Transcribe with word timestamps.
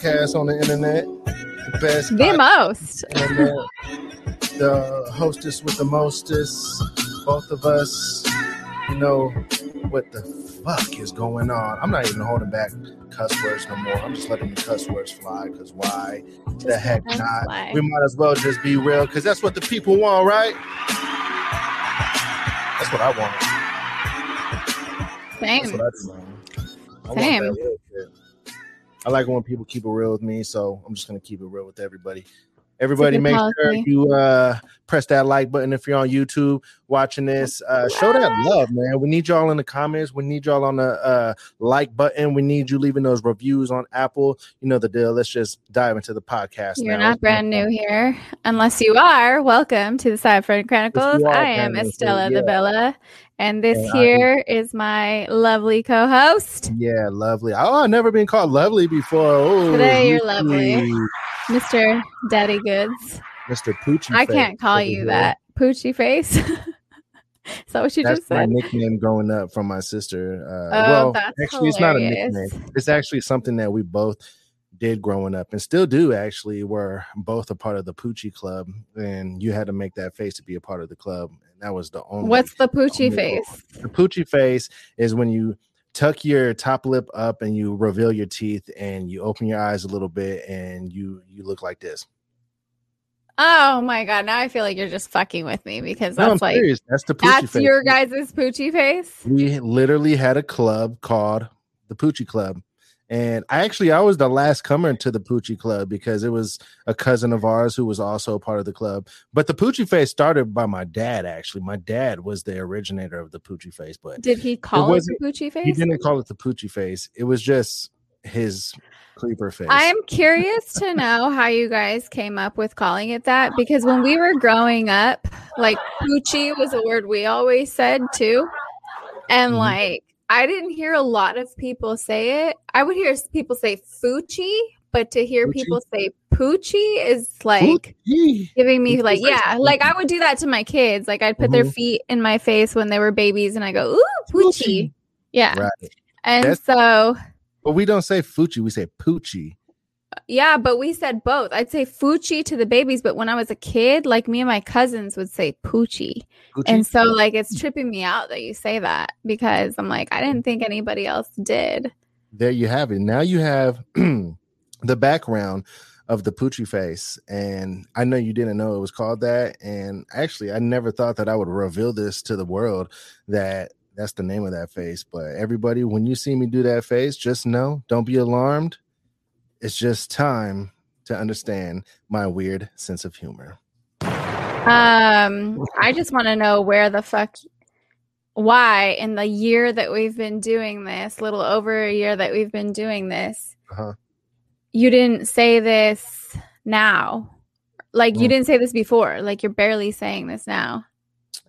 podcast 0.00 0.34
on 0.34 0.46
the 0.46 0.58
internet. 0.58 1.04
The 1.04 1.78
best. 1.80 2.16
The 2.16 2.36
most. 2.36 3.04
Internet, 3.14 3.54
the 4.58 5.10
hostess 5.12 5.62
with 5.62 5.76
the 5.76 5.84
mostest. 5.84 6.82
Both 7.26 7.50
of 7.50 7.64
us. 7.64 8.26
You 8.88 8.96
know 8.96 9.28
what 9.90 10.10
the 10.10 10.22
fuck 10.64 10.98
is 10.98 11.12
going 11.12 11.50
on? 11.50 11.78
I'm 11.80 11.90
not 11.90 12.06
even 12.08 12.20
holding 12.20 12.50
back 12.50 12.70
cuss 13.10 13.30
words 13.44 13.68
no 13.68 13.76
more. 13.76 13.96
I'm 13.98 14.14
just 14.14 14.28
letting 14.28 14.52
the 14.54 14.60
cuss 14.60 14.88
words 14.88 15.12
fly. 15.12 15.48
Cause 15.56 15.72
why 15.72 16.24
Just 16.54 16.66
the 16.66 16.76
heck 16.78 17.04
not? 17.04 17.44
fly. 17.44 17.70
We 17.72 17.82
might 17.82 18.02
as 18.04 18.16
well 18.16 18.34
just 18.34 18.62
be 18.62 18.76
real. 18.76 19.06
Cause 19.06 19.22
that's 19.22 19.42
what 19.42 19.54
the 19.54 19.60
people 19.60 19.96
want, 19.96 20.26
right? 20.26 20.54
That's 22.78 22.92
what 22.92 23.00
I 23.00 23.12
want. 23.16 23.42
Same. 25.38 25.66
I 25.66 25.68
do. 25.68 25.76
man. 25.76 26.26
I 27.04 27.08
want 27.08 27.20
Same. 27.20 27.56
That 29.04 29.08
real 29.08 29.18
shit. 29.18 29.18
I 29.18 29.18
like 29.18 29.26
when 29.26 29.42
people 29.42 29.64
keep 29.64 29.84
it 29.84 29.90
real 29.90 30.12
with 30.12 30.22
me, 30.22 30.42
so 30.42 30.82
I'm 30.86 30.94
just 30.94 31.08
gonna 31.08 31.20
keep 31.20 31.40
it 31.40 31.46
real 31.46 31.66
with 31.66 31.80
everybody. 31.80 32.24
Everybody, 32.80 33.18
make 33.18 33.36
sure 33.36 33.74
you 33.74 34.10
uh, 34.14 34.58
press 34.86 35.04
that 35.06 35.26
like 35.26 35.50
button 35.50 35.74
if 35.74 35.86
you're 35.86 35.98
on 35.98 36.08
YouTube 36.08 36.62
watching 36.88 37.26
this. 37.26 37.60
Uh, 37.68 37.90
show 37.90 38.10
that 38.10 38.46
love, 38.46 38.70
man. 38.72 38.98
We 38.98 39.08
need 39.10 39.28
y'all 39.28 39.50
in 39.50 39.58
the 39.58 39.64
comments. 39.64 40.14
We 40.14 40.24
need 40.24 40.46
y'all 40.46 40.64
on 40.64 40.76
the 40.76 40.92
uh, 41.04 41.34
like 41.58 41.94
button. 41.94 42.32
We 42.32 42.40
need 42.40 42.70
you 42.70 42.78
leaving 42.78 43.02
those 43.02 43.22
reviews 43.22 43.70
on 43.70 43.84
Apple. 43.92 44.38
You 44.62 44.68
know 44.68 44.78
the 44.78 44.88
deal. 44.88 45.12
Let's 45.12 45.28
just 45.28 45.60
dive 45.70 45.96
into 45.96 46.14
the 46.14 46.22
podcast. 46.22 46.76
You're 46.78 46.96
now. 46.96 47.10
not 47.10 47.20
brand 47.20 47.50
new 47.50 47.68
here. 47.68 48.16
Unless 48.46 48.80
you 48.80 48.94
are, 48.96 49.42
welcome 49.42 49.98
to 49.98 50.12
the 50.12 50.16
Side 50.16 50.46
Friend 50.46 50.66
Chronicles. 50.66 51.22
I 51.22 51.44
am 51.44 51.76
Estella 51.76 52.30
yeah. 52.30 52.40
the 52.40 52.46
Bella, 52.46 52.96
and 53.40 53.64
this 53.64 53.78
And 53.78 53.88
I- 53.88 53.96
here 53.96 54.44
is 54.46 54.74
my 54.74 55.26
lovely 55.26 55.82
co 55.82 56.06
host, 56.06 56.70
Yeah, 56.76 57.08
lovely. 57.10 57.52
Oh, 57.54 57.74
I've 57.82 57.90
never 57.90 58.12
been 58.12 58.26
called 58.26 58.50
lovely 58.52 58.86
before. 58.86 59.34
Oh, 59.34 59.72
Today 59.72 60.08
you're 60.10 60.24
lovely. 60.24 60.92
Mr. 61.48 62.00
Daddy 62.30 62.60
Goods. 62.60 63.20
Mr. 63.48 63.72
Poochie. 63.82 64.14
I 64.14 64.26
can't 64.26 64.60
call 64.60 64.80
you 64.80 65.06
that. 65.06 65.38
Poochie 65.58 65.94
face. 65.94 66.36
is 66.36 66.46
that 67.72 67.82
what 67.82 67.96
you 67.96 68.04
That's 68.04 68.20
just 68.20 68.28
said? 68.28 68.36
my 68.36 68.44
nickname 68.46 68.98
growing 68.98 69.30
up 69.30 69.52
from 69.52 69.66
my 69.66 69.80
sister. 69.80 70.44
Uh, 70.46 70.76
Oh, 70.76 70.90
well, 70.90 71.12
that's 71.12 71.40
actually, 71.42 71.68
it's 71.70 71.80
not 71.80 71.96
a 71.96 71.98
nickname. 71.98 72.64
It's 72.76 72.88
actually 72.88 73.22
something 73.22 73.56
that 73.56 73.72
we 73.72 73.82
both 73.82 74.18
did 74.78 75.02
growing 75.02 75.34
up 75.34 75.48
and 75.52 75.60
still 75.60 75.86
do. 75.86 76.12
Actually, 76.12 76.62
we're 76.62 77.04
both 77.16 77.50
a 77.50 77.54
part 77.54 77.76
of 77.76 77.84
the 77.84 77.92
Poochie 77.94 78.32
Club, 78.32 78.68
and 78.96 79.42
you 79.42 79.52
had 79.52 79.66
to 79.66 79.72
make 79.72 79.94
that 79.94 80.14
face 80.14 80.34
to 80.34 80.42
be 80.42 80.54
a 80.54 80.60
part 80.60 80.82
of 80.82 80.88
the 80.88 80.96
club, 80.96 81.30
that 81.60 81.74
was 81.74 81.90
the 81.90 82.02
only. 82.08 82.28
What's 82.28 82.54
the 82.54 82.68
Poochie 82.68 83.14
face? 83.14 83.62
the 83.80 83.88
Poochie 83.88 84.28
face? 84.28 84.68
Is 84.98 85.14
when 85.14 85.28
you 85.30 85.56
tuck 85.92 86.24
your 86.24 86.54
top 86.54 86.86
lip 86.86 87.08
up 87.14 87.42
and 87.42 87.56
you 87.56 87.74
reveal 87.74 88.12
your 88.12 88.26
teeth 88.26 88.68
and 88.76 89.10
you 89.10 89.22
open 89.22 89.46
your 89.46 89.60
eyes 89.60 89.84
a 89.84 89.88
little 89.88 90.08
bit 90.08 90.44
and 90.48 90.92
you 90.92 91.22
you 91.28 91.42
look 91.42 91.62
like 91.62 91.80
this. 91.80 92.06
Oh 93.38 93.80
my 93.80 94.04
god! 94.04 94.26
Now 94.26 94.38
I 94.38 94.48
feel 94.48 94.64
like 94.64 94.76
you're 94.76 94.88
just 94.90 95.08
fucking 95.08 95.44
with 95.46 95.64
me 95.64 95.80
because 95.80 96.16
No, 96.18 96.24
I'm 96.24 96.30
that's 96.30 96.42
like 96.42 96.56
serious. 96.56 96.80
That's 96.88 97.04
the 97.04 97.14
that's 97.14 97.52
face. 97.52 97.62
your 97.62 97.82
guys' 97.82 98.32
Poochie 98.32 98.70
face. 98.70 99.22
we 99.24 99.58
literally 99.60 100.14
had 100.16 100.36
a 100.36 100.42
club 100.42 101.00
called 101.00 101.48
the 101.88 101.94
Poochie 101.94 102.26
Club. 102.26 102.60
And 103.10 103.44
I 103.48 103.64
actually 103.64 103.90
I 103.90 104.00
was 104.00 104.18
the 104.18 104.28
last 104.28 104.62
comer 104.62 104.94
to 104.94 105.10
the 105.10 105.18
Poochie 105.18 105.58
Club 105.58 105.88
because 105.88 106.22
it 106.22 106.28
was 106.28 106.60
a 106.86 106.94
cousin 106.94 107.32
of 107.32 107.44
ours 107.44 107.74
who 107.74 107.84
was 107.84 107.98
also 107.98 108.36
a 108.36 108.40
part 108.40 108.60
of 108.60 108.64
the 108.64 108.72
club. 108.72 109.08
But 109.34 109.48
the 109.48 109.54
Poochie 109.54 109.88
Face 109.88 110.10
started 110.10 110.54
by 110.54 110.66
my 110.66 110.84
dad. 110.84 111.26
Actually, 111.26 111.62
my 111.62 111.76
dad 111.76 112.20
was 112.20 112.44
the 112.44 112.58
originator 112.58 113.18
of 113.18 113.32
the 113.32 113.40
Poochie 113.40 113.74
Face, 113.74 113.96
but 113.96 114.20
Did 114.20 114.38
he 114.38 114.56
call 114.56 114.94
it 114.94 115.02
the 115.04 115.16
Poochie 115.20 115.52
Face? 115.52 115.64
He 115.64 115.72
didn't 115.72 116.00
call 116.02 116.20
it 116.20 116.28
the 116.28 116.36
Poochie 116.36 116.70
Face. 116.70 117.10
It 117.16 117.24
was 117.24 117.42
just 117.42 117.90
his 118.22 118.72
creeper 119.16 119.50
face. 119.50 119.66
I'm 119.70 120.02
curious 120.04 120.72
to 120.74 120.94
know 120.94 121.30
how 121.30 121.48
you 121.48 121.68
guys 121.68 122.08
came 122.08 122.38
up 122.38 122.56
with 122.56 122.76
calling 122.76 123.10
it 123.10 123.24
that 123.24 123.52
because 123.56 123.84
when 123.84 124.02
we 124.02 124.16
were 124.16 124.34
growing 124.34 124.88
up, 124.88 125.26
like 125.58 125.78
Poochie 126.00 126.56
was 126.56 126.72
a 126.72 126.82
word 126.84 127.06
we 127.06 127.26
always 127.26 127.72
said 127.72 128.02
too. 128.14 128.48
And 129.28 129.54
Mhm. 129.54 129.58
like 129.58 130.04
I 130.30 130.46
didn't 130.46 130.70
hear 130.70 130.94
a 130.94 131.02
lot 131.02 131.36
of 131.36 131.54
people 131.56 131.96
say 131.96 132.48
it. 132.48 132.56
I 132.72 132.84
would 132.84 132.94
hear 132.96 133.14
people 133.32 133.56
say 133.56 133.82
Fuchi, 134.02 134.56
but 134.92 135.10
to 135.10 135.26
hear 135.26 135.46
Poochie? 135.48 135.52
people 135.52 135.82
say 135.92 136.10
Poochie 136.32 137.04
is 137.04 137.28
like 137.44 137.64
Poochie. 138.06 138.48
giving 138.54 138.82
me 138.82 139.02
like 139.02 139.18
yeah, 139.20 139.56
like 139.58 139.82
I 139.82 139.92
would 139.96 140.06
do 140.08 140.20
that 140.20 140.38
to 140.38 140.46
my 140.46 140.62
kids. 140.64 141.08
Like 141.08 141.20
I'd 141.22 141.36
put 141.36 141.50
their 141.50 141.64
Mhm. 141.64 141.72
feet 141.74 142.02
in 142.08 142.22
my 142.22 142.38
face 142.38 142.74
when 142.76 142.88
they 142.88 142.98
were 143.00 143.10
babies 143.10 143.56
and 143.56 143.64
I 143.64 143.72
go, 143.72 143.92
"Ooh, 143.94 144.04
Poochie." 144.32 144.44
Poochie. 144.52 144.92
Yeah. 145.32 145.58
Right. 145.58 145.92
And 146.24 146.44
That's- 146.44 146.62
so 146.64 147.16
But 147.64 147.72
we 147.72 147.84
don't 147.84 148.02
say 148.02 148.22
Fuchi, 148.22 148.58
we 148.58 148.70
say 148.70 148.86
Poochie. 149.00 149.56
Yeah, 150.26 150.56
but 150.58 150.78
we 150.78 150.92
said 150.92 151.22
both. 151.24 151.52
I'd 151.52 151.70
say 151.70 151.84
Fuchi 151.84 152.44
to 152.44 152.56
the 152.56 152.66
babies, 152.66 153.02
but 153.02 153.16
when 153.16 153.28
I 153.28 153.34
was 153.34 153.50
a 153.50 153.54
kid, 153.54 154.06
like 154.06 154.26
me 154.28 154.40
and 154.40 154.48
my 154.48 154.60
cousins 154.60 155.16
would 155.16 155.30
say 155.30 155.56
Poochie. 155.64 156.22
Poochie. 156.54 156.62
And 156.66 156.86
so 156.86 157.02
like 157.02 157.34
it's 157.34 157.58
tripping 157.58 157.90
me 157.90 158.02
out 158.02 158.28
that 158.28 158.42
you 158.42 158.54
say 158.54 158.78
that 158.78 159.12
because 159.24 159.74
I'm 159.78 159.88
like, 159.88 160.08
I 160.12 160.20
didn't 160.20 160.44
think 160.44 160.62
anybody 160.62 161.06
else 161.06 161.30
did. 161.42 161.92
there 162.32 162.50
you 162.50 162.68
have 162.68 162.90
it. 162.90 163.00
Now 163.00 163.20
you 163.20 163.38
have 163.40 163.84
the 163.94 164.96
background 164.96 165.64
of 166.08 166.24
the 166.24 166.32
Poochie 166.32 166.66
face. 166.66 167.18
And 167.28 167.86
I 167.94 168.02
know 168.04 168.16
you 168.16 168.32
didn't 168.32 168.56
know 168.56 168.74
it 168.74 168.80
was 168.80 168.90
called 168.90 169.20
that. 169.20 169.56
And 169.62 170.04
actually, 170.12 170.50
I 170.52 170.58
never 170.58 170.90
thought 170.90 171.16
that 171.16 171.28
I 171.28 171.36
would 171.36 171.48
reveal 171.48 171.92
this 171.92 172.20
to 172.22 172.34
the 172.34 172.44
world 172.44 172.92
that 173.28 173.72
that's 173.96 174.12
the 174.12 174.24
name 174.24 174.44
of 174.44 174.50
that 174.50 174.70
face. 174.70 175.04
But 175.04 175.36
everybody, 175.36 175.84
when 175.84 176.06
you 176.06 176.16
see 176.16 176.34
me 176.34 176.46
do 176.46 176.64
that 176.64 176.84
face, 176.84 177.16
just 177.16 177.46
know, 177.46 177.84
don't 177.86 178.04
be 178.04 178.16
alarmed. 178.16 178.78
It's 179.60 179.76
just 179.76 180.10
time 180.10 180.72
to 181.06 181.16
understand 181.16 181.84
my 182.08 182.26
weird 182.26 182.70
sense 182.76 183.04
of 183.04 183.14
humor. 183.14 183.58
Um, 184.02 185.64
I 185.80 185.92
just 185.94 186.12
want 186.12 186.26
to 186.26 186.36
know 186.36 186.60
where 186.60 186.90
the 186.90 187.02
fuck 187.02 187.36
why 188.34 188.96
in 188.98 189.16
the 189.16 189.24
year 189.26 189.72
that 189.72 189.92
we've 189.92 190.16
been 190.16 190.40
doing 190.40 190.84
this, 190.84 191.20
little 191.20 191.40
over 191.40 191.84
a 191.84 191.92
year 191.92 192.16
that 192.16 192.32
we've 192.32 192.52
been 192.52 192.72
doing 192.72 193.08
this, 193.08 193.56
Uh-huh. 193.72 193.92
you 194.72 194.88
didn't 194.90 195.26
say 195.26 195.60
this 195.60 196.36
now. 196.64 197.36
Like 197.92 198.14
you 198.14 198.26
Mm. 198.26 198.30
didn't 198.30 198.46
say 198.46 198.56
this 198.56 198.72
before. 198.72 199.20
Like 199.20 199.42
you're 199.42 199.52
barely 199.52 199.90
saying 199.90 200.28
this 200.28 200.46
now. 200.46 200.84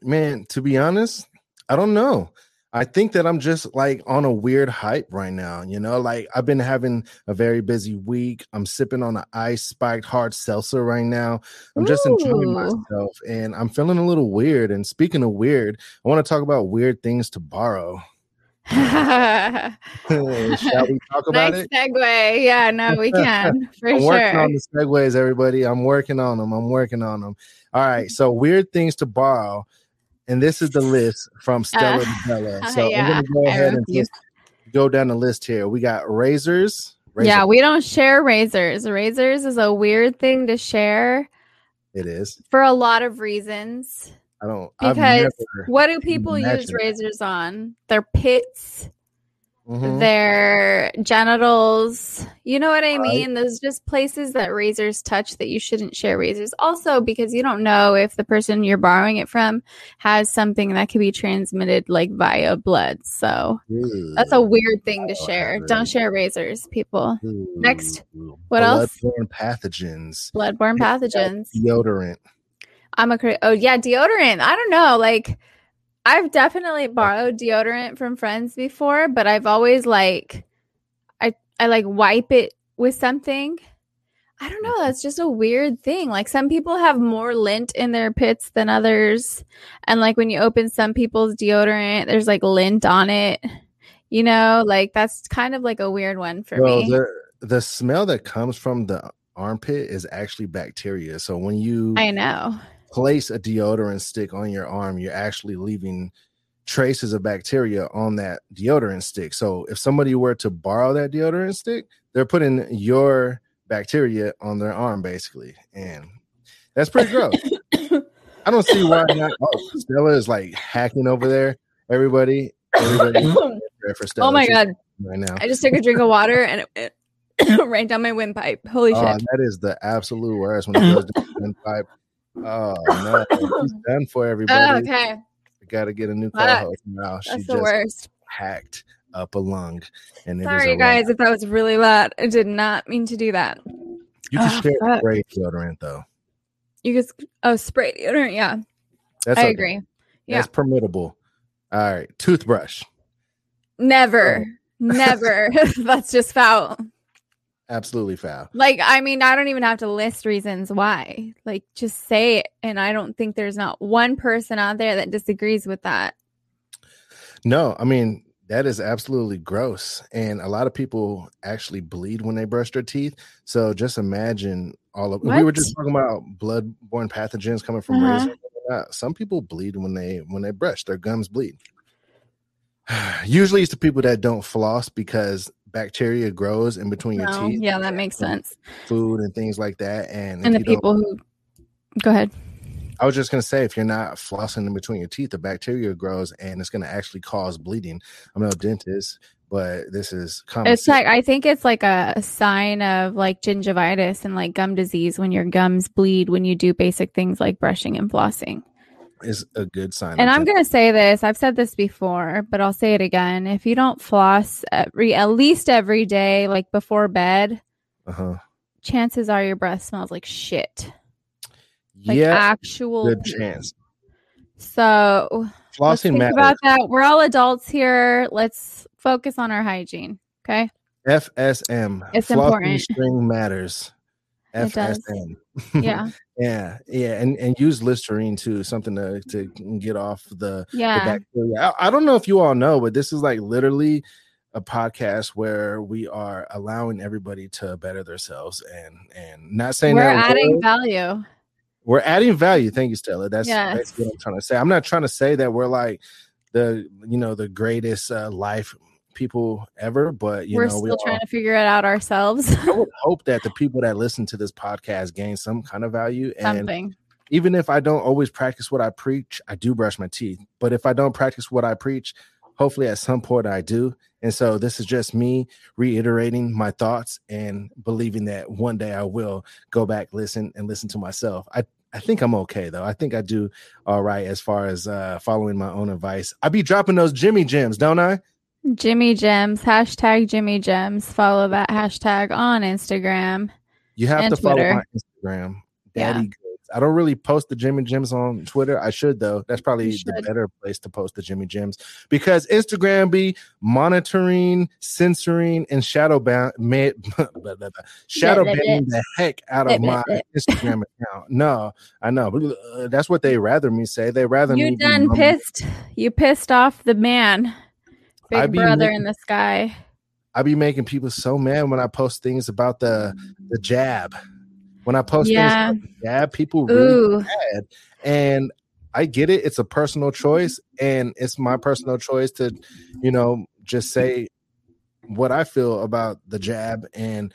Man, 0.02 0.46
to 0.50 0.62
be 0.62 0.78
honest, 0.78 1.28
I 1.70 1.76
don't 1.76 1.94
know. 1.94 2.32
I 2.74 2.86
think 2.86 3.12
that 3.14 3.28
I'm 3.28 3.40
just 3.40 3.74
like 3.76 4.02
on 4.08 4.24
a 4.24 4.32
weird 4.32 4.70
hype 4.70 5.08
right 5.12 5.34
now. 5.34 5.62
You 5.62 5.80
know, 5.80 6.00
like 6.00 6.28
I've 6.36 6.46
been 6.46 6.60
having 6.60 7.06
a 7.28 7.34
very 7.34 7.62
busy 7.62 7.96
week. 7.96 8.46
I'm 8.54 8.66
sipping 8.66 9.04
on 9.04 9.18
an 9.18 9.26
ice 9.34 9.64
spiked 9.64 10.06
hard 10.06 10.34
seltzer 10.34 10.84
right 10.84 11.06
now. 11.06 11.42
I'm 11.76 11.86
just 11.86 12.06
enjoying 12.06 12.54
myself 12.54 13.18
and 13.28 13.54
I'm 13.56 13.70
feeling 13.70 13.98
a 13.98 14.06
little 14.06 14.32
weird. 14.32 14.72
And 14.72 14.88
speaking 14.88 15.24
of 15.24 15.32
weird, 15.32 15.80
I 16.06 16.10
want 16.10 16.26
to 16.26 16.30
talk 16.30 16.42
about 16.42 16.70
weird 16.70 17.04
things 17.04 17.30
to 17.32 17.40
borrow. 17.40 18.02
Shall 18.72 19.76
we 20.08 21.00
talk 21.12 21.28
about 21.28 21.54
it? 21.56 21.70
segue. 21.72 22.44
Yeah, 22.44 22.72
no, 22.72 22.96
we 22.96 23.12
can 23.12 23.70
for 23.80 23.90
I'm 23.90 24.04
working 24.04 24.40
on 24.40 24.52
the 24.54 24.62
segues, 24.74 25.16
everybody. 25.16 25.64
I'm 25.64 25.84
working 25.84 26.20
on 26.22 26.38
them. 26.38 26.54
I'm 26.54 26.70
working 26.70 27.04
on 27.04 27.20
them. 27.20 27.36
All 27.74 27.86
right. 27.86 28.10
So 28.10 28.32
weird 28.32 28.72
things 28.72 28.96
to 28.98 29.06
borrow. 29.06 29.66
And 30.28 30.42
this 30.42 30.62
is 30.62 30.70
the 30.70 30.82
list 30.82 31.30
from 31.42 31.64
Stella 31.64 32.04
Uh, 32.08 32.28
Bella. 32.28 32.60
uh, 32.62 32.68
So 32.72 32.90
yeah, 32.90 33.08
I'm 33.18 33.24
gonna 33.26 33.28
go 33.34 33.48
ahead 33.48 33.74
and 33.74 33.86
just 33.92 34.12
go 34.74 34.88
down 34.90 35.08
the 35.08 35.16
list 35.16 35.46
here. 35.46 35.68
We 35.68 35.80
got 35.80 36.10
razors. 36.14 36.96
Razor- 37.14 37.28
Yeah, 37.28 37.46
we 37.46 37.60
don't 37.60 37.84
share 37.84 38.24
razors. 38.24 38.90
Razors 38.90 39.44
is 39.46 39.58
a 39.58 39.74
weird 39.74 40.18
thing 40.20 40.48
to 40.48 40.58
share 40.58 41.30
it 41.94 42.06
is. 42.06 42.42
for 42.50 42.62
a 42.62 42.72
lot 42.72 43.02
of 43.02 43.20
reasons. 43.20 44.12
I 44.42 44.48
don't 44.48 44.72
Because 44.80 45.32
what 45.68 45.88
do 45.88 46.00
people 46.00 46.38
use 46.40 46.72
razors 46.74 47.22
on? 47.22 47.76
Their 47.90 48.02
pits, 48.02 48.90
Mhm. 49.72 50.00
their 50.00 50.92
genitals. 51.02 52.26
You 52.44 52.60
know 52.60 52.70
what 52.70 52.84
I 52.84 52.98
Right. 52.98 53.00
mean? 53.02 53.34
There's 53.36 53.60
just 53.60 53.86
places 53.86 54.34
that 54.34 54.54
razors 54.54 55.02
touch 55.02 55.38
that 55.38 55.48
you 55.48 55.60
shouldn't 55.60 55.96
share 55.96 56.18
razors. 56.18 56.54
Also, 56.60 57.00
because 57.00 57.34
you 57.34 57.42
don't 57.42 57.64
know 57.64 57.96
if 57.96 58.16
the 58.16 58.24
person 58.26 58.64
you're 58.66 58.78
borrowing 58.78 59.18
it 59.18 59.30
from 59.30 59.64
has 60.00 60.32
something 60.32 60.74
that 60.74 60.90
could 60.90 61.00
be 61.00 61.12
transmitted 61.12 61.88
like 61.88 62.12
via 62.12 62.58
blood. 62.58 63.00
So 63.06 63.62
that's 64.16 64.34
a 64.34 64.42
weird 64.42 64.84
thing 64.84 65.08
to 65.08 65.16
Oh, 65.20 65.26
share. 65.26 65.54
really? 65.54 65.68
Don't 65.68 65.88
share 65.88 66.12
razors, 66.12 66.68
people. 66.72 67.18
ooh. 67.24 67.48
next. 67.56 68.04
What 68.50 68.64
else? 68.64 68.98
Bloodborne 69.02 69.30
pathogens. 69.30 70.32
Bloodborne 70.34 70.78
pathogens. 70.78 71.48
Deodorant. 71.56 72.18
I'm 72.98 73.12
a 73.12 73.18
cra- 73.18 73.38
oh 73.42 73.52
yeah, 73.52 73.78
deodorant. 73.78 74.40
I 74.42 74.56
don't 74.56 74.70
know. 74.70 74.98
Like 74.98 75.38
I've 76.06 76.32
definitely 76.32 76.88
borrowed 76.88 77.38
deodorant 77.38 77.98
from 77.98 78.16
friends 78.16 78.56
before, 78.56 79.08
but 79.08 79.28
I've 79.28 79.46
always 79.46 79.86
like 79.86 80.46
I 81.20 81.36
I 81.60 81.68
like 81.68 81.86
wipe 81.88 82.32
it 82.32 82.54
with 82.78 82.96
something. 82.96 83.58
I 84.44 84.50
don't 84.50 84.64
know. 84.64 84.80
That's 84.80 85.04
just 85.04 85.20
a 85.20 85.28
weird 85.28 85.80
thing. 85.82 86.10
Like 86.10 86.28
some 86.28 86.50
people 86.50 86.76
have 86.76 87.00
more 87.00 87.36
lint 87.36 87.74
in 87.76 87.92
their 87.92 88.12
pits 88.12 88.50
than 88.56 88.70
others. 88.70 89.46
And 89.84 90.00
like 90.00 90.18
when 90.18 90.32
you 90.32 90.40
open 90.40 90.68
some 90.68 90.96
people's 90.96 91.36
deodorant, 91.36 92.08
there's 92.08 92.26
like 92.26 92.42
lint 92.42 92.84
on 92.84 93.12
it. 93.12 93.40
You 94.10 94.24
know, 94.24 94.64
like 94.66 94.94
that's 94.94 95.28
kind 95.28 95.54
of 95.54 95.62
like 95.62 95.80
a 95.80 95.92
weird 95.92 96.18
one 96.18 96.44
for 96.44 96.60
Well, 96.60 96.82
me. 96.82 96.90
there, 96.90 97.08
the 97.42 97.62
smell 97.62 98.06
that 98.08 98.26
comes 98.26 98.58
from 98.58 98.88
the 98.88 99.12
armpit 99.36 99.90
is 99.92 100.08
actually 100.12 100.48
bacteria. 100.48 101.20
So 101.20 101.38
when 101.38 101.58
you 101.60 101.94
I 101.96 102.10
know. 102.10 102.60
Place 102.92 103.30
a 103.30 103.40
deodorant 103.40 104.02
stick 104.02 104.34
on 104.34 104.50
your 104.52 104.68
arm, 104.68 104.98
you're 105.00 105.14
actually 105.14 105.56
leaving 105.56 106.12
traces 106.66 107.14
of 107.14 107.24
bacteria 107.24 107.88
on 107.94 108.16
that 108.18 108.42
deodorant 108.54 109.04
stick. 109.04 109.34
So 109.34 109.66
if 109.70 109.78
somebody 109.78 110.16
were 110.16 110.36
to 110.36 110.50
borrow 110.50 110.94
that 110.94 111.12
deodorant 111.12 111.56
stick, 111.56 111.88
they're 112.14 112.26
putting 112.26 112.66
your 112.74 113.42
bacteria 113.68 114.34
on 114.42 114.60
their 114.60 114.74
arm 114.74 115.02
basically. 115.02 115.56
And 115.74 116.06
that's 116.76 116.90
pretty 116.90 117.12
gross. 117.12 117.34
I 118.46 118.52
don't 118.52 118.66
see 118.66 118.84
why 118.84 119.06
not. 119.10 119.32
Oh, 119.42 119.70
Stella 119.76 120.12
is 120.12 120.28
like 120.28 120.54
hacking 120.54 121.08
over 121.08 121.28
there. 121.28 121.58
Everybody, 121.92 122.52
everybody 122.76 123.24
for 123.98 124.08
Stella. 124.08 124.30
Oh 124.30 124.32
my 124.32 124.46
She's 124.46 124.50
god. 124.50 124.70
Right 125.04 125.20
now. 125.20 125.36
I 125.40 125.48
just 125.48 125.62
took 125.62 125.74
a 125.74 125.82
drink 125.82 126.00
of 126.00 126.08
water 126.08 126.44
and 126.44 126.66
it, 126.76 126.96
it 127.38 127.68
ran 127.68 127.88
down 127.88 128.02
my 128.02 128.12
windpipe. 128.12 128.66
Holy 128.68 128.94
Oh, 128.94 129.02
shit. 129.18 129.26
that 129.32 129.40
is 129.44 129.60
the 129.60 129.78
absolute 129.84 130.38
worst 130.38 130.68
when 130.68 130.76
it 130.78 130.94
goes 130.94 131.06
down 131.06 131.26
the 131.26 131.40
windpipe. 131.42 131.88
Oh 132.38 132.76
no, 133.04 133.26
she's 133.40 133.74
done 133.88 134.06
for 134.08 134.28
everybody. 134.28 134.74
Oh, 134.74 134.78
okay. 134.78 135.12
I 135.14 135.66
gotta 135.68 135.94
get 135.94 136.10
a 136.10 136.16
new 136.16 136.30
co-host 136.32 136.82
now. 136.86 137.20
She 137.22 137.32
That's 137.32 137.48
the 137.48 137.54
just 137.54 137.62
worst. 137.64 138.10
hacked 138.28 138.84
up 139.14 139.36
a 139.36 139.40
lung, 139.40 139.82
and 140.26 140.42
Sorry, 140.42 140.78
guys, 140.78 141.10
if 141.10 141.18
that 141.18 141.30
was 141.30 141.46
really 141.46 141.78
loud. 141.78 142.14
I 142.18 142.28
did 142.28 142.48
not 142.48 142.88
mean 142.88 143.06
to 143.08 143.18
do 143.18 143.32
that. 143.34 143.60
You 143.66 144.40
can 144.40 144.48
Ah, 144.48 144.62
share 144.62 144.74
fuck. 144.80 145.00
spray 145.00 145.24
deodorant 145.36 145.80
though. 145.80 146.04
You 146.84 146.94
just 146.94 147.14
oh 147.44 147.58
spray 147.58 147.94
deodorant. 148.00 148.34
Yeah, 148.34 148.58
That's 149.26 149.38
I 149.40 149.44
okay. 149.44 149.52
agree. 149.52 149.82
Yeah. 150.28 150.38
That's 150.42 150.48
permittable. 150.48 151.16
All 151.72 151.80
right, 151.94 152.10
toothbrush. 152.18 152.84
Never, 153.78 154.46
Oh. 154.48 154.52
never. 154.80 155.50
That's 155.78 156.12
just 156.12 156.34
foul. 156.34 156.78
Absolutely 157.72 158.18
foul. 158.18 158.50
Like, 158.54 158.82
I 158.84 159.00
mean, 159.00 159.22
I 159.22 159.34
don't 159.36 159.48
even 159.48 159.64
have 159.64 159.80
to 159.80 159.88
list 159.88 160.26
reasons 160.26 160.72
why. 160.72 161.34
Like, 161.46 161.64
just 161.74 162.06
say 162.08 162.40
it. 162.40 162.50
And 162.62 162.78
I 162.78 162.92
don't 162.92 163.16
think 163.18 163.36
there's 163.36 163.56
not 163.56 163.82
one 163.82 164.18
person 164.18 164.60
out 164.60 164.78
there 164.78 164.98
that 164.98 165.10
disagrees 165.10 165.66
with 165.66 165.82
that. 165.84 166.16
No, 167.46 167.76
I 167.80 167.86
mean 167.86 168.26
that 168.50 168.66
is 168.66 168.82
absolutely 168.82 169.38
gross, 169.38 170.04
and 170.12 170.42
a 170.42 170.48
lot 170.48 170.68
of 170.68 170.74
people 170.74 171.30
actually 171.44 171.80
bleed 171.80 172.22
when 172.22 172.36
they 172.36 172.44
brush 172.44 172.70
their 172.72 172.84
teeth. 172.84 173.16
So 173.46 173.74
just 173.74 173.98
imagine 173.98 174.74
all 174.94 175.14
of. 175.14 175.22
We 175.24 175.42
were 175.44 175.54
just 175.54 175.74
talking 175.76 175.92
about 175.92 176.24
blood-borne 176.38 177.08
pathogens 177.08 177.64
coming 177.64 177.82
from 177.82 178.04
Uh-huh. 178.04 178.14
razor. 178.14 178.36
Uh, 178.70 178.84
Some 178.92 179.14
people 179.14 179.42
bleed 179.42 179.76
when 179.78 179.94
they 179.94 180.18
when 180.28 180.42
they 180.44 180.52
brush; 180.52 180.84
their 180.84 180.98
gums 180.98 181.30
bleed. 181.30 181.56
Usually, 183.26 183.62
it's 183.62 183.72
the 183.72 183.78
people 183.78 184.02
that 184.02 184.22
don't 184.22 184.44
floss 184.44 184.90
because 184.90 185.50
bacteria 185.72 186.32
grows 186.32 186.78
in 186.78 186.90
between 186.90 187.20
your 187.20 187.28
teeth. 187.28 187.62
yeah, 187.62 187.80
that 187.80 187.94
makes 187.94 188.18
sense. 188.18 188.56
Food 188.88 189.20
and 189.20 189.34
things 189.34 189.58
like 189.58 189.78
that, 189.78 190.10
and, 190.10 190.46
And 190.46 190.56
the 190.56 190.62
people 190.62 190.96
who 190.96 191.18
go 192.02 192.12
ahead. 192.12 192.32
I 193.00 193.06
was 193.06 193.16
just 193.16 193.32
gonna 193.32 193.42
say, 193.42 193.64
if 193.64 193.76
you're 193.76 193.86
not 193.86 194.16
flossing 194.16 194.68
in 194.68 194.74
between 194.74 195.00
your 195.00 195.10
teeth, 195.10 195.32
the 195.32 195.40
bacteria 195.40 195.94
grows 195.96 196.32
and 196.34 196.62
it's 196.62 196.70
gonna 196.70 196.86
actually 196.86 197.22
cause 197.22 197.58
bleeding. 197.58 198.00
I'm 198.36 198.44
no 198.44 198.52
dentist, 198.52 199.18
but 199.50 199.92
this 199.92 200.14
is 200.14 200.44
common. 200.46 200.72
It's 200.72 200.88
like 200.88 201.08
I 201.08 201.22
think 201.22 201.46
it's 201.46 201.66
like 201.66 201.82
a, 201.84 202.14
a 202.16 202.22
sign 202.22 202.82
of 202.82 203.16
like 203.16 203.42
gingivitis 203.42 204.24
and 204.24 204.36
like 204.36 204.54
gum 204.54 204.76
disease 204.76 205.18
when 205.18 205.32
your 205.32 205.46
gums 205.46 205.88
bleed 205.88 206.30
when 206.30 206.46
you 206.46 206.56
do 206.56 206.74
basic 206.74 207.14
things 207.14 207.40
like 207.40 207.60
brushing 207.60 207.98
and 207.98 208.10
flossing. 208.10 208.62
Is 209.24 209.46
a 209.56 209.66
good 209.66 209.94
sign. 209.94 210.20
And 210.20 210.30
I'm 210.30 210.44
going 210.44 210.58
to 210.58 210.66
say 210.66 210.92
this, 210.92 211.24
I've 211.24 211.38
said 211.38 211.56
this 211.56 211.76
before, 211.76 212.46
but 212.50 212.62
I'll 212.62 212.74
say 212.74 212.94
it 212.94 213.02
again. 213.02 213.48
If 213.48 213.66
you 213.66 213.76
don't 213.76 214.02
floss 214.02 214.64
every 214.72 215.14
at 215.14 215.30
least 215.32 215.70
every 215.70 216.06
day 216.06 216.48
like 216.48 216.72
before 216.72 217.08
bed, 217.08 217.62
uh-huh. 218.08 218.36
chances 218.82 219.30
are 219.30 219.44
your 219.44 219.56
breath 219.56 219.84
smells 219.84 220.12
like 220.12 220.26
shit. 220.26 220.92
Like 222.06 222.18
yeah, 222.18 222.36
actual 222.36 223.06
good 223.06 223.24
chance. 223.24 223.74
So 224.58 225.50
Flossing 225.78 226.18
matters. 226.18 226.34
about 226.34 226.58
that. 226.64 226.88
We're 226.90 227.04
all 227.04 227.22
adults 227.22 227.70
here. 227.70 228.28
Let's 228.32 228.88
focus 228.98 229.38
on 229.38 229.52
our 229.52 229.64
hygiene. 229.64 230.20
Okay. 230.44 230.70
FSM. 231.08 232.08
It's 232.14 232.28
flossing 232.28 232.46
important. 232.46 232.82
String 232.82 233.28
matters. 233.28 233.92
FSM. 234.54 235.36
Yeah. 235.74 236.10
Yeah, 236.42 236.78
yeah, 236.88 237.22
and 237.22 237.38
and 237.38 237.56
use 237.60 237.84
Listerine 237.84 238.36
too, 238.36 238.64
something 238.64 238.96
to 238.96 239.22
to 239.30 239.46
get 239.80 239.96
off 239.96 240.24
the, 240.30 240.66
the 240.72 240.78
Yeah. 240.78 241.06
bacteria. 241.06 241.62
I, 241.80 241.88
I 241.88 241.90
don't 241.90 242.06
know 242.06 242.16
if 242.16 242.28
you 242.28 242.40
all 242.40 242.56
know, 242.56 242.80
but 242.82 242.94
this 242.94 243.14
is 243.14 243.22
like 243.22 243.40
literally 243.40 244.04
a 244.54 244.62
podcast 244.62 245.30
where 245.30 245.82
we 245.82 246.08
are 246.10 246.46
allowing 246.52 247.00
everybody 247.02 247.48
to 247.50 247.78
better 247.78 248.04
themselves 248.04 248.62
and 248.74 248.96
and 249.16 249.52
not 249.52 249.76
saying 249.76 249.96
We're 249.96 250.02
that 250.04 250.30
adding 250.32 250.56
word. 250.56 250.62
value. 250.62 251.24
we're 251.86 252.02
adding 252.02 252.36
value. 252.36 252.70
Thank 252.72 252.90
you, 252.90 252.96
Stella. 252.96 253.30
That's 253.30 253.48
Yes. 253.48 253.78
basically 253.78 254.06
what 254.06 254.14
I'm 254.14 254.20
trying 254.20 254.36
to 254.36 254.42
say. 254.42 254.58
I'm 254.58 254.68
not 254.70 254.84
trying 254.84 255.02
to 255.04 255.08
say 255.08 255.36
that 255.36 255.54
we're 255.54 255.68
like 255.68 256.02
the 256.54 256.88
you 257.08 257.18
know 257.18 257.34
the 257.36 257.48
greatest 257.48 258.12
uh, 258.12 258.30
life 258.30 258.76
people 259.14 259.68
ever, 259.78 260.12
but 260.12 260.48
you 260.48 260.56
know, 260.56 260.58
We're 260.58 260.66
know 260.66 260.70
still 260.70 260.82
we 260.82 260.90
all, 260.92 260.98
trying 261.04 261.20
to 261.20 261.28
figure 261.28 261.54
it 261.54 261.66
out 261.66 261.86
ourselves. 261.86 262.54
I 262.56 262.72
would 262.72 262.90
hope 263.02 263.24
that 263.26 263.44
the 263.44 263.52
people 263.52 263.82
that 263.82 263.98
listen 263.98 264.26
to 264.28 264.38
this 264.38 264.52
podcast 264.52 265.14
gain 265.14 265.38
some 265.38 265.62
kind 265.62 265.84
of 265.84 265.92
value. 265.92 266.34
And 266.38 266.60
Something. 266.60 266.96
even 267.30 267.56
if 267.56 267.70
I 267.70 267.80
don't 267.80 268.02
always 268.02 268.30
practice 268.30 268.72
what 268.72 268.82
I 268.82 268.90
preach, 268.90 269.42
I 269.48 269.56
do 269.56 269.76
brush 269.76 270.00
my 270.00 270.08
teeth. 270.08 270.40
But 270.60 270.74
if 270.74 270.86
I 270.86 270.94
don't 270.94 271.14
practice 271.14 271.52
what 271.52 271.66
I 271.66 271.74
preach, 271.74 272.14
hopefully 272.56 272.88
at 272.88 272.98
some 272.98 273.22
point 273.22 273.48
I 273.48 273.62
do. 273.62 273.96
And 274.22 274.34
so 274.34 274.58
this 274.58 274.80
is 274.80 274.86
just 274.86 275.14
me 275.14 275.48
reiterating 275.78 276.56
my 276.56 276.72
thoughts 276.72 277.20
and 277.28 277.72
believing 277.82 278.26
that 278.26 278.52
one 278.52 278.78
day 278.78 278.94
I 278.94 279.04
will 279.04 279.46
go 279.72 279.86
back, 279.86 280.10
listen, 280.12 280.52
and 280.56 280.68
listen 280.68 280.90
to 280.90 280.98
myself. 280.98 281.48
I 281.54 281.64
I 281.94 282.00
think 282.00 282.22
I'm 282.22 282.36
okay 282.36 282.70
though. 282.70 282.84
I 282.84 282.94
think 282.94 283.14
I 283.14 283.22
do 283.22 283.50
all 283.86 284.02
right 284.02 284.26
as 284.26 284.40
far 284.40 284.68
as 284.68 284.88
uh 284.88 285.20
following 285.20 285.58
my 285.58 285.70
own 285.70 285.90
advice. 285.90 286.34
I 286.42 286.50
be 286.50 286.64
dropping 286.64 286.96
those 286.96 287.12
Jimmy 287.12 287.44
Gems, 287.44 287.78
don't 287.78 288.00
I? 288.00 288.20
Jimmy 288.76 289.14
Gems. 289.16 289.62
Hashtag 289.64 290.28
Jimmy 290.28 290.60
Gems. 290.60 291.12
Follow 291.12 291.48
that 291.50 291.70
hashtag 291.70 292.32
on 292.32 292.62
Instagram. 292.62 293.50
You 293.96 294.08
have 294.08 294.30
to 294.30 294.38
follow 294.38 294.56
Twitter. 294.58 294.74
my 294.76 294.84
Instagram, 295.30 295.56
Yeah. 295.96 296.22
Goods. 296.22 296.36
I 296.74 296.80
don't 296.80 296.96
really 296.96 297.16
post 297.16 297.50
the 297.50 297.56
Jimmy 297.58 297.84
Gems 297.84 298.14
on 298.14 298.46
Twitter. 298.46 298.80
I 298.82 298.92
should 298.92 299.20
though. 299.20 299.44
That's 299.46 299.60
probably 299.60 299.92
the 299.92 300.24
better 300.26 300.48
place 300.64 300.80
to 300.80 300.90
post 300.90 301.16
the 301.16 301.22
Jimmy 301.22 301.46
Gems 301.46 301.78
because 302.08 302.48
Instagram 302.48 303.12
be 303.12 303.36
monitoring, 303.60 304.70
censoring, 304.80 305.66
and 305.70 305.84
shadow 305.84 306.18
ban 306.18 306.52
ma- 306.58 306.92
shadow 308.08 308.46
banning 308.46 308.86
the 308.88 309.04
heck 309.18 309.42
out 309.50 309.70
of 309.70 309.82
my 309.82 310.02
Instagram 310.34 310.84
account. 310.84 311.30
No, 311.30 311.74
I 312.02 312.10
know. 312.10 312.56
uh, 312.76 312.88
That's 312.88 313.10
what 313.10 313.22
they 313.22 313.38
rather 313.38 313.70
me 313.70 313.84
say. 313.86 314.10
They 314.12 314.26
rather 314.26 314.56
me 314.56 314.64
You 314.66 314.70
be 314.72 314.76
done 314.78 315.10
pissed. 315.10 315.64
You 315.98 316.10
pissed 316.10 316.52
off 316.54 316.84
the 316.86 316.96
man. 316.96 317.54
I 318.34 318.42
Big 318.48 318.52
be 318.54 318.58
brother 318.60 318.78
making- 318.86 318.96
in 318.96 319.04
the 319.04 319.14
sky. 319.14 319.76
I 320.34 320.44
be 320.44 320.56
making 320.56 320.86
people 320.86 321.10
so 321.12 321.38
mad 321.38 321.70
when 321.70 321.80
I 321.80 321.88
post 321.88 322.24
things 322.24 322.48
about 322.48 322.80
the 322.80 323.14
the 323.50 323.60
jab. 323.60 324.16
When 324.86 324.96
I 324.96 325.02
post 325.02 325.30
Yeah. 325.30 325.72
things 325.72 325.84
about 325.84 325.90
the 326.00 326.06
jab, 326.08 326.32
people 326.34 326.66
really 326.66 327.24
bad. 327.24 327.64
And 328.04 328.52
I 328.94 329.06
get 329.06 329.30
it. 329.30 329.46
It's 329.46 329.60
a 329.60 329.64
personal 329.64 330.12
choice, 330.12 330.60
mm-hmm. 330.80 330.86
and 330.86 331.14
it's 331.18 331.38
my 331.38 331.58
personal 331.58 331.98
choice 331.98 332.32
to, 332.34 332.52
you 333.02 333.12
know, 333.12 333.46
just 333.64 333.92
say 333.92 334.28
what 335.08 335.32
I 335.32 335.44
feel 335.44 335.82
about 335.84 336.18
the 336.28 336.40
jab. 336.40 336.86
And 336.94 337.34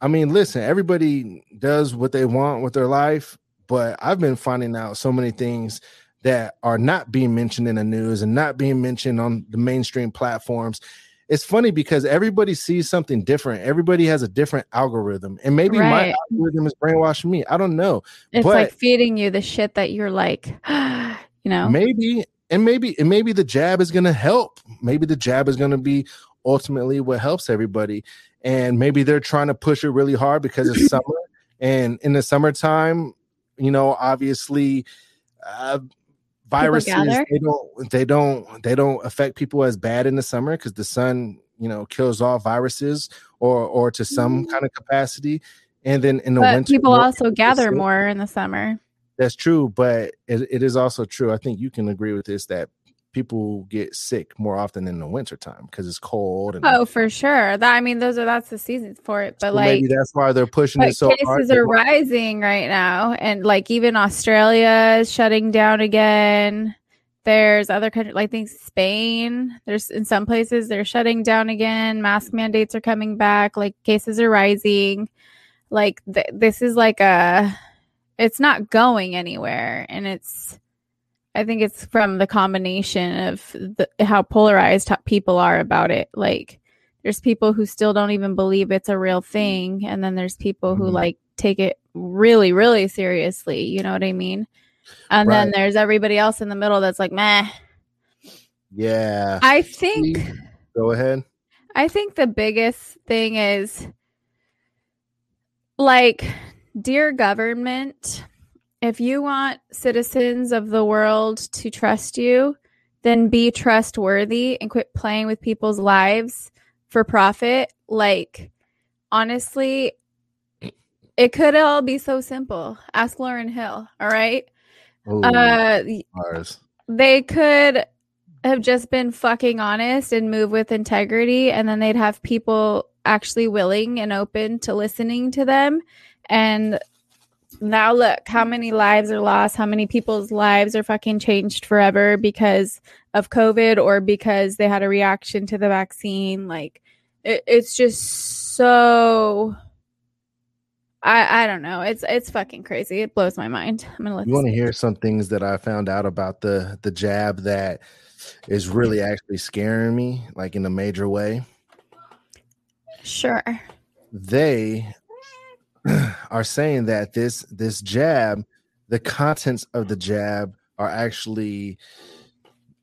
I 0.00 0.08
mean, 0.08 0.30
listen, 0.30 0.62
everybody 0.62 1.42
does 1.58 1.94
what 1.94 2.12
they 2.12 2.24
want 2.24 2.62
with 2.62 2.72
their 2.72 2.88
life, 2.88 3.38
but 3.68 3.98
I've 4.02 4.18
been 4.18 4.36
finding 4.36 4.74
out 4.74 4.96
so 4.96 5.12
many 5.12 5.30
things 5.30 5.80
that 6.22 6.54
are 6.62 6.78
not 6.78 7.10
being 7.10 7.34
mentioned 7.34 7.68
in 7.68 7.74
the 7.76 7.84
news 7.84 8.22
and 8.22 8.34
not 8.34 8.56
being 8.56 8.80
mentioned 8.80 9.20
on 9.20 9.44
the 9.50 9.58
mainstream 9.58 10.10
platforms. 10.10 10.80
It's 11.28 11.44
funny 11.44 11.70
because 11.70 12.04
everybody 12.04 12.54
sees 12.54 12.88
something 12.90 13.24
different. 13.24 13.62
Everybody 13.62 14.06
has 14.06 14.22
a 14.22 14.28
different 14.28 14.66
algorithm, 14.72 15.38
and 15.42 15.56
maybe 15.56 15.78
my 15.78 15.90
Right. 15.90 16.14
algorithm 16.30 16.66
is 16.66 16.74
brainwashing 16.74 17.30
me. 17.30 17.44
I 17.48 17.56
don't 17.56 17.74
know. 17.76 18.02
It's 18.32 18.44
But- 18.44 18.54
like 18.54 18.72
feeding 18.74 19.16
you 19.16 19.30
the 19.30 19.40
shit 19.40 19.74
that 19.74 19.92
you're 19.92 20.10
like, 20.10 20.54
you 20.68 21.50
know. 21.50 21.68
maybe 21.68 22.24
and 22.50 22.64
maybe 22.66 22.98
and 22.98 23.08
maybe 23.08 23.32
the 23.32 23.44
jab 23.44 23.80
is 23.80 23.90
going 23.90 24.04
to 24.04 24.12
help 24.12 24.60
maybe 24.82 25.06
the 25.06 25.16
jab 25.16 25.48
is 25.48 25.56
going 25.56 25.70
to 25.70 25.78
be 25.78 26.06
ultimately 26.44 27.00
what 27.00 27.18
helps 27.18 27.48
everybody 27.48 28.04
and 28.42 28.78
maybe 28.78 29.02
they're 29.02 29.20
trying 29.20 29.46
to 29.46 29.54
push 29.54 29.82
it 29.84 29.90
really 29.90 30.12
hard 30.12 30.42
because 30.42 30.68
it's 30.68 30.88
summer 30.88 31.02
and 31.60 31.98
in 32.02 32.12
the 32.12 32.20
summertime 32.22 33.14
you 33.56 33.70
know 33.70 33.94
obviously 33.98 34.84
uh 35.46 35.78
viruses 36.52 36.94
they 36.94 37.38
don't 37.42 37.90
they 37.90 38.04
don't 38.04 38.62
they 38.62 38.74
don't 38.74 39.04
affect 39.04 39.36
people 39.36 39.64
as 39.64 39.76
bad 39.76 40.06
in 40.06 40.14
the 40.14 40.22
summer 40.22 40.56
because 40.56 40.74
the 40.74 40.84
sun 40.84 41.38
you 41.58 41.68
know 41.68 41.84
kills 41.86 42.22
off 42.22 42.44
viruses 42.44 43.08
or 43.40 43.64
or 43.66 43.90
to 43.90 44.04
some 44.04 44.44
mm. 44.44 44.50
kind 44.50 44.64
of 44.64 44.72
capacity 44.72 45.42
and 45.84 46.02
then 46.02 46.20
in 46.20 46.34
the 46.34 46.40
but 46.40 46.54
winter 46.54 46.72
people 46.72 46.94
also 46.94 47.30
gather 47.30 47.72
more 47.72 48.06
in 48.06 48.18
the 48.18 48.26
summer. 48.26 48.78
that's 49.18 49.34
true, 49.34 49.68
but 49.70 50.12
it, 50.28 50.46
it 50.50 50.62
is 50.62 50.76
also 50.76 51.04
true. 51.04 51.32
I 51.32 51.38
think 51.38 51.58
you 51.58 51.70
can 51.70 51.88
agree 51.88 52.12
with 52.12 52.26
this 52.26 52.46
that 52.46 52.68
people 53.12 53.64
get 53.64 53.94
sick 53.94 54.38
more 54.38 54.56
often 54.56 54.88
in 54.88 54.98
the 54.98 55.06
wintertime 55.06 55.66
because 55.70 55.86
it's 55.86 55.98
cold. 55.98 56.56
And 56.56 56.64
oh, 56.64 56.84
for 56.84 57.08
sure. 57.08 57.56
That 57.56 57.74
I 57.74 57.80
mean, 57.80 57.98
those 57.98 58.18
are 58.18 58.24
that's 58.24 58.50
the 58.50 58.58
seasons 58.58 58.98
for 59.02 59.22
it. 59.22 59.36
But 59.40 59.50
so 59.50 59.54
like 59.54 59.66
maybe 59.66 59.86
that's 59.88 60.14
why 60.14 60.32
they're 60.32 60.46
pushing 60.46 60.82
it 60.82 60.96
so 60.96 61.10
cases 61.10 61.26
hard. 61.26 61.40
Cases 61.42 61.56
are 61.56 61.66
rising 61.66 62.40
right 62.40 62.68
now, 62.68 63.12
and 63.12 63.44
like 63.44 63.70
even 63.70 63.96
Australia 63.96 64.98
is 65.00 65.12
shutting 65.12 65.50
down 65.50 65.80
again. 65.80 66.74
There's 67.24 67.70
other 67.70 67.90
countries, 67.90 68.14
like 68.14 68.30
I 68.30 68.32
think 68.32 68.48
Spain. 68.48 69.60
There's 69.66 69.90
in 69.90 70.04
some 70.04 70.26
places 70.26 70.68
they're 70.68 70.84
shutting 70.84 71.22
down 71.22 71.50
again. 71.50 72.02
Mask 72.02 72.32
mandates 72.32 72.74
are 72.74 72.80
coming 72.80 73.16
back. 73.16 73.56
Like 73.56 73.76
cases 73.84 74.18
are 74.18 74.30
rising. 74.30 75.08
Like 75.70 76.02
th- 76.12 76.26
this 76.32 76.62
is 76.62 76.74
like 76.74 77.00
a, 77.00 77.56
it's 78.18 78.40
not 78.40 78.70
going 78.70 79.14
anywhere, 79.14 79.86
and 79.88 80.06
it's. 80.06 80.58
I 81.34 81.44
think 81.44 81.62
it's 81.62 81.86
from 81.86 82.18
the 82.18 82.26
combination 82.26 83.28
of 83.28 83.52
the, 83.52 83.88
how 84.00 84.22
polarized 84.22 84.90
people 85.06 85.38
are 85.38 85.58
about 85.58 85.90
it. 85.90 86.10
Like, 86.14 86.60
there's 87.02 87.20
people 87.20 87.52
who 87.52 87.66
still 87.66 87.92
don't 87.92 88.10
even 88.10 88.34
believe 88.34 88.70
it's 88.70 88.88
a 88.88 88.98
real 88.98 89.22
thing, 89.22 89.86
and 89.86 90.04
then 90.04 90.14
there's 90.14 90.36
people 90.36 90.76
who 90.76 90.84
mm-hmm. 90.84 90.94
like 90.94 91.18
take 91.36 91.58
it 91.58 91.78
really, 91.94 92.52
really 92.52 92.86
seriously. 92.88 93.64
You 93.64 93.82
know 93.82 93.92
what 93.92 94.04
I 94.04 94.12
mean? 94.12 94.46
And 95.10 95.28
right. 95.28 95.44
then 95.44 95.52
there's 95.54 95.76
everybody 95.76 96.18
else 96.18 96.40
in 96.40 96.48
the 96.48 96.54
middle 96.54 96.80
that's 96.80 96.98
like, 96.98 97.12
meh. 97.12 97.48
Yeah. 98.74 99.38
I 99.42 99.62
think. 99.62 100.18
Go 100.76 100.92
ahead. 100.92 101.24
I 101.74 101.88
think 101.88 102.14
the 102.14 102.26
biggest 102.26 102.98
thing 103.06 103.36
is 103.36 103.88
like, 105.78 106.24
dear 106.80 107.12
government, 107.12 108.24
if 108.82 109.00
you 109.00 109.22
want 109.22 109.60
citizens 109.70 110.50
of 110.50 110.68
the 110.68 110.84
world 110.84 111.38
to 111.52 111.70
trust 111.70 112.18
you, 112.18 112.56
then 113.02 113.28
be 113.28 113.52
trustworthy 113.52 114.60
and 114.60 114.68
quit 114.68 114.92
playing 114.92 115.28
with 115.28 115.40
people's 115.40 115.78
lives 115.78 116.50
for 116.88 117.04
profit. 117.04 117.72
Like, 117.88 118.50
honestly, 119.12 119.92
it 121.16 121.32
could 121.32 121.54
all 121.54 121.80
be 121.80 121.98
so 121.98 122.20
simple. 122.20 122.76
Ask 122.92 123.18
Lauryn 123.18 123.48
Hill. 123.48 123.86
All 124.00 124.08
right. 124.08 124.46
Ooh, 125.08 125.22
uh, 125.22 125.82
ours. 126.16 126.58
They 126.88 127.22
could 127.22 127.86
have 128.44 128.60
just 128.60 128.90
been 128.90 129.12
fucking 129.12 129.60
honest 129.60 130.12
and 130.12 130.28
move 130.30 130.50
with 130.50 130.72
integrity, 130.72 131.52
and 131.52 131.68
then 131.68 131.78
they'd 131.78 131.96
have 131.96 132.22
people 132.22 132.88
actually 133.04 133.46
willing 133.46 134.00
and 134.00 134.12
open 134.12 134.58
to 134.60 134.74
listening 134.74 135.30
to 135.32 135.44
them. 135.44 135.80
And 136.28 136.80
now 137.60 137.92
look 137.92 138.20
how 138.26 138.44
many 138.44 138.72
lives 138.72 139.10
are 139.10 139.20
lost, 139.20 139.56
how 139.56 139.66
many 139.66 139.86
people's 139.86 140.30
lives 140.30 140.74
are 140.74 140.82
fucking 140.82 141.18
changed 141.18 141.66
forever 141.66 142.16
because 142.16 142.80
of 143.14 143.30
COVID 143.30 143.82
or 143.82 144.00
because 144.00 144.56
they 144.56 144.68
had 144.68 144.82
a 144.82 144.88
reaction 144.88 145.46
to 145.46 145.58
the 145.58 145.68
vaccine. 145.68 146.48
Like 146.48 146.82
it, 147.24 147.42
it's 147.46 147.76
just 147.76 148.56
so 148.56 149.56
I, 151.02 151.44
I 151.44 151.46
don't 151.46 151.62
know. 151.62 151.80
It's 151.80 152.04
it's 152.08 152.30
fucking 152.30 152.62
crazy. 152.62 153.00
It 153.00 153.14
blows 153.14 153.36
my 153.36 153.48
mind. 153.48 153.86
I'm 153.98 154.04
gonna 154.04 154.16
let 154.16 154.26
you 154.26 154.34
want 154.34 154.46
to 154.46 154.52
hear 154.52 154.72
some 154.72 154.94
things 154.94 155.28
that 155.30 155.42
I 155.42 155.56
found 155.56 155.88
out 155.88 156.06
about 156.06 156.40
the 156.40 156.78
the 156.82 156.90
jab 156.90 157.40
that 157.40 157.80
is 158.46 158.68
really 158.68 159.00
actually 159.00 159.38
scaring 159.38 159.96
me, 159.96 160.22
like 160.36 160.54
in 160.54 160.64
a 160.64 160.70
major 160.70 161.08
way. 161.08 161.42
Sure. 163.02 163.42
They 164.12 164.94
are 166.30 166.44
saying 166.44 166.86
that 166.86 167.12
this 167.12 167.42
this 167.50 167.80
jab, 167.80 168.44
the 168.88 168.98
contents 168.98 169.66
of 169.74 169.88
the 169.88 169.96
jab 169.96 170.54
are 170.78 170.88
actually 170.88 171.78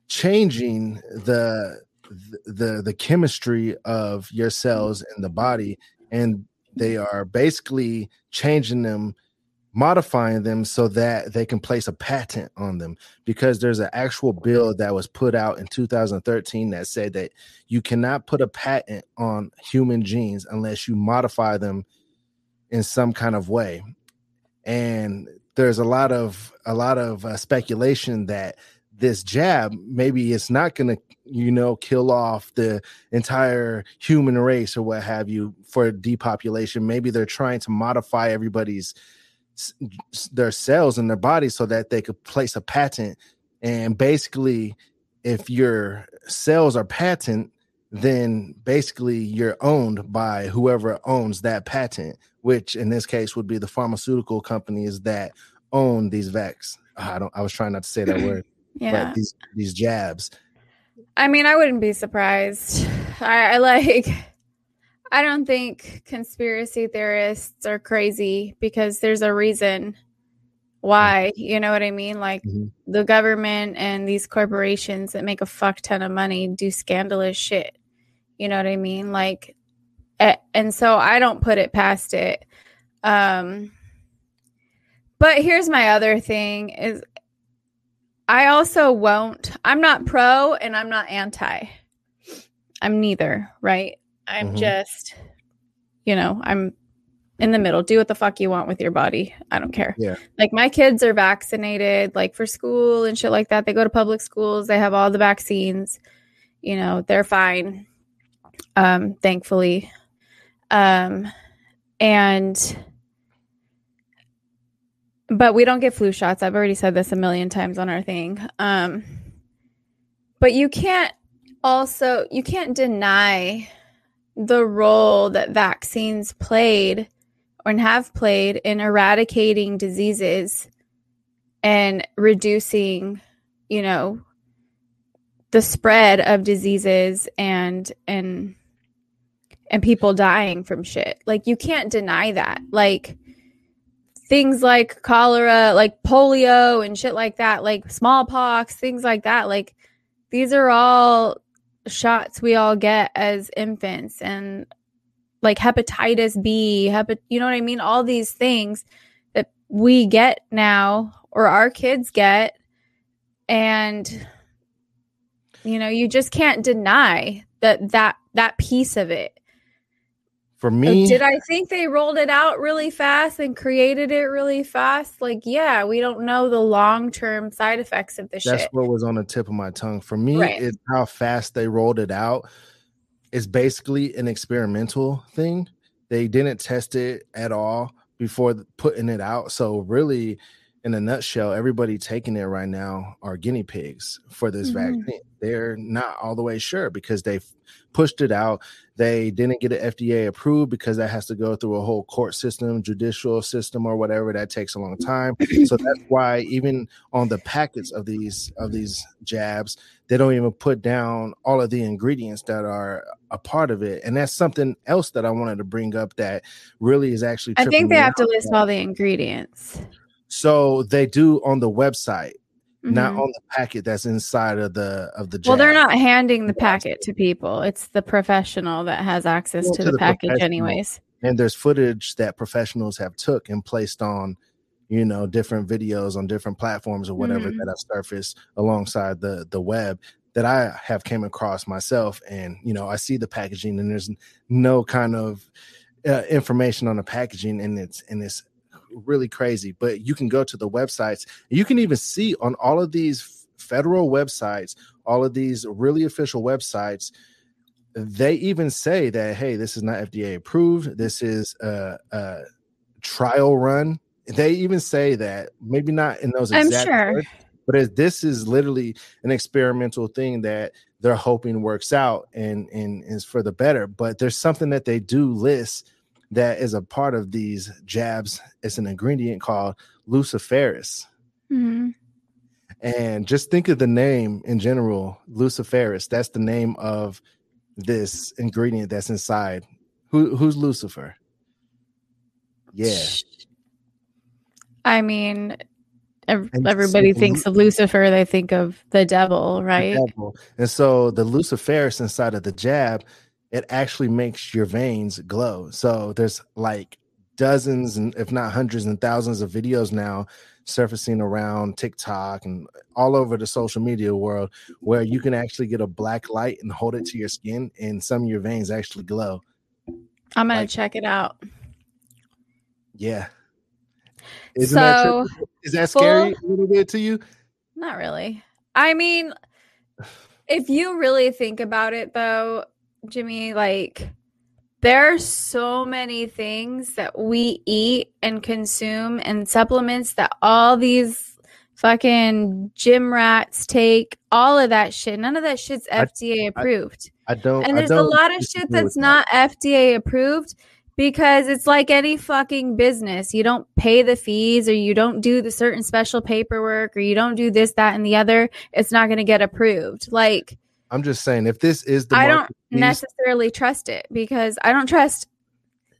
changing 0.08 0.94
the 1.12 1.80
the 2.44 2.82
the 2.84 2.94
chemistry 2.94 3.76
of 3.84 4.30
your 4.32 4.50
cells 4.50 5.04
in 5.16 5.22
the 5.22 5.28
body 5.28 5.78
and 6.10 6.44
they 6.76 6.96
are 6.96 7.24
basically 7.24 8.10
changing 8.30 8.82
them 8.82 9.14
modifying 9.72 10.42
them 10.42 10.64
so 10.64 10.88
that 10.88 11.32
they 11.32 11.46
can 11.46 11.60
place 11.60 11.86
a 11.86 11.92
patent 11.92 12.50
on 12.56 12.78
them. 12.78 12.96
Because 13.24 13.60
there's 13.60 13.78
an 13.78 13.90
actual 13.92 14.32
bill 14.32 14.74
that 14.76 14.94
was 14.94 15.06
put 15.06 15.34
out 15.34 15.58
in 15.58 15.66
2013 15.68 16.70
that 16.70 16.86
said 16.86 17.12
that 17.12 17.32
you 17.68 17.80
cannot 17.80 18.26
put 18.26 18.40
a 18.40 18.48
patent 18.48 19.04
on 19.16 19.50
human 19.70 20.02
genes 20.02 20.46
unless 20.50 20.88
you 20.88 20.96
modify 20.96 21.56
them 21.56 21.84
in 22.70 22.82
some 22.82 23.12
kind 23.12 23.34
of 23.34 23.48
way. 23.48 23.82
And 24.64 25.28
there's 25.56 25.78
a 25.78 25.84
lot 25.84 26.12
of 26.12 26.52
a 26.64 26.74
lot 26.74 26.98
of 26.98 27.24
uh, 27.24 27.36
speculation 27.36 28.26
that 28.26 28.56
this 28.92 29.22
jab 29.22 29.72
maybe 29.72 30.32
it's 30.32 30.50
not 30.50 30.74
going 30.74 30.88
to 30.88 31.02
you 31.24 31.50
know 31.50 31.74
kill 31.74 32.10
off 32.10 32.52
the 32.54 32.82
entire 33.12 33.82
human 33.98 34.36
race 34.36 34.76
or 34.76 34.82
what 34.82 35.02
have 35.02 35.28
you 35.28 35.54
for 35.66 35.90
depopulation. 35.90 36.86
Maybe 36.86 37.10
they're 37.10 37.26
trying 37.26 37.60
to 37.60 37.70
modify 37.70 38.30
everybody's 38.30 38.94
their 40.32 40.50
cells 40.50 40.98
in 40.98 41.08
their 41.08 41.16
body 41.16 41.48
so 41.48 41.66
that 41.66 41.90
they 41.90 42.00
could 42.00 42.22
place 42.24 42.56
a 42.56 42.60
patent. 42.60 43.18
And 43.62 43.96
basically 43.98 44.76
if 45.22 45.50
your 45.50 46.06
cells 46.26 46.76
are 46.76 46.84
patent 46.84 47.52
then 47.92 48.54
basically 48.64 49.18
you're 49.18 49.56
owned 49.60 50.12
by 50.12 50.46
whoever 50.46 51.00
owns 51.04 51.42
that 51.42 51.66
patent 51.66 52.16
which 52.42 52.76
in 52.76 52.88
this 52.88 53.06
case 53.06 53.36
would 53.36 53.46
be 53.46 53.58
the 53.58 53.66
pharmaceutical 53.68 54.40
companies 54.40 55.00
that 55.00 55.32
own 55.72 56.10
these 56.10 56.30
vacs 56.30 56.78
i 56.96 57.18
don't 57.18 57.32
i 57.34 57.42
was 57.42 57.52
trying 57.52 57.72
not 57.72 57.82
to 57.82 57.88
say 57.88 58.04
that 58.04 58.20
word 58.20 58.44
yeah. 58.74 59.12
These 59.14 59.34
these 59.54 59.74
jabs. 59.74 60.30
I 61.16 61.28
mean, 61.28 61.46
I 61.46 61.56
wouldn't 61.56 61.80
be 61.80 61.92
surprised. 61.92 62.86
I, 63.20 63.54
I 63.54 63.56
like 63.58 64.08
I 65.12 65.22
don't 65.22 65.44
think 65.44 66.02
conspiracy 66.06 66.86
theorists 66.86 67.66
are 67.66 67.78
crazy 67.78 68.56
because 68.60 69.00
there's 69.00 69.22
a 69.22 69.34
reason 69.34 69.96
why. 70.80 71.32
You 71.36 71.60
know 71.60 71.72
what 71.72 71.82
I 71.82 71.90
mean? 71.90 72.20
Like 72.20 72.42
mm-hmm. 72.42 72.68
the 72.86 73.04
government 73.04 73.76
and 73.76 74.08
these 74.08 74.26
corporations 74.26 75.12
that 75.12 75.24
make 75.24 75.40
a 75.40 75.46
fuck 75.46 75.80
ton 75.80 76.02
of 76.02 76.12
money 76.12 76.48
do 76.48 76.70
scandalous 76.70 77.36
shit. 77.36 77.76
You 78.38 78.48
know 78.48 78.56
what 78.56 78.66
I 78.66 78.76
mean? 78.76 79.12
Like, 79.12 79.54
and 80.54 80.74
so 80.74 80.96
I 80.96 81.18
don't 81.18 81.40
put 81.40 81.58
it 81.58 81.72
past 81.72 82.14
it. 82.14 82.44
Um, 83.02 83.72
but 85.18 85.38
here's 85.38 85.68
my 85.68 85.90
other 85.90 86.20
thing 86.20 86.70
is 86.70 87.02
I 88.28 88.46
also 88.46 88.92
won't. 88.92 89.56
I'm 89.64 89.80
not 89.80 90.06
pro 90.06 90.54
and 90.54 90.76
I'm 90.76 90.88
not 90.88 91.08
anti. 91.08 91.64
I'm 92.82 93.00
neither, 93.00 93.50
right? 93.60 93.98
I'm 94.26 94.48
mm-hmm. 94.48 94.56
just, 94.56 95.14
you 96.04 96.16
know, 96.16 96.40
I'm 96.42 96.74
in 97.38 97.50
the 97.50 97.58
middle. 97.58 97.82
Do 97.82 97.98
what 97.98 98.08
the 98.08 98.14
fuck 98.14 98.38
you 98.40 98.48
want 98.48 98.68
with 98.68 98.80
your 98.80 98.90
body. 98.90 99.34
I 99.50 99.58
don't 99.58 99.72
care. 99.72 99.94
Yeah. 99.98 100.16
Like 100.38 100.52
my 100.52 100.68
kids 100.68 101.02
are 101.02 101.12
vaccinated, 101.12 102.14
like 102.14 102.34
for 102.34 102.46
school 102.46 103.04
and 103.04 103.18
shit 103.18 103.30
like 103.30 103.48
that. 103.48 103.66
They 103.66 103.72
go 103.72 103.84
to 103.84 103.90
public 103.90 104.20
schools. 104.20 104.66
They 104.66 104.78
have 104.78 104.94
all 104.94 105.10
the 105.10 105.18
vaccines. 105.18 105.98
You 106.60 106.76
know, 106.76 107.02
they're 107.02 107.24
fine. 107.24 107.86
Um, 108.76 109.14
thankfully. 109.14 109.90
Um, 110.70 111.30
and 111.98 112.76
but 115.28 115.54
we 115.54 115.64
don't 115.64 115.80
get 115.80 115.94
flu 115.94 116.12
shots. 116.12 116.42
I've 116.42 116.56
already 116.56 116.74
said 116.74 116.94
this 116.94 117.12
a 117.12 117.16
million 117.16 117.48
times 117.48 117.78
on 117.78 117.88
our 117.88 118.02
thing. 118.02 118.40
Um, 118.58 119.04
but 120.40 120.52
you 120.52 120.68
can't 120.68 121.12
also 121.62 122.26
you 122.30 122.42
can't 122.42 122.74
deny 122.74 123.68
the 124.36 124.64
role 124.64 125.30
that 125.30 125.50
vaccines 125.50 126.32
played 126.32 127.08
or 127.64 127.76
have 127.76 128.14
played 128.14 128.56
in 128.64 128.80
eradicating 128.80 129.76
diseases 129.76 130.68
and 131.62 132.06
reducing, 132.16 133.20
you 133.68 133.82
know, 133.82 134.20
the 135.50 135.60
spread 135.62 136.20
of 136.20 136.44
diseases 136.44 137.28
and 137.36 137.92
and 138.06 138.54
and 139.70 139.82
people 139.82 140.12
dying 140.12 140.64
from 140.64 140.82
shit. 140.82 141.22
Like 141.26 141.46
you 141.46 141.56
can't 141.56 141.90
deny 141.90 142.32
that. 142.32 142.60
Like 142.70 143.16
things 144.28 144.62
like 144.62 145.00
cholera, 145.02 145.72
like 145.74 146.02
polio 146.02 146.84
and 146.84 146.98
shit 146.98 147.14
like 147.14 147.36
that, 147.36 147.62
like 147.62 147.90
smallpox, 147.90 148.74
things 148.74 149.04
like 149.04 149.22
that. 149.22 149.48
Like 149.48 149.74
these 150.30 150.52
are 150.52 150.68
all 150.68 151.38
shots 151.86 152.42
we 152.42 152.56
all 152.56 152.76
get 152.76 153.12
as 153.14 153.50
infants 153.56 154.20
and 154.20 154.66
like 155.40 155.58
hepatitis 155.58 156.40
B, 156.40 156.92
you 157.28 157.40
know 157.40 157.46
what 157.46 157.54
I 157.54 157.60
mean? 157.60 157.80
All 157.80 158.04
these 158.04 158.32
things 158.32 158.84
that 159.34 159.50
we 159.68 160.06
get 160.06 160.40
now 160.50 161.14
or 161.30 161.46
our 161.46 161.70
kids 161.70 162.10
get 162.10 162.56
and 163.48 164.26
you 165.62 165.78
know, 165.78 165.88
you 165.88 166.08
just 166.08 166.30
can't 166.30 166.64
deny 166.64 167.44
that 167.60 167.90
that 167.92 168.16
that 168.34 168.58
piece 168.58 168.96
of 168.96 169.10
it 169.10 169.39
For 170.60 170.70
me, 170.70 171.06
did 171.06 171.22
I 171.22 171.38
think 171.48 171.70
they 171.70 171.86
rolled 171.86 172.18
it 172.18 172.28
out 172.28 172.60
really 172.60 172.90
fast 172.90 173.38
and 173.38 173.56
created 173.56 174.12
it 174.12 174.24
really 174.24 174.62
fast? 174.62 175.22
Like, 175.22 175.40
yeah, 175.44 175.84
we 175.84 176.00
don't 176.00 176.26
know 176.26 176.50
the 176.50 176.60
long 176.60 177.10
term 177.10 177.50
side 177.50 177.80
effects 177.80 178.18
of 178.18 178.28
the 178.30 178.42
that's 178.44 178.62
shit. 178.64 178.68
what 178.72 178.86
was 178.86 179.02
on 179.02 179.14
the 179.14 179.24
tip 179.24 179.48
of 179.48 179.54
my 179.54 179.70
tongue. 179.70 180.02
For 180.02 180.18
me, 180.18 180.36
Right. 180.36 180.62
it's 180.62 180.76
how 180.86 181.06
fast 181.06 181.54
they 181.54 181.66
rolled 181.66 181.98
it 181.98 182.10
out. 182.10 182.46
It's 183.32 183.46
basically 183.46 184.14
an 184.16 184.28
experimental 184.28 185.24
thing. 185.32 185.66
They 186.10 186.28
didn't 186.28 186.60
test 186.60 186.94
it 186.94 187.22
at 187.32 187.52
all 187.52 187.92
before 188.18 188.54
putting 188.76 189.08
it 189.08 189.22
out. 189.22 189.52
So 189.52 189.78
really, 189.78 190.36
in 190.84 190.92
a 190.94 191.00
nutshell, 191.00 191.52
everybody 191.52 191.96
taking 191.96 192.36
it 192.36 192.44
right 192.44 192.68
now 192.68 193.14
are 193.22 193.36
guinea 193.36 193.62
pigs 193.62 194.18
for 194.30 194.50
this 194.50 194.70
Mhm. 194.70 194.74
vaccine. 194.74 195.20
They're 195.40 195.76
not 195.76 196.16
all 196.20 196.34
the 196.34 196.42
way 196.42 196.58
sure 196.58 196.90
because 196.90 197.22
they've 197.22 197.44
pushed 197.92 198.20
it 198.20 198.32
out. 198.32 198.62
They 199.00 199.30
didn't 199.30 199.62
get 199.62 199.72
it 199.72 199.96
FDA 199.96 200.26
approved 200.26 200.70
because 200.70 200.98
that 200.98 201.08
has 201.08 201.24
to 201.28 201.34
go 201.34 201.56
through 201.56 201.76
a 201.76 201.80
whole 201.80 202.04
court 202.04 202.34
system, 202.34 202.82
judicial 202.82 203.40
system, 203.40 203.86
or 203.86 203.96
whatever. 203.96 204.30
That 204.30 204.50
takes 204.50 204.74
a 204.74 204.78
long 204.78 204.98
time. 204.98 205.38
so 205.64 205.78
that's 205.78 206.00
why 206.08 206.40
even 206.40 206.86
on 207.14 207.28
the 207.28 207.38
packets 207.38 207.92
of 207.92 208.04
these 208.04 208.52
of 208.58 208.72
these 208.72 209.02
jabs, 209.22 209.78
they 210.08 210.18
don't 210.18 210.34
even 210.34 210.52
put 210.52 210.82
down 210.82 211.32
all 211.46 211.62
of 211.62 211.70
the 211.70 211.82
ingredients 211.82 212.42
that 212.42 212.66
are 212.66 213.06
a 213.30 213.38
part 213.38 213.70
of 213.70 213.82
it. 213.82 214.02
And 214.04 214.14
that's 214.14 214.34
something 214.34 214.76
else 214.84 215.08
that 215.12 215.24
I 215.24 215.30
wanted 215.30 215.56
to 215.56 215.64
bring 215.64 215.96
up 215.96 216.14
that 216.16 216.42
really 216.78 217.14
is 217.14 217.22
actually. 217.22 217.54
I 217.56 217.64
think 217.64 217.88
they 217.88 217.96
have 217.96 218.14
to 218.16 218.26
list 218.26 218.50
all 218.52 218.66
the 218.66 218.76
ingredients. 218.76 219.80
So 220.28 220.82
they 220.82 221.06
do 221.06 221.40
on 221.42 221.60
the 221.60 221.70
website, 221.70 222.34
not 222.82 223.12
Mhm. 223.14 223.18
on 223.20 223.26
the 223.32 223.40
packet 223.50 223.84
that's 223.84 224.06
inside 224.06 224.58
of 224.58 224.74
the 224.74 225.10
of 225.16 225.30
the. 225.30 225.40
Well, 225.46 225.56
they're 225.56 225.74
not 225.74 225.92
handing 225.92 226.46
the 226.46 226.54
packet 226.54 227.00
to 227.02 227.12
people. 227.12 227.62
It's 227.62 227.88
the 227.88 228.02
professional 228.02 228.84
that 228.84 229.04
has 229.04 229.26
access 229.26 229.64
Well, 229.64 229.74
to 229.74 229.82
to 229.82 229.84
the 229.86 229.92
the 229.92 229.98
package, 229.98 230.40
anyways. 230.40 231.00
and 231.22 231.38
there's 231.38 231.54
footage 231.54 232.14
that 232.16 232.36
professionals 232.38 232.96
have 232.98 233.14
took 233.16 233.48
and 233.50 233.64
placed 233.64 234.00
on 234.02 234.36
you 234.88 235.04
know 235.04 235.26
different 235.26 235.68
videos 235.68 236.16
on 236.16 236.26
different 236.26 236.58
platforms 236.58 237.08
or 237.08 237.14
whatever 237.14 237.50
Mhm. 237.50 237.56
that 237.58 237.68
have 237.68 237.76
surfaced 237.94 238.38
alongside 238.56 239.20
the 239.20 239.46
the 239.50 239.60
web 239.60 240.00
that 240.34 240.44
i 240.44 240.72
have 240.82 241.04
came 241.04 241.22
across 241.22 241.68
myself 241.68 242.20
and 242.28 242.56
you 242.64 242.72
know 242.74 242.88
i 242.88 242.96
see 242.96 243.16
the 243.16 243.28
packaging 243.28 243.78
and 243.78 243.88
there's 243.88 244.10
no 244.48 244.82
kind 244.82 245.14
of 245.14 245.48
uh, 246.08 246.22
information 246.28 246.88
on 246.88 246.96
the 246.96 247.04
packaging 247.04 247.60
and 247.60 247.78
it's 247.78 248.02
and 248.08 248.20
it's 248.22 248.42
really 248.92 249.28
crazy 249.28 249.72
but 249.78 250.00
you 250.00 250.14
can 250.14 250.28
go 250.28 250.44
to 250.44 250.56
the 250.56 250.68
websites. 250.68 251.26
You 251.48 251.64
can 251.64 251.78
even 251.78 251.96
see 251.96 252.34
on 252.40 252.54
all 252.56 252.80
of 252.80 252.92
these 252.92 253.46
federal 253.58 254.10
websites 254.10 254.74
all 255.04 255.24
of 255.24 255.34
these 255.34 255.66
really 255.68 256.04
official 256.04 256.42
websites 256.42 257.12
they 257.94 258.34
even 258.34 258.70
say 258.70 259.10
that 259.10 259.36
hey 259.36 259.56
this 259.56 259.76
is 259.76 259.82
not 259.82 259.98
fda 260.10 260.36
approved. 260.36 260.96
This 260.96 261.22
is 261.22 261.54
a, 261.60 261.98
a 262.12 262.38
trial 263.00 263.56
run. 263.58 263.98
They 264.26 264.52
even 264.52 264.80
say 264.80 265.16
that 265.16 265.50
maybe 265.60 265.92
not 265.92 266.20
in 266.20 266.30
those 266.30 266.52
I'm 266.52 266.66
exact 266.66 266.86
sure. 266.86 267.12
words, 267.14 267.26
but 267.66 267.96
this 267.96 268.22
is 268.22 268.46
literally 268.46 268.94
an 269.24 269.30
experimental 269.30 270.06
thing 270.06 270.42
that 270.42 270.72
they're 271.00 271.14
hoping 271.14 271.62
works 271.62 271.92
out 271.92 272.28
and 272.32 272.68
and 272.68 273.02
is 273.04 273.24
for 273.24 273.42
the 273.42 273.52
better. 273.52 273.86
But 273.86 274.18
there's 274.18 274.36
something 274.36 274.70
that 274.70 274.84
they 274.84 275.00
do 275.00 275.32
list 275.32 275.90
that 276.30 276.58
is 276.60 276.74
a 276.74 276.82
part 276.82 277.14
of 277.14 277.32
these 277.32 277.70
jabs 277.84 278.40
it's 278.62 278.78
an 278.78 278.86
ingredient 278.86 279.40
called 279.40 279.74
luciferase 280.08 281.04
Mhm. 281.50 281.94
and 282.80 283.26
just 283.26 283.50
think 283.50 283.68
of 283.68 283.78
the 283.78 283.86
name 283.86 284.40
in 284.44 284.58
general, 284.60 285.18
luciferase. 285.28 286.08
That's 286.08 286.28
the 286.30 286.38
name 286.38 286.76
of 286.78 287.20
this 287.76 288.32
ingredient 288.38 288.90
that's 288.90 289.10
inside. 289.10 289.64
Who 290.08 290.36
who's 290.36 290.56
Lucifer? 290.56 291.14
Yeah. 292.72 293.04
I 294.84 295.02
mean, 295.02 295.56
ev- 296.28 296.48
everybody 296.66 297.12
thinks 297.12 297.44
of 297.46 297.56
Lucifer, 297.56 298.08
they 298.10 298.24
think 298.24 298.52
of 298.52 298.82
the 298.90 299.04
devil, 299.04 299.56
the 299.56 299.64
right? 299.64 299.94
devil. 300.06 300.36
And 300.56 300.70
so 300.70 301.10
the 301.10 301.24
luciferase 301.24 302.00
inside 302.00 302.34
of 302.34 302.44
the 302.44 302.52
jab, 302.52 303.04
it 303.52 303.64
actually 303.70 304.08
makes 304.08 304.54
your 304.54 304.64
veins 304.64 305.18
glow. 305.20 305.70
So 305.70 306.12
there's 306.12 306.42
like 306.54 306.98
dozens 307.36 307.96
and 307.96 308.14
if 308.16 308.30
not 308.30 308.52
hundreds 308.52 308.84
and 308.84 309.00
thousands 309.00 309.40
of 309.40 309.50
videos 309.50 309.92
now 309.92 310.26
surfacing 310.64 311.20
around 311.20 311.76
TikTok 311.78 312.44
and 312.44 312.66
all 312.94 313.16
over 313.16 313.36
the 313.36 313.46
social 313.46 313.82
media 313.82 314.14
world 314.14 314.50
where 314.80 315.02
you 315.02 315.20
can 315.20 315.34
actually 315.34 315.66
get 315.66 315.80
a 315.80 315.86
black 315.86 316.28
light 316.28 316.58
and 316.62 316.70
hold 316.70 316.94
it 316.94 317.06
to 317.06 317.18
your 317.18 317.28
skin 317.28 317.70
and 317.80 318.02
some 318.02 318.22
of 318.24 318.28
your 318.28 318.40
veins 318.40 318.70
actually 318.70 319.04
glow. 319.04 319.40
I'm 320.36 320.46
going 320.46 320.60
like- 320.60 320.68
to 320.68 320.74
check 320.74 320.94
it 320.94 321.04
out. 321.04 321.42
Yeah. 322.94 323.28
Isn't 324.54 324.74
that 324.76 325.02
so, 325.02 325.26
true? 325.26 325.46
Is 325.62 325.72
that 325.72 325.88
scary 325.90 326.32
a 326.32 326.46
little 326.46 326.66
bit 326.66 326.88
to 326.90 326.98
you? 326.98 327.18
not 327.74 327.96
really. 327.96 328.44
I 328.74 328.92
mean, 328.94 329.32
if 330.46 330.68
you 330.68 330.98
really 330.98 331.32
think 331.32 331.60
about 331.60 331.94
it, 331.94 332.12
though, 332.12 332.64
Jimmy, 333.08 333.54
like, 333.54 334.10
there 334.82 335.14
are 335.14 335.18
so 335.18 335.84
many 335.84 336.26
things 336.26 336.94
that 336.94 337.18
we 337.18 337.62
eat 337.66 338.08
and 338.22 338.42
consume 338.42 339.20
and 339.22 339.48
supplements 339.48 340.14
that 340.14 340.32
all 340.42 340.76
these 340.76 341.38
fucking 341.74 342.70
gym 342.74 343.12
rats 343.12 343.66
take, 343.66 344.18
all 344.30 344.58
of 344.58 344.70
that 344.70 344.92
shit. 344.92 345.18
None 345.18 345.36
of 345.36 345.42
that 345.42 345.58
shit's 345.58 345.88
I- 345.90 346.04
FDA 346.04 346.48
approved. 346.48 347.10
I 347.26 347.34
don't 347.34 347.64
and 347.64 347.78
there's 347.78 347.90
a 347.90 347.96
don't 347.96 348.10
lot 348.10 348.34
of 348.34 348.42
shit 348.42 348.68
that's 348.70 348.94
that. 348.94 349.00
not 349.00 349.26
FDA 349.28 349.94
approved 349.94 350.56
because 350.96 351.46
it's 351.46 351.66
like 351.66 351.88
any 351.90 352.16
fucking 352.16 352.76
business. 352.76 353.32
You 353.32 353.42
don't 353.42 353.66
pay 353.76 354.02
the 354.02 354.16
fees 354.16 354.68
or 354.68 354.74
you 354.74 354.94
don't 354.94 355.20
do 355.20 355.40
the 355.40 355.50
certain 355.50 355.82
special 355.82 356.20
paperwork 356.20 356.96
or 356.96 357.00
you 357.00 357.14
don't 357.14 357.36
do 357.36 357.50
this, 357.50 357.72
that, 357.74 357.94
and 357.94 358.04
the 358.04 358.16
other. 358.16 358.50
It's 358.72 358.92
not 358.92 359.06
going 359.08 359.18
to 359.18 359.24
get 359.24 359.40
approved. 359.42 360.10
Like, 360.12 360.58
I'm 360.90 361.02
just 361.02 361.22
saying 361.22 361.46
if 361.46 361.60
this 361.60 361.82
is 361.84 362.06
the 362.06 362.16
I 362.16 362.26
don't 362.26 362.50
necessarily 362.70 363.50
trust 363.50 363.88
it 363.88 364.06
because 364.12 364.58
I 364.62 364.72
don't 364.72 364.88
trust 364.88 365.28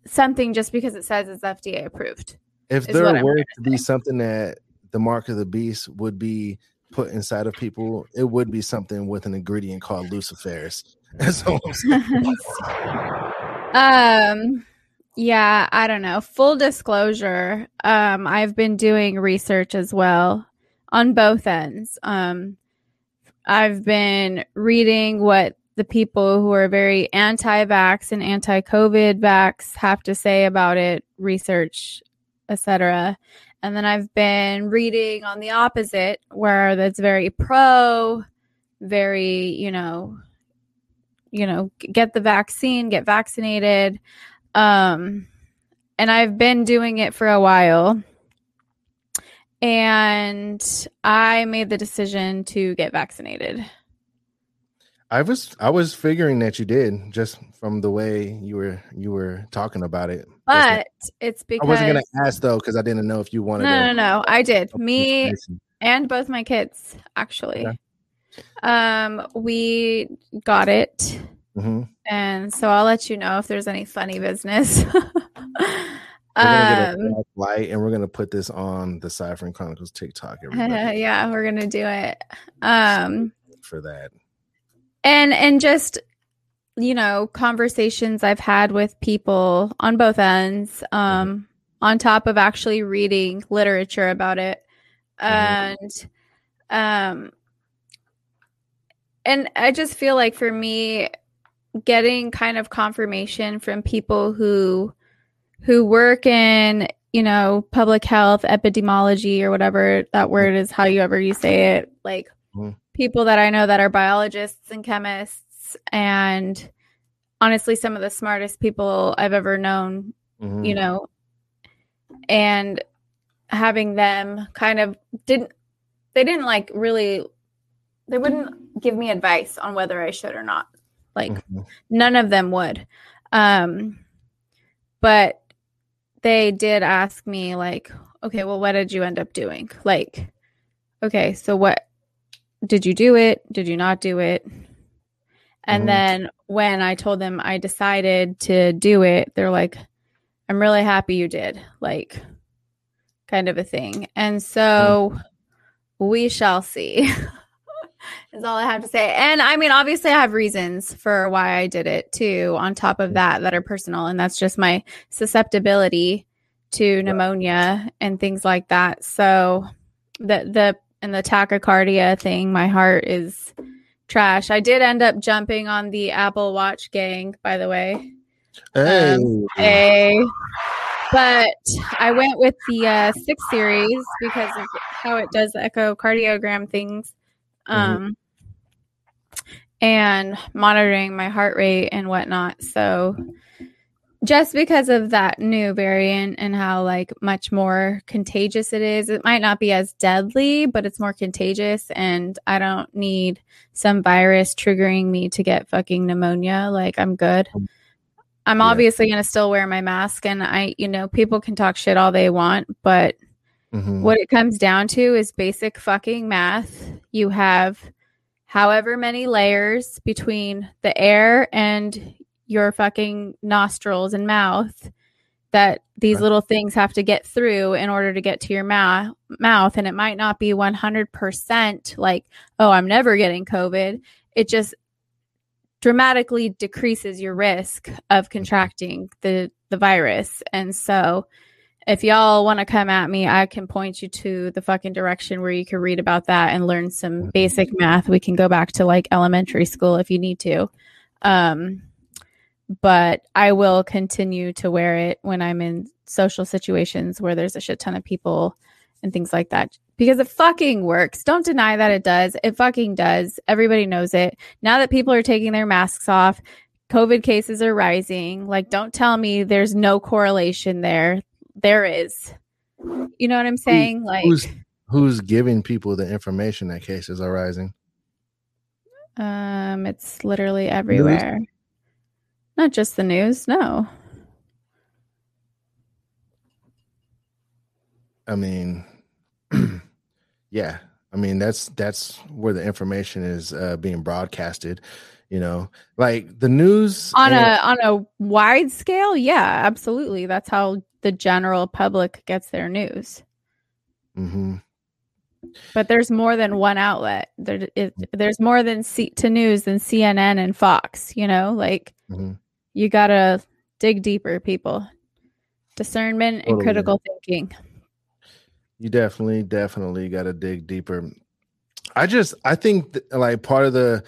something 0.07 0.53
just 0.53 0.72
because 0.72 0.94
it 0.94 1.05
says 1.05 1.29
it's 1.29 1.42
FDA 1.42 1.87
approved. 1.87 2.37
if 2.68 2.87
there 2.87 3.24
were 3.24 3.38
to 3.38 3.61
be 3.62 3.76
something 3.76 4.18
that 4.18 4.59
the 4.90 4.98
mark 4.98 5.29
of 5.29 5.37
the 5.37 5.46
beast 5.46 5.88
would 5.88 6.18
be 6.18 6.59
put 6.90 7.11
inside 7.11 7.46
of 7.46 7.55
people, 7.55 8.07
it 8.14 8.24
would 8.24 8.50
be 8.50 8.61
something 8.61 9.07
with 9.07 9.26
an 9.26 9.35
ingredient 9.35 9.83
called 9.83 10.11
luciferase. 10.11 10.83
That's 11.14 11.44
all 11.44 11.61
um 13.74 14.64
yeah 15.16 15.68
i 15.72 15.87
don't 15.87 16.03
know 16.03 16.20
full 16.20 16.57
disclosure 16.57 17.68
um 17.85 18.26
i've 18.26 18.57
been 18.57 18.76
doing 18.76 19.18
research 19.18 19.74
as 19.74 19.92
well 19.92 20.46
on 20.90 21.14
both 21.14 21.46
ends 21.46 21.98
um 22.03 22.57
i've 23.51 23.85
been 23.85 24.45
reading 24.55 25.21
what 25.21 25.57
the 25.75 25.85
people 25.85 26.41
who 26.41 26.53
are 26.53 26.69
very 26.69 27.13
anti-vax 27.13 28.13
and 28.13 28.23
anti-covid 28.23 29.21
vax 29.21 29.75
have 29.75 30.03
to 30.03 30.15
say 30.15 30.45
about 30.45 30.77
it 30.77 31.05
research 31.19 32.03
etc 32.49 33.19
and 33.63 33.77
then 33.77 33.85
i've 33.85 34.13
been 34.15 34.71
reading 34.71 35.25
on 35.25 35.41
the 35.41 35.51
opposite 35.51 36.21
where 36.31 36.77
that's 36.77 37.01
very 37.01 37.29
pro 37.29 38.23
very 38.81 39.49
you 39.49 39.71
know 39.71 40.17
you 41.33 41.47
know 41.47 41.71
get 41.81 42.13
the 42.13 42.21
vaccine 42.21 42.89
get 42.89 43.05
vaccinated. 43.05 44.01
Um 44.55 45.27
and 45.99 46.11
i've 46.11 46.39
been 46.39 46.65
doing 46.65 46.99
it 46.99 47.15
for 47.15 47.29
a 47.29 47.41
while 47.41 48.03
and 49.62 50.88
i 51.05 51.44
made 51.44 51.68
the 51.70 51.77
decision 51.79 52.44
to 52.44 52.75
get 52.77 52.92
vaccinated. 52.92 53.64
I 55.12 55.23
was 55.23 55.57
I 55.59 55.70
was 55.70 55.92
figuring 55.92 56.38
that 56.38 56.61
you 56.61 56.64
did 56.64 56.94
just 57.11 57.38
from 57.59 57.81
the 57.81 57.90
way 57.90 58.31
you 58.40 58.57
were 58.57 58.81
you 58.96 59.11
were 59.11 59.44
talking 59.51 59.83
about 59.83 60.09
it. 60.09 60.29
but 60.46 60.87
it's 61.20 61.42
because 61.42 61.66
I 61.66 61.68
wasn't 61.68 61.88
gonna 61.88 62.27
ask 62.27 62.40
though 62.40 62.59
because 62.59 62.77
I 62.77 62.83
didn't 62.83 63.09
know 63.09 63.18
if 63.18 63.33
you 63.33 63.42
wanted 63.42 63.64
no 63.64 63.70
to 63.70 63.87
no 63.88 63.92
no 63.92 64.25
i 64.29 64.42
did. 64.42 64.73
me 64.79 65.35
and 65.81 66.09
both 66.09 66.29
my 66.29 66.44
kids 66.44 66.96
actually. 67.16 67.66
Okay. 67.66 67.79
um 68.62 69.27
we 69.35 70.07
got 70.44 70.68
it. 70.68 71.20
Mhm. 71.57 71.88
and 72.07 72.55
so 72.55 72.68
i'll 72.68 72.85
let 72.85 73.11
you 73.11 73.16
know 73.16 73.38
if 73.40 73.49
there's 73.49 73.66
any 73.66 73.85
funny 73.85 74.20
business 74.20 74.85
We're 76.44 76.50
gonna 76.50 76.94
get 76.94 76.98
a 77.00 77.18
um 77.18 77.22
light 77.37 77.70
and 77.70 77.81
we're 77.81 77.90
gonna 77.90 78.09
put 78.09 78.31
this 78.31 78.50
on 78.50 79.00
the 79.00 79.11
Ciphering 79.11 79.53
Chronicles 79.53 79.90
TikTok. 79.90 80.38
Everybody 80.44 81.00
yeah 81.00 81.31
we're 81.31 81.44
gonna 81.44 81.66
do 81.66 81.87
it 81.87 82.22
um 82.62 83.33
for 83.62 83.81
that. 83.81 84.11
and 85.05 85.33
and 85.33 85.61
just 85.61 85.98
you 86.76 86.94
know 86.94 87.26
conversations 87.33 88.22
i've 88.22 88.40
had 88.40 88.72
with 88.72 88.98
people 89.00 89.72
on 89.81 89.96
both 89.96 90.18
ends 90.18 90.83
um 90.92 91.46
on 91.83 91.98
top 91.98 92.26
of 92.26 92.38
actually 92.38 92.83
reading 92.83 93.42
literature 93.50 94.09
about 94.09 94.38
it 94.38 94.62
and 95.18 96.07
um 96.70 97.31
and 99.24 99.50
i 99.57 99.70
just 99.72 99.94
feel 99.94 100.14
like 100.14 100.35
for 100.35 100.50
me 100.50 101.09
getting 101.85 102.31
kind 102.31 102.57
of 102.57 102.70
confirmation 102.70 103.59
from 103.59 103.83
people 103.83 104.33
who 104.33 104.92
who 105.62 105.85
work 105.85 106.27
in 106.27 106.88
you 107.12 107.23
know 107.23 107.66
public 107.70 108.05
health 108.05 108.42
epidemiology 108.42 109.42
or 109.42 109.51
whatever 109.51 110.05
that 110.12 110.31
word 110.31 110.55
is 110.55 110.70
how 110.70 110.85
you 110.85 111.01
ever 111.01 111.20
you 111.20 111.35
say 111.35 111.77
it 111.77 111.92
like 112.05 112.29
mm-hmm. 112.55 112.70
people 112.94 113.25
that 113.25 113.38
i 113.38 113.51
know 113.51 113.66
that 113.66 113.81
are 113.81 113.88
biologists 113.88 114.70
and 114.70 114.85
chemists 114.85 115.77
and 115.92 116.70
honestly 117.40 117.75
some 117.75 117.96
of 117.96 118.03
the 118.03 118.11
smartest 118.11 118.61
people 118.61 119.14
i've 119.18 119.33
ever 119.33 119.59
known 119.59 120.14
mm-hmm. 120.40 120.64
you 120.64 120.75
know 120.75 121.09
and 122.29 122.83
having 123.49 123.94
them 123.94 124.46
kind 124.53 124.79
of 124.79 124.96
didn't 125.27 125.51
they 126.14 126.25
didn't 126.25 126.44
like 126.46 126.70
really 126.75 127.25
they 128.09 128.18
wouldn't 128.18 128.81
give 128.81 128.96
me 128.96 129.11
advice 129.11 129.59
on 129.59 129.75
whether 129.75 130.01
I 130.03 130.11
should 130.11 130.35
or 130.35 130.42
not. 130.42 130.66
Like 131.14 131.33
mm-hmm. 131.33 131.61
none 131.90 132.16
of 132.16 132.31
them 132.31 132.51
would. 132.51 132.87
Um 133.33 133.99
but 135.01 135.42
they 136.22 136.52
did 136.52 136.83
ask 136.83 137.26
me 137.26 137.56
like, 137.56 137.90
okay, 138.22 138.44
well 138.44 138.61
what 138.61 138.72
did 138.72 138.92
you 138.92 139.02
end 139.02 139.18
up 139.18 139.33
doing? 139.33 139.70
Like 139.85 140.26
okay, 141.02 141.35
so 141.35 141.56
what 141.56 141.87
did 142.64 142.85
you 142.85 142.94
do 142.94 143.16
it? 143.16 143.42
Did 143.52 143.68
you 143.68 143.76
not 143.76 144.00
do 144.00 144.18
it? 144.18 144.46
And 145.64 145.83
mm-hmm. 145.83 145.87
then 145.87 146.30
when 146.46 146.83
I 146.83 146.94
told 146.94 147.20
them 147.20 147.40
I 147.42 147.59
decided 147.59 148.40
to 148.40 148.72
do 148.72 149.02
it, 149.02 149.33
they're 149.35 149.50
like, 149.50 149.78
I'm 150.48 150.61
really 150.61 150.83
happy 150.83 151.14
you 151.14 151.28
did. 151.28 151.61
Like 151.80 152.20
kind 153.28 153.48
of 153.48 153.56
a 153.59 153.64
thing. 153.64 154.09
And 154.16 154.42
so 154.42 155.12
mm-hmm. 155.14 156.06
we 156.06 156.28
shall 156.28 156.62
see. 156.62 157.12
is 158.33 158.45
all 158.45 158.57
I 158.57 158.64
have 158.64 158.83
to 158.83 158.88
say. 158.88 159.14
And 159.14 159.43
I 159.43 159.57
mean, 159.57 159.71
obviously, 159.71 160.11
I 160.11 160.21
have 160.21 160.33
reasons 160.33 160.95
for 160.95 161.29
why 161.29 161.57
I 161.57 161.66
did 161.66 161.87
it 161.87 162.12
too, 162.12 162.55
on 162.59 162.75
top 162.75 163.01
of 163.01 163.14
that, 163.14 163.43
that 163.43 163.55
are 163.55 163.62
personal. 163.62 164.07
And 164.07 164.19
that's 164.19 164.38
just 164.38 164.59
my 164.59 164.83
susceptibility 165.11 166.27
to 166.73 167.03
pneumonia 167.03 167.90
and 168.01 168.21
things 168.21 168.45
like 168.45 168.69
that. 168.69 169.05
So, 169.05 169.66
the, 170.21 170.49
the, 170.51 170.77
and 171.03 171.14
the 171.14 171.23
tachycardia 171.23 172.19
thing, 172.19 172.53
my 172.53 172.69
heart 172.69 173.05
is 173.07 173.53
trash. 174.07 174.51
I 174.51 174.61
did 174.61 174.83
end 174.83 175.03
up 175.03 175.19
jumping 175.19 175.66
on 175.66 175.90
the 175.90 176.11
Apple 176.11 176.53
Watch 176.53 176.90
gang, 176.90 177.35
by 177.43 177.57
the 177.57 177.69
way. 177.69 178.12
Hey. 178.75 179.14
Um, 179.14 179.47
hey. 179.57 180.23
But 181.12 181.55
I 181.99 182.12
went 182.12 182.38
with 182.38 182.55
the 182.69 182.87
uh, 182.87 183.12
six 183.12 183.43
series 183.51 184.05
because 184.21 184.51
of 184.57 184.66
how 184.79 185.16
it 185.16 185.29
does 185.33 185.53
the 185.53 185.59
echocardiogram 185.61 186.69
things. 186.69 187.14
Mm-hmm. 187.68 187.73
Um, 187.73 187.96
mm-hmm 187.96 188.11
and 189.81 190.37
monitoring 190.53 191.16
my 191.16 191.29
heart 191.29 191.57
rate 191.57 191.88
and 191.88 192.09
whatnot. 192.09 192.62
So 192.62 193.16
just 194.23 194.53
because 194.53 194.90
of 194.90 195.11
that 195.11 195.38
new 195.38 195.73
variant 195.73 196.35
and 196.38 196.55
how 196.55 196.83
like 196.83 197.11
much 197.23 197.51
more 197.51 198.03
contagious 198.07 198.75
it 198.75 198.83
is, 198.83 199.09
it 199.09 199.25
might 199.25 199.40
not 199.40 199.59
be 199.59 199.73
as 199.73 199.94
deadly, 199.94 200.66
but 200.66 200.85
it's 200.85 201.01
more 201.01 201.14
contagious 201.14 201.90
and 201.92 202.38
I 202.46 202.59
don't 202.59 202.94
need 202.94 203.40
some 203.73 204.03
virus 204.03 204.55
triggering 204.55 205.07
me 205.07 205.31
to 205.31 205.42
get 205.42 205.70
fucking 205.70 206.05
pneumonia. 206.05 206.68
Like 206.70 206.99
I'm 206.99 207.16
good. 207.16 207.49
I'm 208.44 208.59
yeah. 208.59 208.64
obviously 208.64 209.07
going 209.07 209.23
to 209.23 209.29
still 209.29 209.49
wear 209.49 209.66
my 209.66 209.81
mask 209.81 210.27
and 210.27 210.42
I, 210.42 210.75
you 210.77 210.88
know, 210.88 211.09
people 211.09 211.40
can 211.40 211.57
talk 211.57 211.77
shit 211.77 211.96
all 211.96 212.12
they 212.12 212.29
want, 212.29 212.68
but 212.83 213.14
mm-hmm. 213.72 214.02
what 214.02 214.18
it 214.18 214.28
comes 214.28 214.59
down 214.59 214.88
to 214.88 215.14
is 215.14 215.33
basic 215.33 215.78
fucking 215.78 216.28
math. 216.28 216.90
You 217.12 217.28
have 217.28 217.80
however 218.46 218.96
many 218.96 219.26
layers 219.26 220.00
between 220.00 220.68
the 220.83 220.96
air 220.98 221.48
and 221.52 222.14
your 222.46 222.72
fucking 222.72 223.35
nostrils 223.42 224.12
and 224.12 224.26
mouth 224.26 224.90
that 225.52 225.83
these 225.96 226.16
right. 226.16 226.22
little 226.22 226.40
things 226.40 226.74
have 226.74 226.92
to 226.92 227.02
get 227.02 227.24
through 227.26 227.74
in 227.74 227.88
order 227.90 228.12
to 228.12 228.20
get 228.20 228.40
to 228.40 228.52
your 228.52 228.64
mouth 228.64 229.14
mouth 229.38 229.76
and 229.76 229.87
it 229.87 229.94
might 229.94 230.16
not 230.16 230.40
be 230.40 230.52
100% 230.52 231.98
like 231.98 232.24
oh 232.59 232.70
I'm 232.70 232.88
never 232.88 233.16
getting 233.16 233.44
covid 233.44 234.00
it 234.35 234.48
just 234.48 234.74
dramatically 235.80 236.48
decreases 236.50 237.20
your 237.20 237.35
risk 237.35 237.88
of 238.11 238.30
contracting 238.30 239.11
the 239.20 239.50
the 239.68 239.76
virus 239.76 240.42
and 240.52 240.74
so 240.74 241.26
if 241.90 242.05
y'all 242.05 242.44
want 242.44 242.61
to 242.61 242.64
come 242.64 242.88
at 242.88 243.11
me, 243.11 243.26
I 243.26 243.46
can 243.46 243.66
point 243.66 244.00
you 244.00 244.09
to 244.09 244.53
the 244.53 244.62
fucking 244.62 244.92
direction 244.92 245.40
where 245.40 245.50
you 245.50 245.66
can 245.66 245.81
read 245.81 245.98
about 245.98 246.26
that 246.26 246.50
and 246.50 246.64
learn 246.64 246.88
some 246.88 247.14
mm-hmm. 247.14 247.31
basic 247.31 247.68
math. 247.76 248.09
We 248.09 248.20
can 248.20 248.37
go 248.37 248.48
back 248.48 248.70
to 248.72 248.85
like 248.85 249.09
elementary 249.11 249.64
school 249.64 249.96
if 249.96 250.09
you 250.09 250.20
need 250.20 250.38
to. 250.40 250.70
Um, 251.22 251.83
but 252.81 253.22
I 253.35 253.50
will 253.53 253.83
continue 253.83 254.53
to 254.55 254.70
wear 254.70 254.98
it 254.98 255.18
when 255.22 255.42
I'm 255.42 255.61
in 255.61 255.88
social 256.07 256.44
situations 256.44 257.20
where 257.20 257.35
there's 257.35 257.57
a 257.57 257.61
shit 257.61 257.81
ton 257.81 257.96
of 257.96 258.05
people 258.05 258.57
and 259.03 259.12
things 259.12 259.33
like 259.33 259.50
that 259.50 259.76
because 259.96 260.20
it 260.20 260.29
fucking 260.29 260.85
works. 260.85 261.24
Don't 261.24 261.44
deny 261.44 261.76
that 261.76 261.90
it 261.90 262.05
does. 262.05 262.37
It 262.44 262.57
fucking 262.57 262.94
does. 262.94 263.40
Everybody 263.48 263.87
knows 263.87 264.14
it. 264.14 264.38
Now 264.62 264.79
that 264.79 264.90
people 264.90 265.12
are 265.12 265.24
taking 265.24 265.50
their 265.50 265.66
masks 265.66 266.09
off, 266.09 266.40
COVID 266.88 267.24
cases 267.24 267.61
are 267.62 267.74
rising. 267.74 268.46
Like, 268.46 268.70
don't 268.70 268.94
tell 268.94 269.16
me 269.16 269.42
there's 269.42 269.74
no 269.74 269.98
correlation 269.98 270.83
there 270.83 271.22
there 271.62 271.85
is. 271.85 272.33
You 273.18 273.29
know 273.29 273.37
what 273.37 273.46
I'm 273.46 273.57
saying? 273.57 274.01
Who, 274.01 274.07
like 274.07 274.25
who's 274.25 274.46
who's 274.88 275.20
giving 275.20 275.62
people 275.62 275.94
the 275.96 276.11
information 276.11 276.68
that 276.68 276.83
cases 276.83 277.20
are 277.20 277.33
rising? 277.33 277.75
Um, 279.16 279.87
it's 279.87 280.25
literally 280.25 280.68
everywhere. 280.68 281.38
News? 281.38 281.49
Not 282.57 282.73
just 282.73 282.96
the 282.96 283.03
news, 283.05 283.46
no. 283.46 283.87
I 288.27 288.37
mean, 288.37 288.85
yeah. 290.51 290.79
I 291.12 291.16
mean, 291.16 291.38
that's 291.38 291.68
that's 291.70 292.18
where 292.29 292.53
the 292.53 292.64
information 292.64 293.25
is 293.25 293.53
uh, 293.53 293.77
being 293.77 294.03
broadcasted. 294.03 294.81
You 295.29 295.40
know, 295.40 295.70
like 295.96 296.38
the 296.38 296.49
news 296.49 297.12
on 297.14 297.33
and- 297.33 297.44
a 297.44 297.66
on 297.66 297.79
a 297.83 298.07
wide 298.23 298.70
scale. 298.70 299.16
Yeah, 299.16 299.62
absolutely. 299.64 300.27
That's 300.27 300.49
how 300.49 300.83
the 301.03 301.13
general 301.13 301.67
public 301.67 302.23
gets 302.27 302.51
their 302.51 302.69
news. 302.69 303.23
Mm-hmm. 304.17 304.57
But 305.73 305.89
there's 305.89 306.11
more 306.11 306.37
than 306.37 306.57
one 306.57 306.77
outlet. 306.77 307.31
There, 307.39 307.69
it, 307.75 307.95
there's 308.13 308.39
more 308.39 308.63
than 308.63 308.83
C- 308.83 309.11
to 309.11 309.31
news 309.31 309.63
than 309.63 309.79
CNN 309.79 310.39
and 310.39 310.57
Fox. 310.57 311.17
You 311.17 311.27
know, 311.27 311.53
like 311.53 311.95
mm-hmm. 312.11 312.33
you 312.75 312.89
gotta 312.89 313.43
dig 313.79 314.03
deeper, 314.03 314.39
people. 314.39 314.87
Discernment 315.77 316.41
totally. 316.41 316.53
and 316.53 316.63
critical 316.63 317.01
thinking. 317.07 317.57
You 318.79 318.89
definitely, 318.89 319.43
definitely 319.43 320.09
got 320.09 320.23
to 320.25 320.33
dig 320.33 320.67
deeper. 320.67 321.11
I 321.97 322.07
just, 322.07 322.35
I 322.45 322.55
think, 322.55 322.95
th- 322.95 323.05
like 323.11 323.43
part 323.43 323.67
of 323.67 323.73
the 323.73 324.03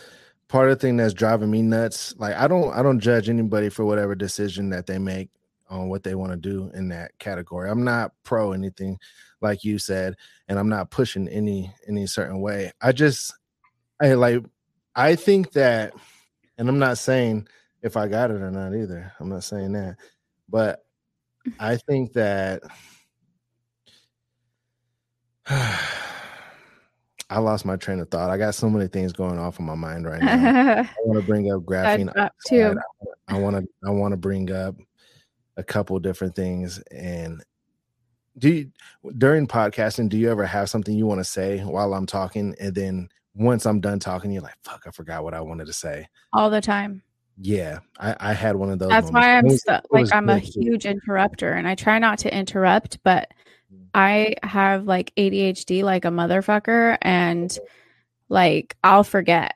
part 0.48 0.70
of 0.70 0.78
the 0.78 0.86
thing 0.86 0.96
that's 0.96 1.14
driving 1.14 1.50
me 1.50 1.62
nuts. 1.62 2.14
Like, 2.18 2.34
I 2.36 2.48
don't, 2.48 2.72
I 2.74 2.82
don't 2.82 3.00
judge 3.00 3.28
anybody 3.28 3.68
for 3.68 3.84
whatever 3.84 4.14
decision 4.14 4.70
that 4.70 4.86
they 4.86 4.98
make 4.98 5.28
on 5.72 5.88
what 5.88 6.02
they 6.02 6.14
want 6.14 6.32
to 6.32 6.36
do 6.36 6.70
in 6.74 6.88
that 6.88 7.18
category. 7.18 7.70
I'm 7.70 7.82
not 7.82 8.12
pro 8.22 8.52
anything 8.52 8.98
like 9.40 9.64
you 9.64 9.78
said, 9.78 10.14
and 10.46 10.58
I'm 10.58 10.68
not 10.68 10.90
pushing 10.90 11.26
any 11.28 11.72
any 11.88 12.06
certain 12.06 12.40
way. 12.40 12.70
I 12.80 12.92
just 12.92 13.34
I 14.00 14.12
like 14.14 14.44
I 14.94 15.16
think 15.16 15.52
that 15.52 15.94
and 16.58 16.68
I'm 16.68 16.78
not 16.78 16.98
saying 16.98 17.48
if 17.82 17.96
I 17.96 18.06
got 18.06 18.30
it 18.30 18.42
or 18.42 18.50
not 18.50 18.74
either. 18.74 19.12
I'm 19.18 19.30
not 19.30 19.44
saying 19.44 19.72
that. 19.72 19.96
But 20.48 20.84
I 21.58 21.76
think 21.76 22.12
that 22.12 22.62
I 25.48 27.38
lost 27.38 27.64
my 27.64 27.76
train 27.76 27.98
of 27.98 28.10
thought. 28.10 28.28
I 28.28 28.36
got 28.36 28.54
so 28.54 28.68
many 28.68 28.88
things 28.88 29.14
going 29.14 29.38
off 29.38 29.58
in 29.58 29.64
my 29.64 29.74
mind 29.74 30.04
right 30.04 30.22
now. 30.22 30.80
I 30.82 30.88
want 31.04 31.18
to 31.18 31.26
bring 31.26 31.50
up 31.50 31.62
graphene. 31.62 32.12
Too. 32.46 32.74
I 33.26 33.38
want 33.38 33.56
to. 33.56 33.66
I 33.86 33.90
want 33.90 34.12
to 34.12 34.18
bring 34.18 34.52
up 34.52 34.76
a 35.56 35.62
couple 35.62 35.98
different 35.98 36.34
things 36.34 36.78
and 36.90 37.42
do 38.38 38.48
you 38.48 38.72
during 39.18 39.46
podcasting 39.46 40.08
do 40.08 40.16
you 40.16 40.30
ever 40.30 40.46
have 40.46 40.70
something 40.70 40.96
you 40.96 41.06
want 41.06 41.20
to 41.20 41.24
say 41.24 41.58
while 41.60 41.92
i'm 41.94 42.06
talking 42.06 42.54
and 42.60 42.74
then 42.74 43.08
once 43.34 43.66
i'm 43.66 43.80
done 43.80 43.98
talking 43.98 44.30
you're 44.30 44.42
like 44.42 44.54
fuck 44.64 44.82
i 44.86 44.90
forgot 44.90 45.22
what 45.22 45.34
i 45.34 45.40
wanted 45.40 45.66
to 45.66 45.72
say 45.72 46.06
all 46.32 46.48
the 46.48 46.60
time 46.60 47.02
yeah 47.38 47.78
i, 47.98 48.14
I 48.18 48.32
had 48.32 48.56
one 48.56 48.70
of 48.70 48.78
those 48.78 48.88
that's 48.88 49.12
moments. 49.12 49.26
why 49.26 49.36
i'm 49.36 49.44
was, 49.44 49.62
so, 49.64 49.80
like 49.90 50.12
i'm 50.12 50.28
a 50.28 50.38
huge 50.38 50.86
interrupter 50.86 51.52
and 51.52 51.68
i 51.68 51.74
try 51.74 51.98
not 51.98 52.18
to 52.20 52.34
interrupt 52.34 52.98
but 53.02 53.30
mm. 53.72 53.84
i 53.94 54.34
have 54.42 54.84
like 54.84 55.12
adhd 55.16 55.82
like 55.82 56.04
a 56.04 56.08
motherfucker 56.08 56.96
and 57.02 57.58
like 58.28 58.76
i'll 58.82 59.04
forget 59.04 59.54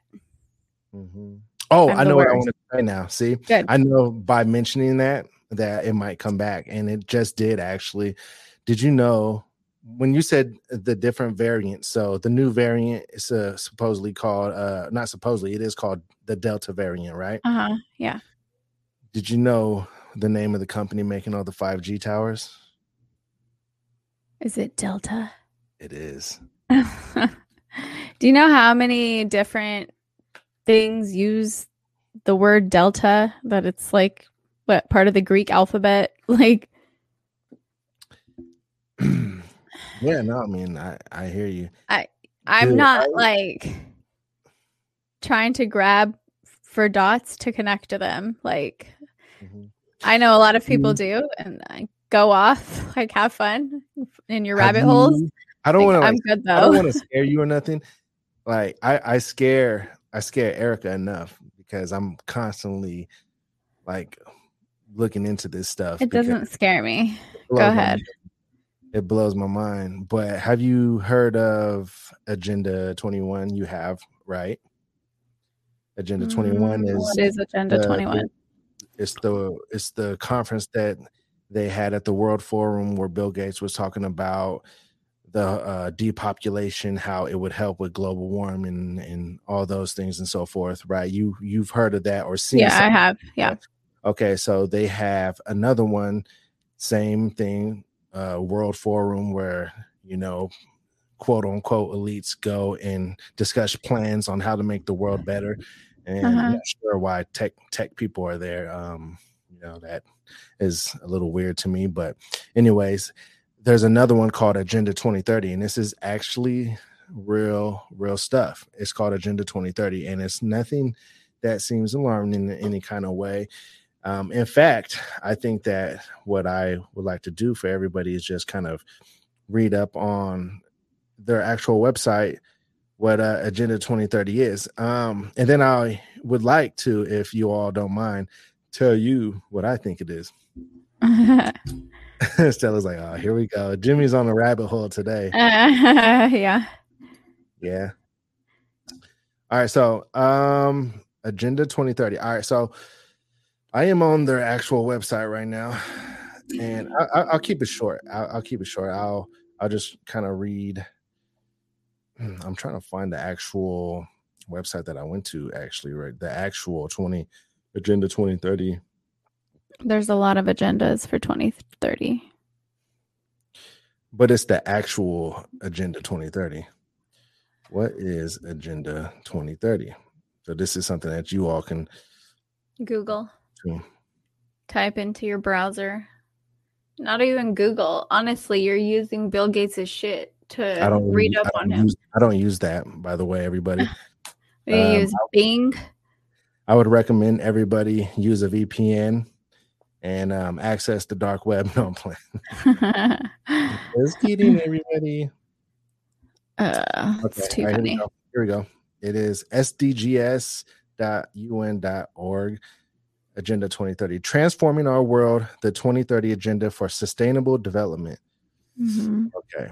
mm-hmm. 0.94 1.36
oh 1.70 1.88
I'm 1.90 1.98
i 1.98 2.04
know 2.04 2.16
what 2.16 2.28
i 2.28 2.32
want 2.32 2.46
to 2.46 2.76
say 2.76 2.82
now 2.82 3.06
see 3.06 3.36
Good. 3.36 3.66
i 3.68 3.78
know 3.78 4.10
by 4.10 4.44
mentioning 4.44 4.98
that 4.98 5.26
that 5.50 5.84
it 5.84 5.94
might 5.94 6.18
come 6.18 6.36
back 6.36 6.66
and 6.68 6.90
it 6.90 7.06
just 7.06 7.36
did 7.36 7.60
actually 7.60 8.16
did 8.64 8.80
you 8.80 8.90
know 8.90 9.44
when 9.86 10.14
you 10.14 10.22
said 10.22 10.56
the 10.68 10.96
different 10.96 11.36
variants, 11.36 11.88
so 11.88 12.18
the 12.18 12.28
new 12.28 12.50
variant 12.50 13.04
is 13.10 13.30
uh, 13.30 13.56
supposedly 13.56 14.12
called, 14.12 14.52
uh, 14.52 14.88
not 14.90 15.08
supposedly, 15.08 15.54
it 15.54 15.62
is 15.62 15.74
called 15.74 16.00
the 16.24 16.34
Delta 16.34 16.72
variant, 16.72 17.16
right? 17.16 17.40
Uh 17.44 17.52
huh. 17.52 17.76
Yeah. 17.96 18.18
Did 19.12 19.30
you 19.30 19.38
know 19.38 19.86
the 20.16 20.28
name 20.28 20.54
of 20.54 20.60
the 20.60 20.66
company 20.66 21.02
making 21.02 21.34
all 21.34 21.44
the 21.44 21.52
5G 21.52 22.00
towers? 22.00 22.56
Is 24.40 24.58
it 24.58 24.76
Delta? 24.76 25.30
It 25.78 25.92
is. 25.92 26.40
Do 26.68 28.26
you 28.26 28.32
know 28.32 28.48
how 28.48 28.74
many 28.74 29.24
different 29.24 29.90
things 30.64 31.14
use 31.14 31.66
the 32.24 32.34
word 32.34 32.70
Delta? 32.70 33.32
That 33.44 33.64
it's 33.66 33.92
like 33.92 34.26
what 34.66 34.88
part 34.90 35.08
of 35.08 35.14
the 35.14 35.20
Greek 35.22 35.50
alphabet? 35.50 36.12
Like, 36.28 36.68
yeah, 39.00 40.22
no, 40.22 40.42
I 40.42 40.46
mean, 40.46 40.76
I, 40.76 40.98
I 41.12 41.26
hear 41.28 41.46
you. 41.46 41.68
I 41.88 42.08
I'm 42.48 42.70
Dude, 42.70 42.78
not 42.78 43.02
I- 43.02 43.12
like 43.12 43.72
trying 45.22 45.52
to 45.54 45.66
grab 45.66 46.16
for 46.62 46.88
dots 46.88 47.36
to 47.38 47.52
connect 47.52 47.90
to 47.90 47.98
them. 47.98 48.36
Like, 48.42 48.92
Mhm. 49.42 49.70
I 50.02 50.18
know 50.18 50.36
a 50.36 50.38
lot 50.38 50.56
of 50.56 50.66
people 50.66 50.94
Mm-hmm. 50.94 51.20
do, 51.22 51.28
and 51.38 51.62
I 51.70 51.88
go 52.10 52.32
off, 52.32 52.96
like, 52.96 53.12
have 53.12 53.32
fun 53.32 53.82
in 54.28 54.44
your 54.44 54.56
rabbit 54.56 54.82
holes. 54.82 55.22
I 55.64 55.70
don't 55.72 55.86
Like, 55.86 55.94
want 55.94 56.02
to. 56.02 56.06
I'm 56.08 56.14
Like, 56.14 56.22
good 56.24 56.44
though. 56.44 56.56
I 56.56 56.60
don't 56.60 56.74
want 56.76 56.86
to 56.88 56.92
scare 56.92 57.24
you 57.24 57.40
or 57.40 57.46
nothing. 57.46 57.80
Like 58.46 58.78
I, 58.82 59.00
I 59.14 59.18
scare, 59.18 59.96
I 60.12 60.18
scare 60.20 60.54
Erica 60.56 60.92
enough 60.92 61.38
because 61.56 61.92
I'm 61.92 62.16
constantly 62.26 63.08
like 63.86 64.18
looking 64.96 65.26
into 65.26 65.48
this 65.48 65.68
stuff. 65.68 66.00
It 66.00 66.10
doesn't 66.10 66.46
scare 66.46 66.82
me. 66.82 67.18
Go 67.50 67.56
my 67.56 67.66
ahead. 67.66 68.00
It 68.92 69.06
blows 69.06 69.34
my 69.34 69.46
mind. 69.46 70.08
But 70.08 70.38
have 70.38 70.60
you 70.60 70.98
heard 70.98 71.36
of 71.36 71.94
Agenda 72.26 72.94
21? 72.94 73.54
You 73.54 73.66
have, 73.66 73.98
right? 74.26 74.58
Agenda 75.98 76.26
21 76.26 76.82
Mm, 76.82 76.88
is 76.88 76.94
what 76.96 77.18
is 77.18 77.38
Agenda 77.38 77.78
21? 77.84 78.28
it's 78.98 79.14
the 79.14 79.56
it's 79.70 79.90
the 79.92 80.16
conference 80.18 80.68
that 80.74 80.98
they 81.50 81.68
had 81.68 81.94
at 81.94 82.04
the 82.04 82.12
World 82.12 82.42
Forum 82.42 82.96
where 82.96 83.08
Bill 83.08 83.30
Gates 83.30 83.62
was 83.62 83.72
talking 83.72 84.04
about 84.04 84.62
the 85.32 85.46
uh, 85.46 85.90
depopulation, 85.90 86.96
how 86.96 87.26
it 87.26 87.34
would 87.34 87.52
help 87.52 87.80
with 87.80 87.92
global 87.92 88.28
warming 88.28 88.98
and 88.98 89.38
all 89.46 89.66
those 89.66 89.92
things 89.92 90.18
and 90.18 90.28
so 90.28 90.44
forth. 90.44 90.82
Right? 90.86 91.10
You 91.10 91.36
you've 91.40 91.70
heard 91.70 91.94
of 91.94 92.04
that 92.04 92.26
or 92.26 92.36
seen? 92.36 92.60
Yeah, 92.60 92.78
I 92.78 92.90
have. 92.90 93.16
Yeah. 93.36 93.54
Okay, 94.06 94.36
so 94.36 94.66
they 94.66 94.86
have 94.86 95.40
another 95.46 95.84
one, 95.84 96.24
same 96.76 97.30
thing, 97.30 97.84
uh, 98.14 98.38
World 98.40 98.76
Forum 98.76 99.32
where 99.32 99.72
you 100.04 100.16
know, 100.16 100.48
quote 101.18 101.44
unquote 101.44 101.92
elites 101.94 102.40
go 102.40 102.76
and 102.76 103.18
discuss 103.36 103.74
plans 103.74 104.28
on 104.28 104.38
how 104.40 104.54
to 104.54 104.62
make 104.62 104.86
the 104.86 104.94
world 104.94 105.24
better. 105.24 105.58
And 106.06 106.26
I'm 106.26 106.38
Uh-huh. 106.38 106.52
not 106.52 106.60
sure 106.66 106.98
why 106.98 107.24
tech 107.32 107.52
tech 107.72 107.96
people 107.96 108.24
are 108.24 108.38
there. 108.38 108.70
Um, 108.72 109.18
you 109.50 109.58
know, 109.60 109.78
that 109.80 110.04
is 110.60 110.94
a 111.02 111.06
little 111.08 111.32
weird 111.32 111.56
to 111.58 111.68
me. 111.68 111.88
But 111.88 112.16
anyways, 112.54 113.12
there's 113.62 113.82
another 113.82 114.14
one 114.14 114.30
called 114.30 114.56
Agenda 114.56 114.94
2030, 114.94 115.52
and 115.52 115.62
this 115.62 115.76
is 115.78 115.92
actually 116.02 116.78
real, 117.12 117.84
real 117.90 118.16
stuff. 118.16 118.68
It's 118.78 118.92
called 118.92 119.12
Agenda 119.14 119.44
2030, 119.44 120.06
and 120.06 120.22
it's 120.22 120.42
nothing 120.42 120.94
that 121.42 121.62
seems 121.62 121.94
alarming 121.94 122.34
in 122.34 122.50
any 122.52 122.80
kind 122.80 123.04
of 123.04 123.12
way. 123.12 123.48
Um, 124.06 124.30
in 124.30 124.46
fact, 124.46 125.00
I 125.24 125.34
think 125.34 125.64
that 125.64 126.06
what 126.24 126.46
I 126.46 126.78
would 126.94 127.04
like 127.04 127.22
to 127.22 127.30
do 127.32 127.56
for 127.56 127.66
everybody 127.66 128.14
is 128.14 128.24
just 128.24 128.46
kind 128.46 128.68
of 128.68 128.84
read 129.48 129.74
up 129.74 129.96
on 129.96 130.60
their 131.18 131.42
actual 131.42 131.80
website 131.80 132.38
what 132.98 133.20
uh, 133.20 133.40
Agenda 133.42 133.78
2030 133.78 134.40
is. 134.40 134.68
Um, 134.78 135.32
and 135.36 135.48
then 135.48 135.60
I 135.60 136.00
would 136.22 136.44
like 136.44 136.76
to, 136.76 137.02
if 137.02 137.34
you 137.34 137.50
all 137.50 137.72
don't 137.72 137.92
mind, 137.92 138.28
tell 138.70 138.94
you 138.94 139.42
what 139.50 139.64
I 139.64 139.76
think 139.76 140.00
it 140.00 140.08
is. 140.08 140.32
Stella's 142.50 142.84
like, 142.84 142.98
oh, 142.98 143.14
here 143.14 143.34
we 143.34 143.48
go. 143.48 143.74
Jimmy's 143.74 144.14
on 144.14 144.28
a 144.28 144.34
rabbit 144.34 144.68
hole 144.68 144.88
today. 144.88 145.30
yeah. 145.34 146.64
Yeah. 147.60 147.90
All 149.50 149.58
right. 149.58 149.70
So, 149.70 150.06
um, 150.14 151.00
Agenda 151.24 151.66
2030. 151.66 152.18
All 152.18 152.34
right. 152.34 152.44
So, 152.44 152.70
I 153.72 153.84
am 153.84 154.02
on 154.02 154.24
their 154.24 154.40
actual 154.40 154.84
website 154.86 155.30
right 155.30 155.46
now, 155.46 155.78
and 156.60 156.88
I, 156.98 157.04
I, 157.04 157.20
I'll 157.32 157.38
keep 157.38 157.62
it 157.62 157.68
short. 157.68 158.00
I'll, 158.10 158.28
I'll 158.34 158.42
keep 158.42 158.60
it 158.60 158.66
short. 158.66 158.90
I'll 158.90 159.28
I'll 159.60 159.68
just 159.68 159.96
kind 160.06 160.24
of 160.26 160.38
read. 160.38 160.84
Hmm, 162.18 162.36
I'm 162.42 162.56
trying 162.56 162.74
to 162.74 162.80
find 162.80 163.12
the 163.12 163.18
actual 163.18 164.06
website 164.50 164.84
that 164.86 164.96
I 164.96 165.02
went 165.02 165.26
to. 165.26 165.52
Actually, 165.52 165.92
right, 165.92 166.18
the 166.18 166.30
actual 166.30 166.88
20 166.88 167.26
Agenda 167.74 168.08
2030. 168.08 168.78
There's 169.80 170.08
a 170.08 170.14
lot 170.14 170.38
of 170.38 170.46
agendas 170.46 171.06
for 171.06 171.18
2030. 171.18 172.22
but 174.12 174.30
it's 174.30 174.46
the 174.46 174.66
actual 174.66 175.44
agenda 175.60 176.00
2030 176.00 176.64
what 177.68 177.90
is 177.98 178.38
agenda 178.44 179.12
2030 179.24 179.92
so 180.42 180.54
this 180.54 180.76
is 180.76 180.86
something 180.86 181.10
that 181.10 181.32
you 181.32 181.46
all 181.48 181.60
can 181.60 181.86
Google. 182.84 183.28
Type 184.68 184.98
into 184.98 185.26
your 185.26 185.38
browser. 185.38 186.06
Not 186.98 187.20
even 187.22 187.54
Google. 187.54 188.06
Honestly, 188.10 188.62
you're 188.62 188.76
using 188.76 189.30
Bill 189.30 189.48
Gates' 189.48 189.88
shit 189.88 190.32
to 190.48 190.80
i 190.84 190.88
don't 190.88 191.10
read 191.12 191.32
use- 191.32 191.40
up 191.44 191.50
I 191.56 191.58
on 191.62 191.68
don't 191.70 191.78
him. 191.78 191.84
use, 191.86 191.96
i 192.14 192.18
don't 192.20 192.38
use 192.38 192.58
that 192.60 192.84
by 193.02 193.16
the 193.16 193.24
way 193.24 193.44
everybody 193.44 193.88
You 194.66 194.76
um, 194.76 195.00
use 195.00 195.12
Bing. 195.32 195.74
i 196.68 196.74
would 196.76 196.86
recommend 196.86 197.40
everybody 197.40 198.08
use 198.16 198.42
a 198.44 198.48
vpn 198.48 199.26
and 200.02 200.32
um, 200.32 200.60
access 200.60 201.04
the 201.04 201.16
dark 201.16 201.46
web 201.46 201.68
no 201.76 201.86
i'm 201.88 201.94
playing 201.94 202.16
just 203.96 204.20
kidding 204.20 204.60
everybody 204.60 205.28
uh, 206.58 207.16
okay 207.24 207.40
it's 207.40 207.48
too 207.52 207.64
right, 207.64 207.74
funny. 207.74 207.90
here, 207.90 207.98
we 207.98 208.06
here 208.32 208.42
we 208.42 208.46
go 208.46 208.64
it 209.02 209.16
is 209.16 209.44
sdgs.un.org 209.52 210.62
agenda 213.36 213.68
2030 213.68 214.18
transforming 214.20 214.86
our 214.86 215.02
world 215.02 215.46
the 215.62 215.70
2030 215.70 216.32
agenda 216.32 216.70
for 216.70 216.88
sustainable 216.88 217.58
development 217.58 218.18
Mhm. 218.80 219.30
Okay. 219.34 219.70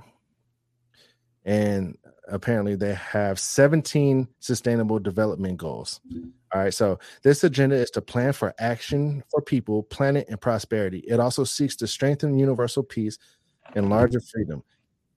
And 1.44 1.98
apparently 2.29 2.74
they 2.74 2.94
have 2.94 3.38
17 3.38 4.29
sustainable 4.40 4.98
development 4.98 5.59
goals. 5.59 6.00
All 6.55 6.62
right. 6.62 6.72
So 6.72 6.98
this 7.22 7.44
agenda 7.44 7.77
is 7.77 7.90
to 7.90 8.00
plan 8.00 8.33
for 8.33 8.55
action 8.59 9.22
for 9.31 9.42
people, 9.42 9.83
planet, 9.83 10.27
and 10.29 10.40
prosperity. 10.40 11.00
It 11.00 11.20
also 11.20 11.44
seeks 11.44 11.77
to 11.77 11.87
strengthen 11.87 12.38
universal 12.38 12.83
peace 12.83 13.18
and 13.74 13.90
larger 13.90 14.20
freedom. 14.20 14.62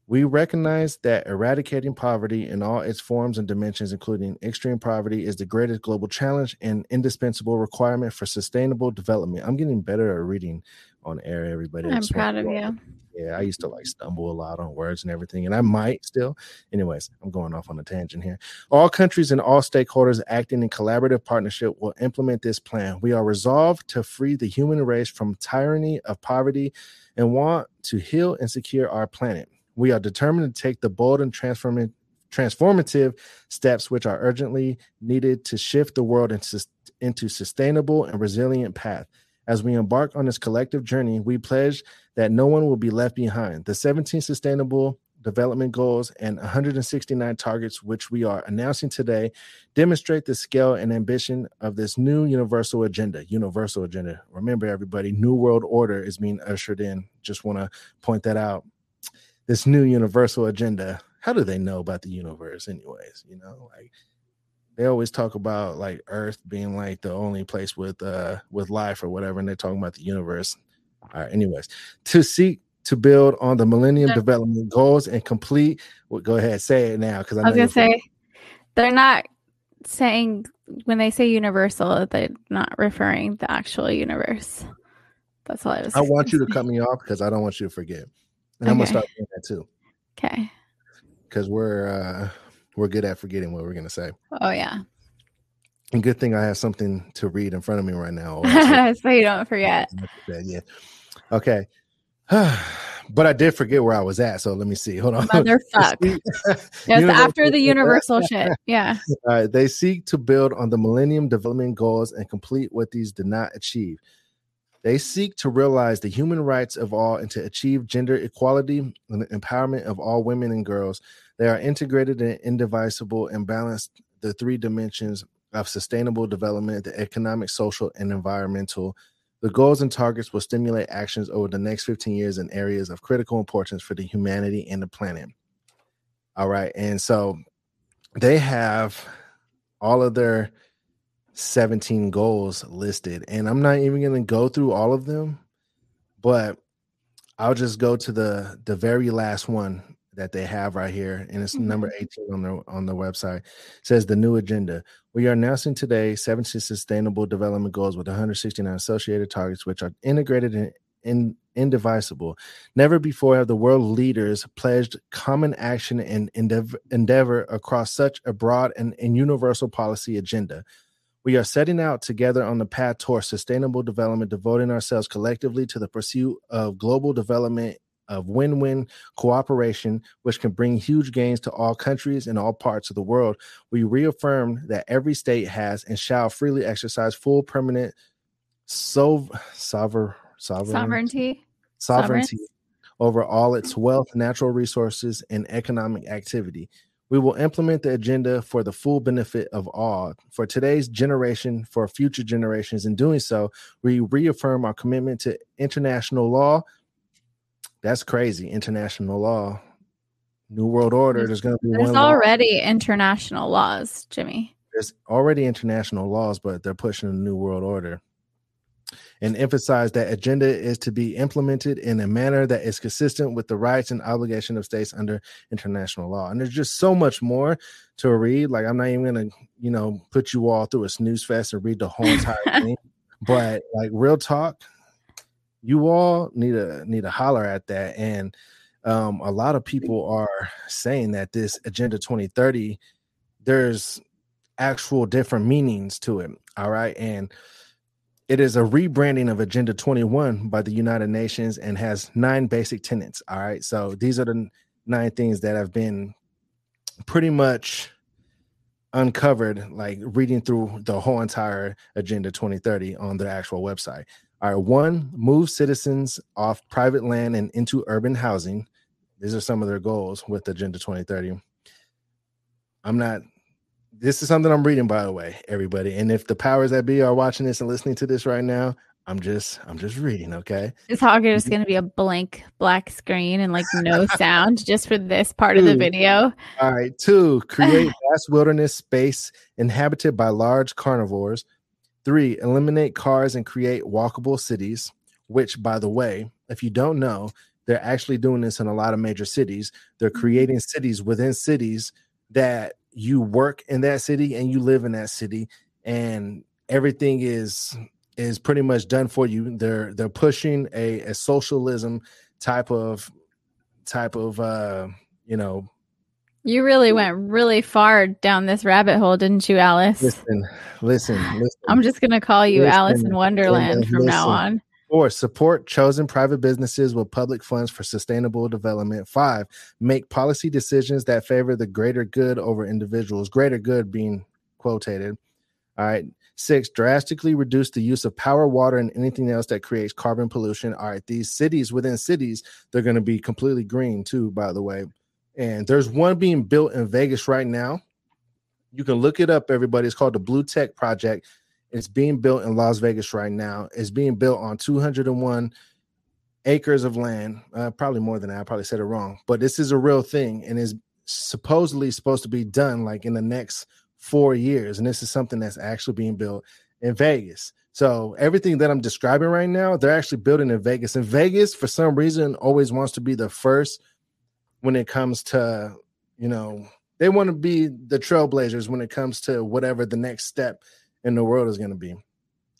We 0.09 0.23
recognize 0.23 0.97
that 1.03 1.27
eradicating 1.27 1.93
poverty 1.93 2.47
in 2.47 2.63
all 2.63 2.79
its 2.79 3.01
forms 3.01 3.37
and 3.37 3.45
dimensions, 3.45 3.91
including 3.91 4.37
extreme 4.41 4.79
poverty, 4.79 5.25
is 5.25 5.35
the 5.35 5.45
greatest 5.45 5.81
global 5.81 6.07
challenge 6.07 6.55
and 6.61 6.85
indispensable 6.89 7.57
requirement 7.57 8.13
for 8.13 8.25
sustainable 8.25 8.89
development. 8.89 9.45
I'm 9.45 9.57
getting 9.57 9.81
better 9.81 10.13
at 10.13 10.23
reading 10.23 10.63
on 11.03 11.19
air, 11.25 11.43
everybody. 11.45 11.89
I'm 11.89 12.07
proud 12.07 12.37
of 12.37 12.45
you. 12.45 12.77
yeah, 13.17 13.37
I 13.37 13.41
used 13.41 13.59
to 13.61 13.67
like 13.67 13.85
stumble 13.85 14.31
a 14.31 14.33
lot 14.33 14.61
on 14.61 14.75
words 14.75 15.03
and 15.03 15.11
everything, 15.11 15.45
and 15.45 15.53
I 15.53 15.59
might 15.59 16.05
still. 16.05 16.37
Anyways, 16.71 17.09
I'm 17.21 17.29
going 17.29 17.53
off 17.53 17.69
on 17.69 17.77
a 17.77 17.83
tangent 17.83 18.23
here. 18.23 18.39
All 18.69 18.87
countries 18.87 19.33
and 19.33 19.41
all 19.41 19.59
stakeholders 19.59 20.21
acting 20.27 20.63
in 20.63 20.69
collaborative 20.69 21.25
partnership 21.25 21.75
will 21.81 21.93
implement 21.99 22.41
this 22.41 22.59
plan. 22.59 22.99
We 23.01 23.11
are 23.11 23.25
resolved 23.25 23.89
to 23.89 24.03
free 24.03 24.37
the 24.37 24.47
human 24.47 24.85
race 24.85 25.09
from 25.09 25.35
tyranny 25.35 25.99
of 26.05 26.21
poverty 26.21 26.71
and 27.17 27.33
want 27.33 27.67
to 27.83 27.97
heal 27.97 28.37
and 28.39 28.49
secure 28.49 28.89
our 28.89 29.05
planet. 29.05 29.49
We 29.77 29.91
are 29.91 29.99
determined 29.99 30.53
to 30.53 30.61
take 30.61 30.81
the 30.81 30.89
bold 30.89 31.21
and 31.21 31.31
transformative 31.31 31.93
transformative 32.29 33.17
steps 33.47 33.89
which 33.89 34.05
are 34.05 34.19
urgently 34.19 34.77
needed 34.99 35.45
to 35.45 35.57
shift 35.57 35.95
the 35.95 36.03
world 36.03 36.33
into, 36.33 36.65
into 36.99 37.29
sustainable 37.29 38.03
and 38.03 38.19
resilient 38.19 38.75
path. 38.75 39.07
As 39.47 39.63
we 39.63 39.75
embark 39.75 40.13
on 40.13 40.25
this 40.25 40.37
collective 40.37 40.83
journey, 40.83 41.21
we 41.21 41.37
pledge 41.37 41.83
that 42.15 42.31
no 42.31 42.47
one 42.47 42.65
will 42.65 42.75
be 42.75 42.89
left 42.89 43.15
behind. 43.15 43.63
The 43.63 43.73
17 43.73 44.19
sustainable 44.19 44.99
development 45.21 45.71
goals 45.71 46.11
and 46.19 46.37
169 46.37 47.35
targets, 47.37 47.81
which 47.81 48.11
we 48.11 48.23
are 48.23 48.43
announcing 48.45 48.89
today, 48.89 49.31
demonstrate 49.73 50.25
the 50.25 50.35
scale 50.35 50.73
and 50.73 50.91
ambition 50.91 51.47
of 51.61 51.75
this 51.75 51.97
new 51.97 52.25
universal 52.25 52.83
agenda. 52.83 53.25
Universal 53.25 53.85
agenda. 53.85 54.21
Remember, 54.31 54.67
everybody, 54.67 55.13
New 55.13 55.33
World 55.33 55.63
Order 55.65 56.03
is 56.03 56.17
being 56.17 56.41
ushered 56.41 56.81
in. 56.81 57.07
Just 57.21 57.45
want 57.45 57.57
to 57.57 57.69
point 58.01 58.23
that 58.23 58.37
out. 58.37 58.65
This 59.47 59.65
new 59.65 59.83
universal 59.83 60.45
agenda. 60.45 60.99
How 61.21 61.33
do 61.33 61.43
they 61.43 61.57
know 61.57 61.79
about 61.79 62.01
the 62.01 62.09
universe, 62.09 62.67
anyways? 62.67 63.25
You 63.27 63.37
know, 63.37 63.69
like 63.75 63.91
they 64.75 64.85
always 64.85 65.11
talk 65.11 65.35
about 65.35 65.77
like 65.77 66.01
Earth 66.07 66.37
being 66.47 66.75
like 66.75 67.01
the 67.01 67.11
only 67.11 67.43
place 67.43 67.75
with 67.75 68.01
uh 68.01 68.37
with 68.51 68.69
life 68.69 69.03
or 69.03 69.09
whatever, 69.09 69.39
and 69.39 69.47
they're 69.47 69.55
talking 69.55 69.79
about 69.79 69.95
the 69.95 70.03
universe. 70.03 70.55
All 71.01 71.21
right, 71.21 71.31
anyways, 71.31 71.67
to 72.05 72.23
seek 72.23 72.61
to 72.85 72.95
build 72.95 73.35
on 73.41 73.57
the 73.57 73.65
Millennium 73.65 74.11
Development 74.13 74.69
Goals 74.69 75.07
and 75.07 75.23
complete. 75.25 75.81
Well, 76.09 76.21
go 76.21 76.37
ahead, 76.37 76.61
say 76.61 76.91
it 76.91 76.99
now 76.99 77.19
because 77.19 77.37
I, 77.37 77.41
I 77.41 77.49
was 77.49 77.55
gonna 77.55 77.69
say 77.69 78.01
they're 78.75 78.91
not 78.91 79.25
saying 79.85 80.45
when 80.85 80.97
they 80.97 81.09
say 81.09 81.27
universal, 81.27 82.05
they're 82.05 82.29
not 82.49 82.77
referring 82.77 83.37
the 83.37 83.49
actual 83.49 83.89
universe. 83.91 84.63
That's 85.45 85.65
all 85.65 85.73
I 85.73 85.81
was. 85.81 85.95
I 85.95 86.01
want 86.01 86.31
you 86.31 86.39
to 86.39 86.53
cut 86.53 86.65
me 86.65 86.79
off 86.81 86.99
because 86.99 87.21
I 87.21 87.29
don't 87.29 87.41
want 87.41 87.59
you 87.59 87.67
to 87.67 87.73
forget, 87.73 88.05
and 88.59 88.67
okay. 88.67 88.71
I'm 88.71 88.77
gonna 88.77 88.87
start 88.87 89.05
doing 89.15 89.27
that 89.35 89.43
too. 89.47 89.67
Okay. 90.17 90.51
Because 91.23 91.49
we're 91.49 91.87
uh 91.87 92.29
we're 92.75 92.87
good 92.87 93.05
at 93.05 93.19
forgetting 93.19 93.53
what 93.53 93.63
we're 93.63 93.73
gonna 93.73 93.89
say. 93.89 94.11
Oh 94.41 94.51
yeah. 94.51 94.79
And 95.93 96.03
good 96.03 96.19
thing 96.19 96.35
I 96.35 96.43
have 96.43 96.57
something 96.57 97.11
to 97.15 97.29
read 97.29 97.53
in 97.53 97.61
front 97.61 97.79
of 97.79 97.85
me 97.85 97.93
right 97.93 98.13
now. 98.13 98.43
so 99.01 99.09
you 99.09 99.21
don't 99.21 99.47
forget. 99.47 99.89
Yeah. 100.43 100.59
Okay. 101.31 101.67
but 102.29 103.25
I 103.25 103.33
did 103.33 103.55
forget 103.55 103.83
where 103.83 103.95
I 103.95 104.01
was 104.01 104.19
at. 104.19 104.41
So 104.41 104.53
let 104.53 104.67
me 104.67 104.75
see. 104.75 104.97
Hold 104.97 105.15
on. 105.15 105.27
Motherfuck. 105.27 105.95
yes, 106.87 107.03
after 107.03 107.49
the 107.49 107.59
universal 107.59 108.21
shit. 108.21 108.49
Yeah. 108.65 108.97
They 109.49 109.67
seek 109.67 110.05
to 110.07 110.17
build 110.17 110.51
on 110.53 110.69
the 110.69 110.77
Millennium 110.77 111.29
Development 111.29 111.73
Goals 111.75 112.11
and 112.11 112.29
complete 112.29 112.69
what 112.71 112.91
these 112.91 113.13
did 113.13 113.27
not 113.27 113.55
achieve. 113.55 113.97
They 114.83 114.97
seek 114.97 115.35
to 115.37 115.49
realize 115.49 115.99
the 115.99 116.07
human 116.07 116.41
rights 116.41 116.77
of 116.77 116.93
all 116.93 117.17
and 117.17 117.29
to 117.31 117.43
achieve 117.43 117.87
gender 117.87 118.15
equality 118.15 118.79
and 119.09 119.21
the 119.21 119.27
empowerment 119.27 119.83
of 119.83 119.99
all 119.99 120.23
women 120.23 120.51
and 120.51 120.65
girls. 120.65 121.01
They 121.37 121.47
are 121.47 121.59
integrated 121.59 122.21
and 122.21 122.39
indivisible 122.41 123.27
and 123.27 123.45
balanced 123.45 124.01
the 124.21 124.33
three 124.33 124.57
dimensions 124.57 125.23
of 125.53 125.67
sustainable 125.67 126.27
development, 126.27 126.83
the 126.83 126.99
economic, 126.99 127.49
social, 127.49 127.91
and 127.95 128.11
environmental. 128.11 128.95
The 129.41 129.49
goals 129.49 129.81
and 129.81 129.91
targets 129.91 130.33
will 130.33 130.41
stimulate 130.41 130.89
actions 130.89 131.29
over 131.29 131.47
the 131.47 131.59
next 131.59 131.85
15 131.85 132.15
years 132.15 132.37
in 132.37 132.51
areas 132.51 132.89
of 132.89 133.01
critical 133.01 133.39
importance 133.39 133.83
for 133.83 133.93
the 133.93 134.03
humanity 134.03 134.67
and 134.69 134.81
the 134.81 134.87
planet. 134.87 135.29
All 136.35 136.47
right. 136.47 136.71
And 136.75 137.01
so 137.01 137.37
they 138.19 138.37
have 138.37 139.03
all 139.79 140.01
of 140.01 140.13
their 140.13 140.51
17 141.37 142.09
goals 142.09 142.65
listed. 142.65 143.23
And 143.27 143.47
I'm 143.47 143.61
not 143.61 143.77
even 143.77 144.01
going 144.01 144.13
to 144.13 144.25
go 144.25 144.49
through 144.49 144.71
all 144.71 144.91
of 144.91 145.05
them, 145.05 145.39
but 146.19 146.57
I'll 147.37 147.53
just 147.53 147.77
go 147.77 147.95
to 147.95 148.11
the 148.11 148.59
the 148.65 148.75
very 148.75 149.11
last 149.11 149.47
one 149.47 149.83
that 150.13 150.31
they 150.31 150.45
have 150.45 150.75
right 150.75 150.91
here, 150.91 151.27
and 151.29 151.43
it's 151.43 151.55
mm-hmm. 151.55 151.67
number 151.67 151.91
18 151.99 152.33
on 152.33 152.41
the 152.41 152.63
on 152.67 152.85
the 152.87 152.95
website. 152.95 153.37
It 153.37 153.45
says 153.83 154.07
the 154.07 154.15
new 154.15 154.35
agenda. 154.35 154.83
We 155.13 155.27
are 155.27 155.33
announcing 155.33 155.75
today 155.75 156.15
17 156.15 156.59
sustainable 156.59 157.27
development 157.27 157.73
goals 157.73 157.95
with 157.95 158.07
169 158.07 158.73
associated 158.73 159.29
targets, 159.29 159.65
which 159.65 159.83
are 159.83 159.93
integrated 160.01 160.55
and 160.55 160.71
in, 161.03 161.35
indivisible. 161.55 162.37
Never 162.75 162.97
before 162.97 163.37
have 163.37 163.47
the 163.47 163.55
world 163.55 163.83
leaders 163.83 164.45
pledged 164.55 164.97
common 165.11 165.53
action 165.55 165.99
and 165.99 166.31
endeavor, 166.33 166.79
endeavor 166.91 167.43
across 167.43 167.91
such 167.91 168.21
a 168.25 168.33
broad 168.33 168.73
and, 168.75 168.95
and 168.99 169.15
universal 169.15 169.69
policy 169.69 170.17
agenda. 170.17 170.63
We 171.27 171.35
are 171.35 171.43
setting 171.43 171.81
out 171.81 172.01
together 172.01 172.41
on 172.41 172.57
the 172.57 172.65
path 172.65 172.99
towards 172.99 173.27
sustainable 173.27 173.83
development, 173.83 174.31
devoting 174.31 174.71
ourselves 174.71 175.09
collectively 175.09 175.65
to 175.65 175.77
the 175.77 175.89
pursuit 175.89 176.37
of 176.49 176.77
global 176.77 177.11
development 177.11 177.79
of 178.07 178.29
win 178.29 178.61
win 178.61 178.87
cooperation, 179.17 180.03
which 180.21 180.39
can 180.39 180.51
bring 180.51 180.77
huge 180.77 181.11
gains 181.11 181.41
to 181.41 181.51
all 181.51 181.75
countries 181.75 182.27
and 182.27 182.39
all 182.39 182.53
parts 182.53 182.89
of 182.89 182.95
the 182.95 183.01
world. 183.01 183.35
We 183.71 183.83
reaffirm 183.83 184.65
that 184.69 184.85
every 184.87 185.13
state 185.13 185.49
has 185.49 185.83
and 185.83 185.99
shall 185.99 186.29
freely 186.29 186.63
exercise 186.63 187.13
full 187.13 187.43
permanent 187.43 187.93
so, 188.65 189.27
sover, 189.53 190.15
sovereign, 190.37 190.77
sovereignty. 190.77 191.45
Sovereignty 191.77 192.37
over 193.01 193.21
all 193.21 193.55
its 193.55 193.75
wealth, 193.75 194.07
natural 194.15 194.51
resources, 194.51 195.23
and 195.29 195.45
economic 195.49 196.07
activity. 196.07 196.69
We 197.09 197.19
will 197.19 197.35
implement 197.35 197.83
the 197.83 197.93
agenda 197.93 198.41
for 198.41 198.63
the 198.63 198.73
full 198.73 198.99
benefit 198.99 199.47
of 199.53 199.67
all, 199.69 200.13
for 200.29 200.45
today's 200.45 200.89
generation, 200.89 201.63
for 201.63 201.87
future 201.87 202.23
generations. 202.23 202.85
In 202.85 202.95
doing 202.95 203.19
so, 203.19 203.49
we 203.81 204.01
reaffirm 204.01 204.65
our 204.65 204.73
commitment 204.73 205.21
to 205.21 205.39
international 205.57 206.29
law, 206.29 206.63
that's 207.81 208.03
crazy. 208.03 208.49
International 208.49 209.19
law, 209.19 209.61
New 210.49 210.65
World 210.65 210.93
Order. 210.93 211.27
There's, 211.27 211.41
going 211.41 211.57
to 211.57 211.67
be 211.67 211.77
there's 211.77 211.95
already 211.95 212.59
law. 212.61 212.69
international 212.69 213.49
laws, 213.49 214.05
Jimmy. 214.09 214.55
There's 214.73 214.93
already 215.07 215.45
international 215.45 216.09
laws, 216.09 216.39
but 216.39 216.63
they're 216.63 216.75
pushing 216.75 217.09
a 217.09 217.13
New 217.13 217.35
World 217.35 217.63
Order. 217.63 218.01
And 219.21 219.35
emphasize 219.35 219.93
that 219.93 220.13
agenda 220.13 220.45
is 220.47 220.77
to 220.79 220.91
be 220.91 221.15
implemented 221.15 221.79
in 221.79 221.99
a 221.99 222.07
manner 222.07 222.45
that 222.45 222.61
is 222.61 222.79
consistent 222.79 223.33
with 223.33 223.47
the 223.47 223.57
rights 223.57 223.89
and 223.89 224.01
obligation 224.03 224.57
of 224.57 224.65
states 224.65 224.93
under 224.93 225.21
international 225.51 226.09
law. 226.09 226.29
And 226.29 226.39
there's 226.39 226.53
just 226.53 226.77
so 226.77 226.93
much 226.93 227.21
more 227.21 227.57
to 227.97 228.13
read. 228.13 228.51
Like 228.51 228.65
I'm 228.65 228.77
not 228.77 228.89
even 228.89 229.05
gonna, 229.05 229.25
you 229.59 229.71
know, 229.71 229.99
put 230.11 230.33
you 230.33 230.49
all 230.49 230.67
through 230.67 230.83
a 230.83 230.89
snooze 230.89 231.23
fest 231.23 231.53
and 231.53 231.65
read 231.65 231.79
the 231.79 231.89
whole 231.89 232.05
entire 232.07 232.61
thing. 232.61 232.77
But 233.21 233.63
like 233.73 233.89
real 233.91 234.17
talk, 234.17 234.61
you 235.61 235.87
all 235.87 236.31
need 236.33 236.51
to 236.51 236.85
need 236.85 237.01
to 237.01 237.09
holler 237.09 237.43
at 237.43 237.67
that 237.67 237.97
and 237.97 238.35
um, 238.85 239.19
a 239.21 239.31
lot 239.31 239.55
of 239.55 239.65
people 239.65 240.07
are 240.09 240.49
saying 240.67 241.11
that 241.11 241.33
this 241.33 241.59
agenda 241.65 241.97
2030 241.97 242.79
there's 243.43 243.99
actual 244.57 245.05
different 245.05 245.45
meanings 245.45 245.99
to 245.99 246.19
it 246.21 246.31
all 246.55 246.69
right 246.69 246.95
and 246.97 247.33
it 248.27 248.39
is 248.39 248.55
a 248.55 248.61
rebranding 248.61 249.31
of 249.31 249.39
agenda 249.39 249.73
21 249.73 250.49
by 250.49 250.61
the 250.61 250.71
united 250.71 251.09
nations 251.09 251.57
and 251.57 251.77
has 251.77 252.11
nine 252.15 252.47
basic 252.47 252.83
tenets 252.83 253.21
all 253.27 253.39
right 253.39 253.63
so 253.63 253.95
these 253.95 254.19
are 254.19 254.25
the 254.25 254.47
nine 254.85 255.11
things 255.11 255.41
that 255.41 255.55
have 255.55 255.71
been 255.71 256.13
pretty 257.05 257.29
much 257.29 257.91
uncovered 258.93 259.69
like 259.71 259.99
reading 260.01 260.41
through 260.41 260.79
the 260.83 260.99
whole 260.99 261.21
entire 261.21 261.75
agenda 261.95 262.31
2030 262.31 262.95
on 262.95 263.17
the 263.17 263.29
actual 263.29 263.61
website 263.61 264.05
all 264.39 264.53
right, 264.53 264.63
one, 264.63 265.09
move 265.15 265.49
citizens 265.49 266.19
off 266.35 266.61
private 266.69 267.03
land 267.03 267.35
and 267.35 267.49
into 267.51 267.83
urban 267.87 268.13
housing. 268.13 268.67
These 269.19 269.33
are 269.33 269.41
some 269.41 269.63
of 269.63 269.67
their 269.67 269.79
goals 269.79 270.23
with 270.27 270.47
Agenda 270.47 270.77
2030. 270.77 271.41
I'm 272.83 272.99
not, 272.99 273.21
this 273.99 274.21
is 274.21 274.27
something 274.27 274.51
I'm 274.51 274.65
reading, 274.65 274.87
by 274.87 275.03
the 275.03 275.11
way, 275.11 275.37
everybody. 275.47 275.95
And 275.95 276.11
if 276.11 276.27
the 276.27 276.35
powers 276.35 276.71
that 276.71 276.85
be 276.85 277.01
are 277.01 277.13
watching 277.13 277.45
this 277.45 277.61
and 277.61 277.69
listening 277.69 277.95
to 277.95 278.07
this 278.07 278.25
right 278.25 278.43
now, 278.43 278.75
I'm 279.09 279.19
just, 279.19 279.59
I'm 279.65 279.77
just 279.77 279.97
reading, 279.97 280.33
okay? 280.33 280.73
It's 280.89 281.01
all 281.01 281.21
just 281.21 281.49
going 281.49 281.61
to 281.61 281.65
be 281.65 281.75
a 281.75 281.81
blank 281.81 282.43
black 282.57 282.89
screen 282.89 283.39
and 283.39 283.53
like 283.53 283.65
no 283.75 284.05
sound 284.17 284.65
just 284.65 284.87
for 284.87 284.97
this 284.97 285.31
part 285.31 285.57
of 285.57 285.63
the 285.63 285.77
video. 285.77 286.33
All 286.59 286.73
right, 286.73 286.97
two, 286.97 287.41
create 287.47 287.85
vast 288.11 288.29
wilderness 288.29 288.75
space 288.75 289.31
inhabited 289.57 290.17
by 290.17 290.29
large 290.29 290.75
carnivores 290.75 291.45
Three, 292.07 292.39
eliminate 292.39 292.95
cars 292.95 293.35
and 293.35 293.45
create 293.45 293.83
walkable 293.83 294.39
cities, 294.39 294.93
which, 295.27 295.61
by 295.61 295.77
the 295.77 295.89
way, 295.89 296.31
if 296.47 296.63
you 296.63 296.69
don't 296.69 296.99
know, 296.99 297.31
they're 297.65 297.83
actually 297.83 298.17
doing 298.17 298.39
this 298.39 298.61
in 298.61 298.67
a 298.67 298.73
lot 298.73 298.93
of 298.93 298.99
major 299.01 299.25
cities. 299.25 299.73
They're 299.99 300.09
mm-hmm. 300.09 300.21
creating 300.21 300.59
cities 300.61 301.03
within 301.03 301.33
cities 301.33 301.91
that 302.31 302.75
you 302.97 303.21
work 303.21 303.63
in 303.67 303.81
that 303.81 304.01
city 304.01 304.35
and 304.35 304.51
you 304.51 304.59
live 304.59 304.83
in 304.83 304.93
that 304.93 305.11
city, 305.11 305.47
and 305.85 306.43
everything 306.67 307.21
is 307.21 307.77
is 308.17 308.39
pretty 308.39 308.63
much 308.63 308.87
done 308.87 309.07
for 309.07 309.27
you. 309.27 309.55
They're 309.55 309.93
they're 309.93 310.09
pushing 310.09 310.67
a, 310.73 311.01
a 311.01 311.13
socialism 311.13 312.01
type 312.39 312.71
of 312.71 313.11
type 313.85 314.15
of 314.15 314.39
uh 314.39 314.87
you 315.25 315.37
know 315.37 315.69
you 316.43 316.63
really 316.63 316.91
went 316.91 317.15
really 317.17 317.61
far 317.61 318.07
down 318.07 318.45
this 318.45 318.65
rabbit 318.65 318.97
hole, 318.99 319.17
didn't 319.17 319.47
you, 319.49 319.57
Alice? 319.57 320.01
Listen, 320.01 320.47
listen, 320.81 321.15
listen. 321.33 321.61
I'm 321.67 321.81
just 321.81 321.99
going 321.99 322.11
to 322.11 322.21
call 322.21 322.47
you 322.47 322.61
listen, 322.61 322.73
Alice 322.73 323.03
in 323.03 323.13
Wonderland 323.13 323.85
from 323.85 323.99
listen. 323.99 324.05
now 324.05 324.29
on. 324.29 324.61
Four, 324.89 325.09
support 325.09 325.67
chosen 325.67 326.07
private 326.07 326.39
businesses 326.39 326.95
with 326.95 327.11
public 327.11 327.43
funds 327.43 327.69
for 327.69 327.83
sustainable 327.83 328.47
development. 328.47 329.07
Five, 329.07 329.47
make 329.81 330.09
policy 330.09 330.49
decisions 330.49 331.03
that 331.05 331.27
favor 331.27 331.55
the 331.57 331.67
greater 331.67 332.05
good 332.05 332.39
over 332.39 332.65
individuals, 332.65 333.27
greater 333.27 333.57
good 333.57 333.91
being 333.91 334.25
quoted. 334.57 335.17
All 335.77 335.85
right. 335.85 336.05
Six, 336.35 336.69
drastically 336.69 337.35
reduce 337.35 337.71
the 337.71 337.81
use 337.81 338.05
of 338.05 338.15
power, 338.15 338.47
water, 338.47 338.77
and 338.77 338.91
anything 338.95 339.29
else 339.29 339.47
that 339.47 339.63
creates 339.63 339.91
carbon 339.91 340.29
pollution. 340.29 340.73
All 340.73 340.89
right. 340.89 341.05
These 341.05 341.31
cities 341.31 341.73
within 341.73 341.97
cities, 341.97 342.43
they're 342.71 342.81
going 342.81 342.95
to 342.95 343.01
be 343.01 343.19
completely 343.19 343.63
green 343.63 344.03
too, 344.03 344.31
by 344.31 344.53
the 344.53 344.61
way. 344.61 344.85
And 345.37 345.67
there's 345.67 345.89
one 345.89 346.17
being 346.17 346.43
built 346.43 346.73
in 346.73 346.87
Vegas 346.87 347.27
right 347.27 347.45
now. 347.45 347.81
You 348.73 348.83
can 348.83 348.95
look 348.95 349.19
it 349.19 349.29
up, 349.29 349.49
everybody. 349.49 349.87
It's 349.87 349.95
called 349.95 350.13
the 350.13 350.19
Blue 350.19 350.43
Tech 350.43 350.75
Project. 350.75 351.25
It's 351.71 351.87
being 351.87 352.19
built 352.19 352.43
in 352.43 352.55
Las 352.55 352.79
Vegas 352.79 353.13
right 353.13 353.31
now. 353.31 353.67
It's 353.75 353.89
being 353.89 354.15
built 354.15 354.39
on 354.39 354.57
201 354.57 355.53
acres 356.45 356.83
of 356.83 356.95
land. 356.95 357.41
Uh, 357.53 357.71
probably 357.71 357.99
more 357.99 358.19
than 358.19 358.29
that. 358.29 358.39
I 358.39 358.43
probably 358.43 358.63
said 358.63 358.79
it 358.79 358.85
wrong, 358.85 359.19
but 359.27 359.39
this 359.39 359.59
is 359.59 359.71
a 359.71 359.77
real 359.77 360.01
thing 360.01 360.45
and 360.45 360.57
is 360.57 360.75
supposedly 361.05 361.91
supposed 361.91 362.23
to 362.23 362.29
be 362.29 362.43
done 362.43 362.83
like 362.83 363.05
in 363.05 363.13
the 363.13 363.21
next 363.21 363.67
four 363.97 364.35
years. 364.35 364.77
And 364.77 364.87
this 364.87 365.03
is 365.03 365.11
something 365.11 365.39
that's 365.39 365.57
actually 365.57 365.93
being 365.95 366.15
built 366.15 366.43
in 366.81 366.95
Vegas. 366.95 367.53
So 367.73 368.15
everything 368.17 368.57
that 368.59 368.71
I'm 368.71 368.81
describing 368.81 369.27
right 369.27 369.49
now, 369.49 369.77
they're 369.77 369.95
actually 369.95 370.19
building 370.19 370.49
in 370.49 370.61
Vegas. 370.61 370.95
And 370.95 371.05
Vegas, 371.05 371.53
for 371.53 371.67
some 371.67 371.95
reason, 371.95 372.35
always 372.35 372.71
wants 372.71 372.93
to 372.93 373.01
be 373.01 373.15
the 373.15 373.29
first 373.29 373.81
when 374.61 374.75
it 374.75 374.87
comes 374.87 375.21
to, 375.23 375.75
you 376.17 376.27
know, 376.27 376.67
they 376.97 377.09
want 377.09 377.27
to 377.27 377.33
be 377.33 377.67
the 377.67 377.99
trailblazers 377.99 378.67
when 378.67 378.81
it 378.81 378.89
comes 378.89 379.21
to 379.21 379.43
whatever 379.43 379.85
the 379.85 379.97
next 379.97 380.25
step 380.25 380.63
in 381.07 381.15
the 381.15 381.23
world 381.23 381.47
is 381.47 381.57
going 381.57 381.71
to 381.71 381.75
be, 381.75 381.95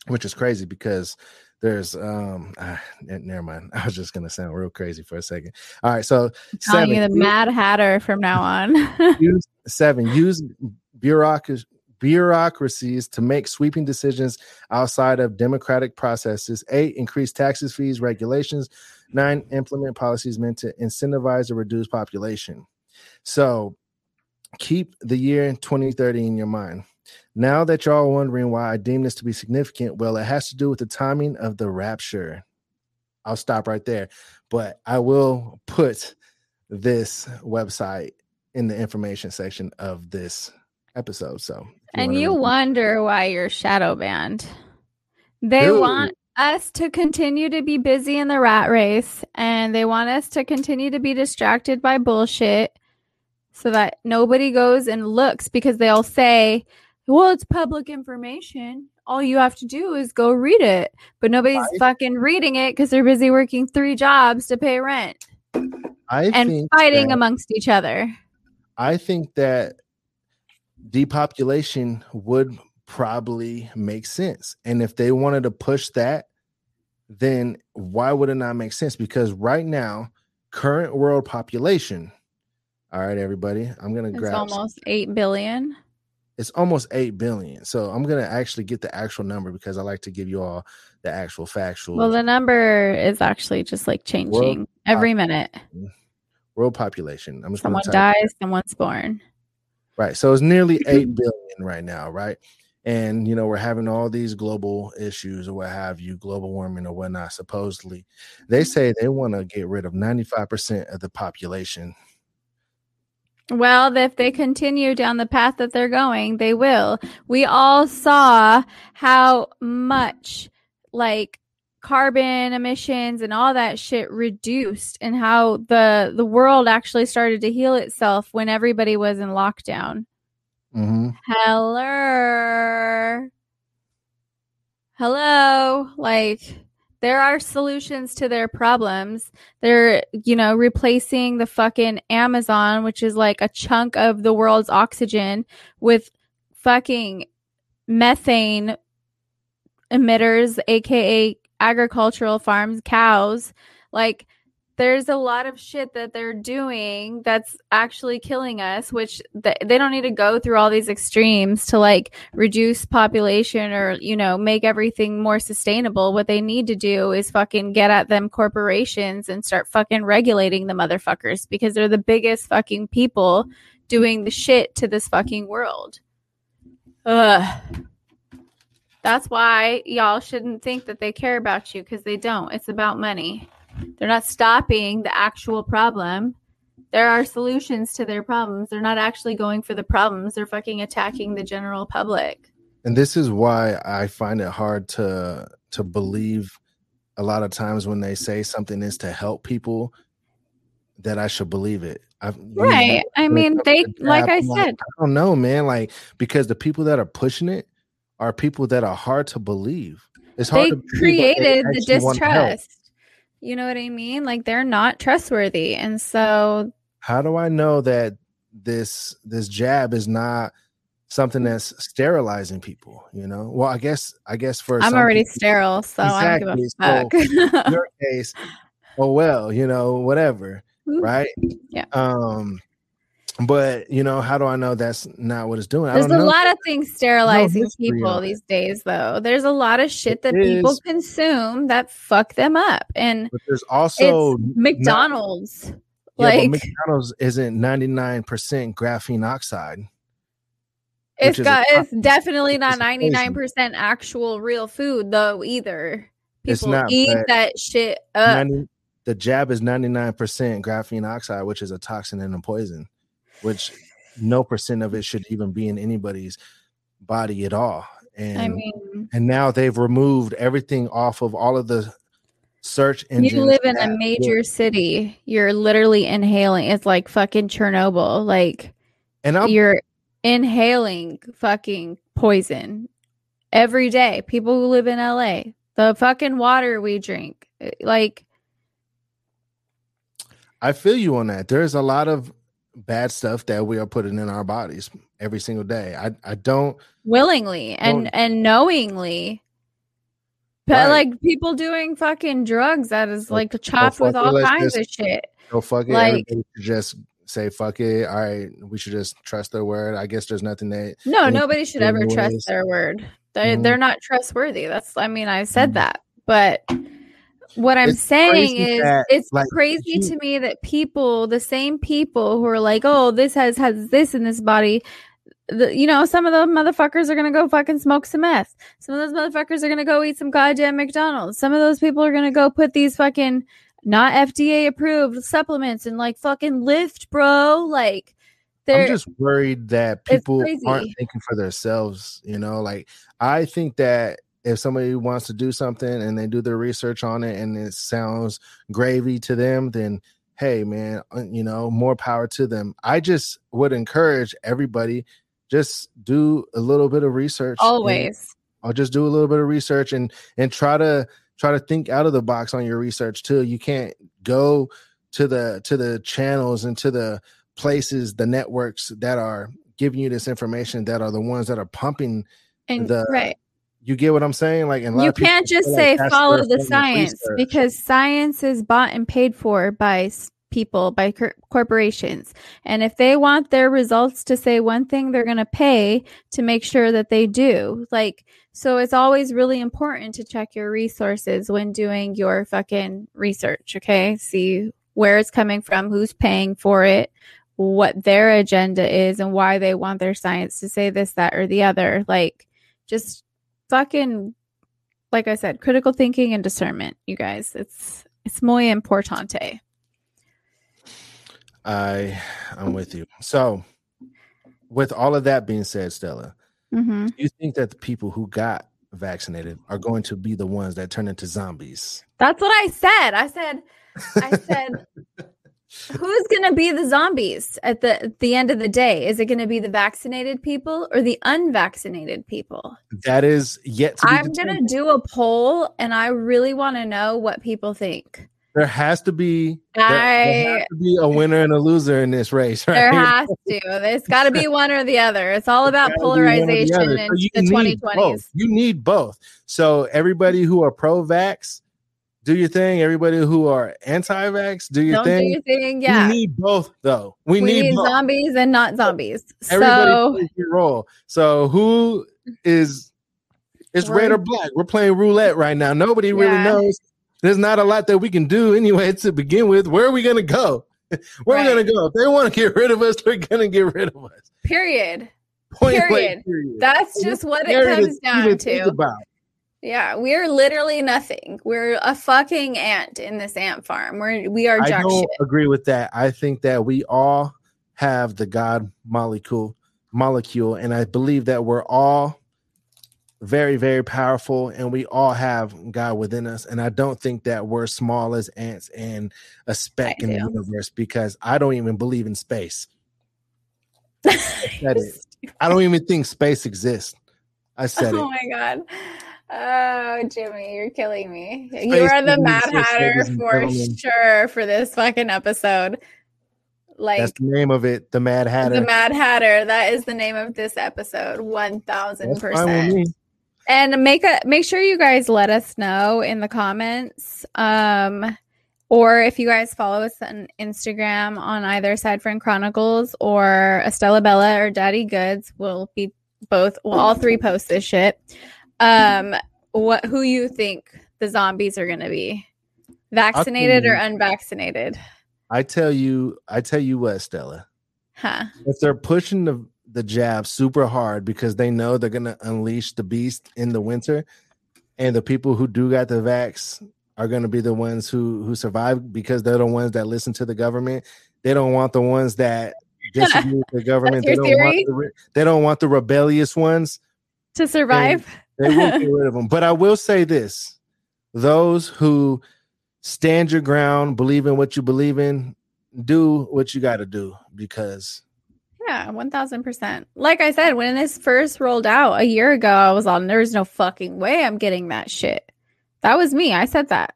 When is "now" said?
8.20-8.40, 27.34-27.64, 79.64-80.10, 101.82-102.08, 269.26-269.50, 465.56-465.72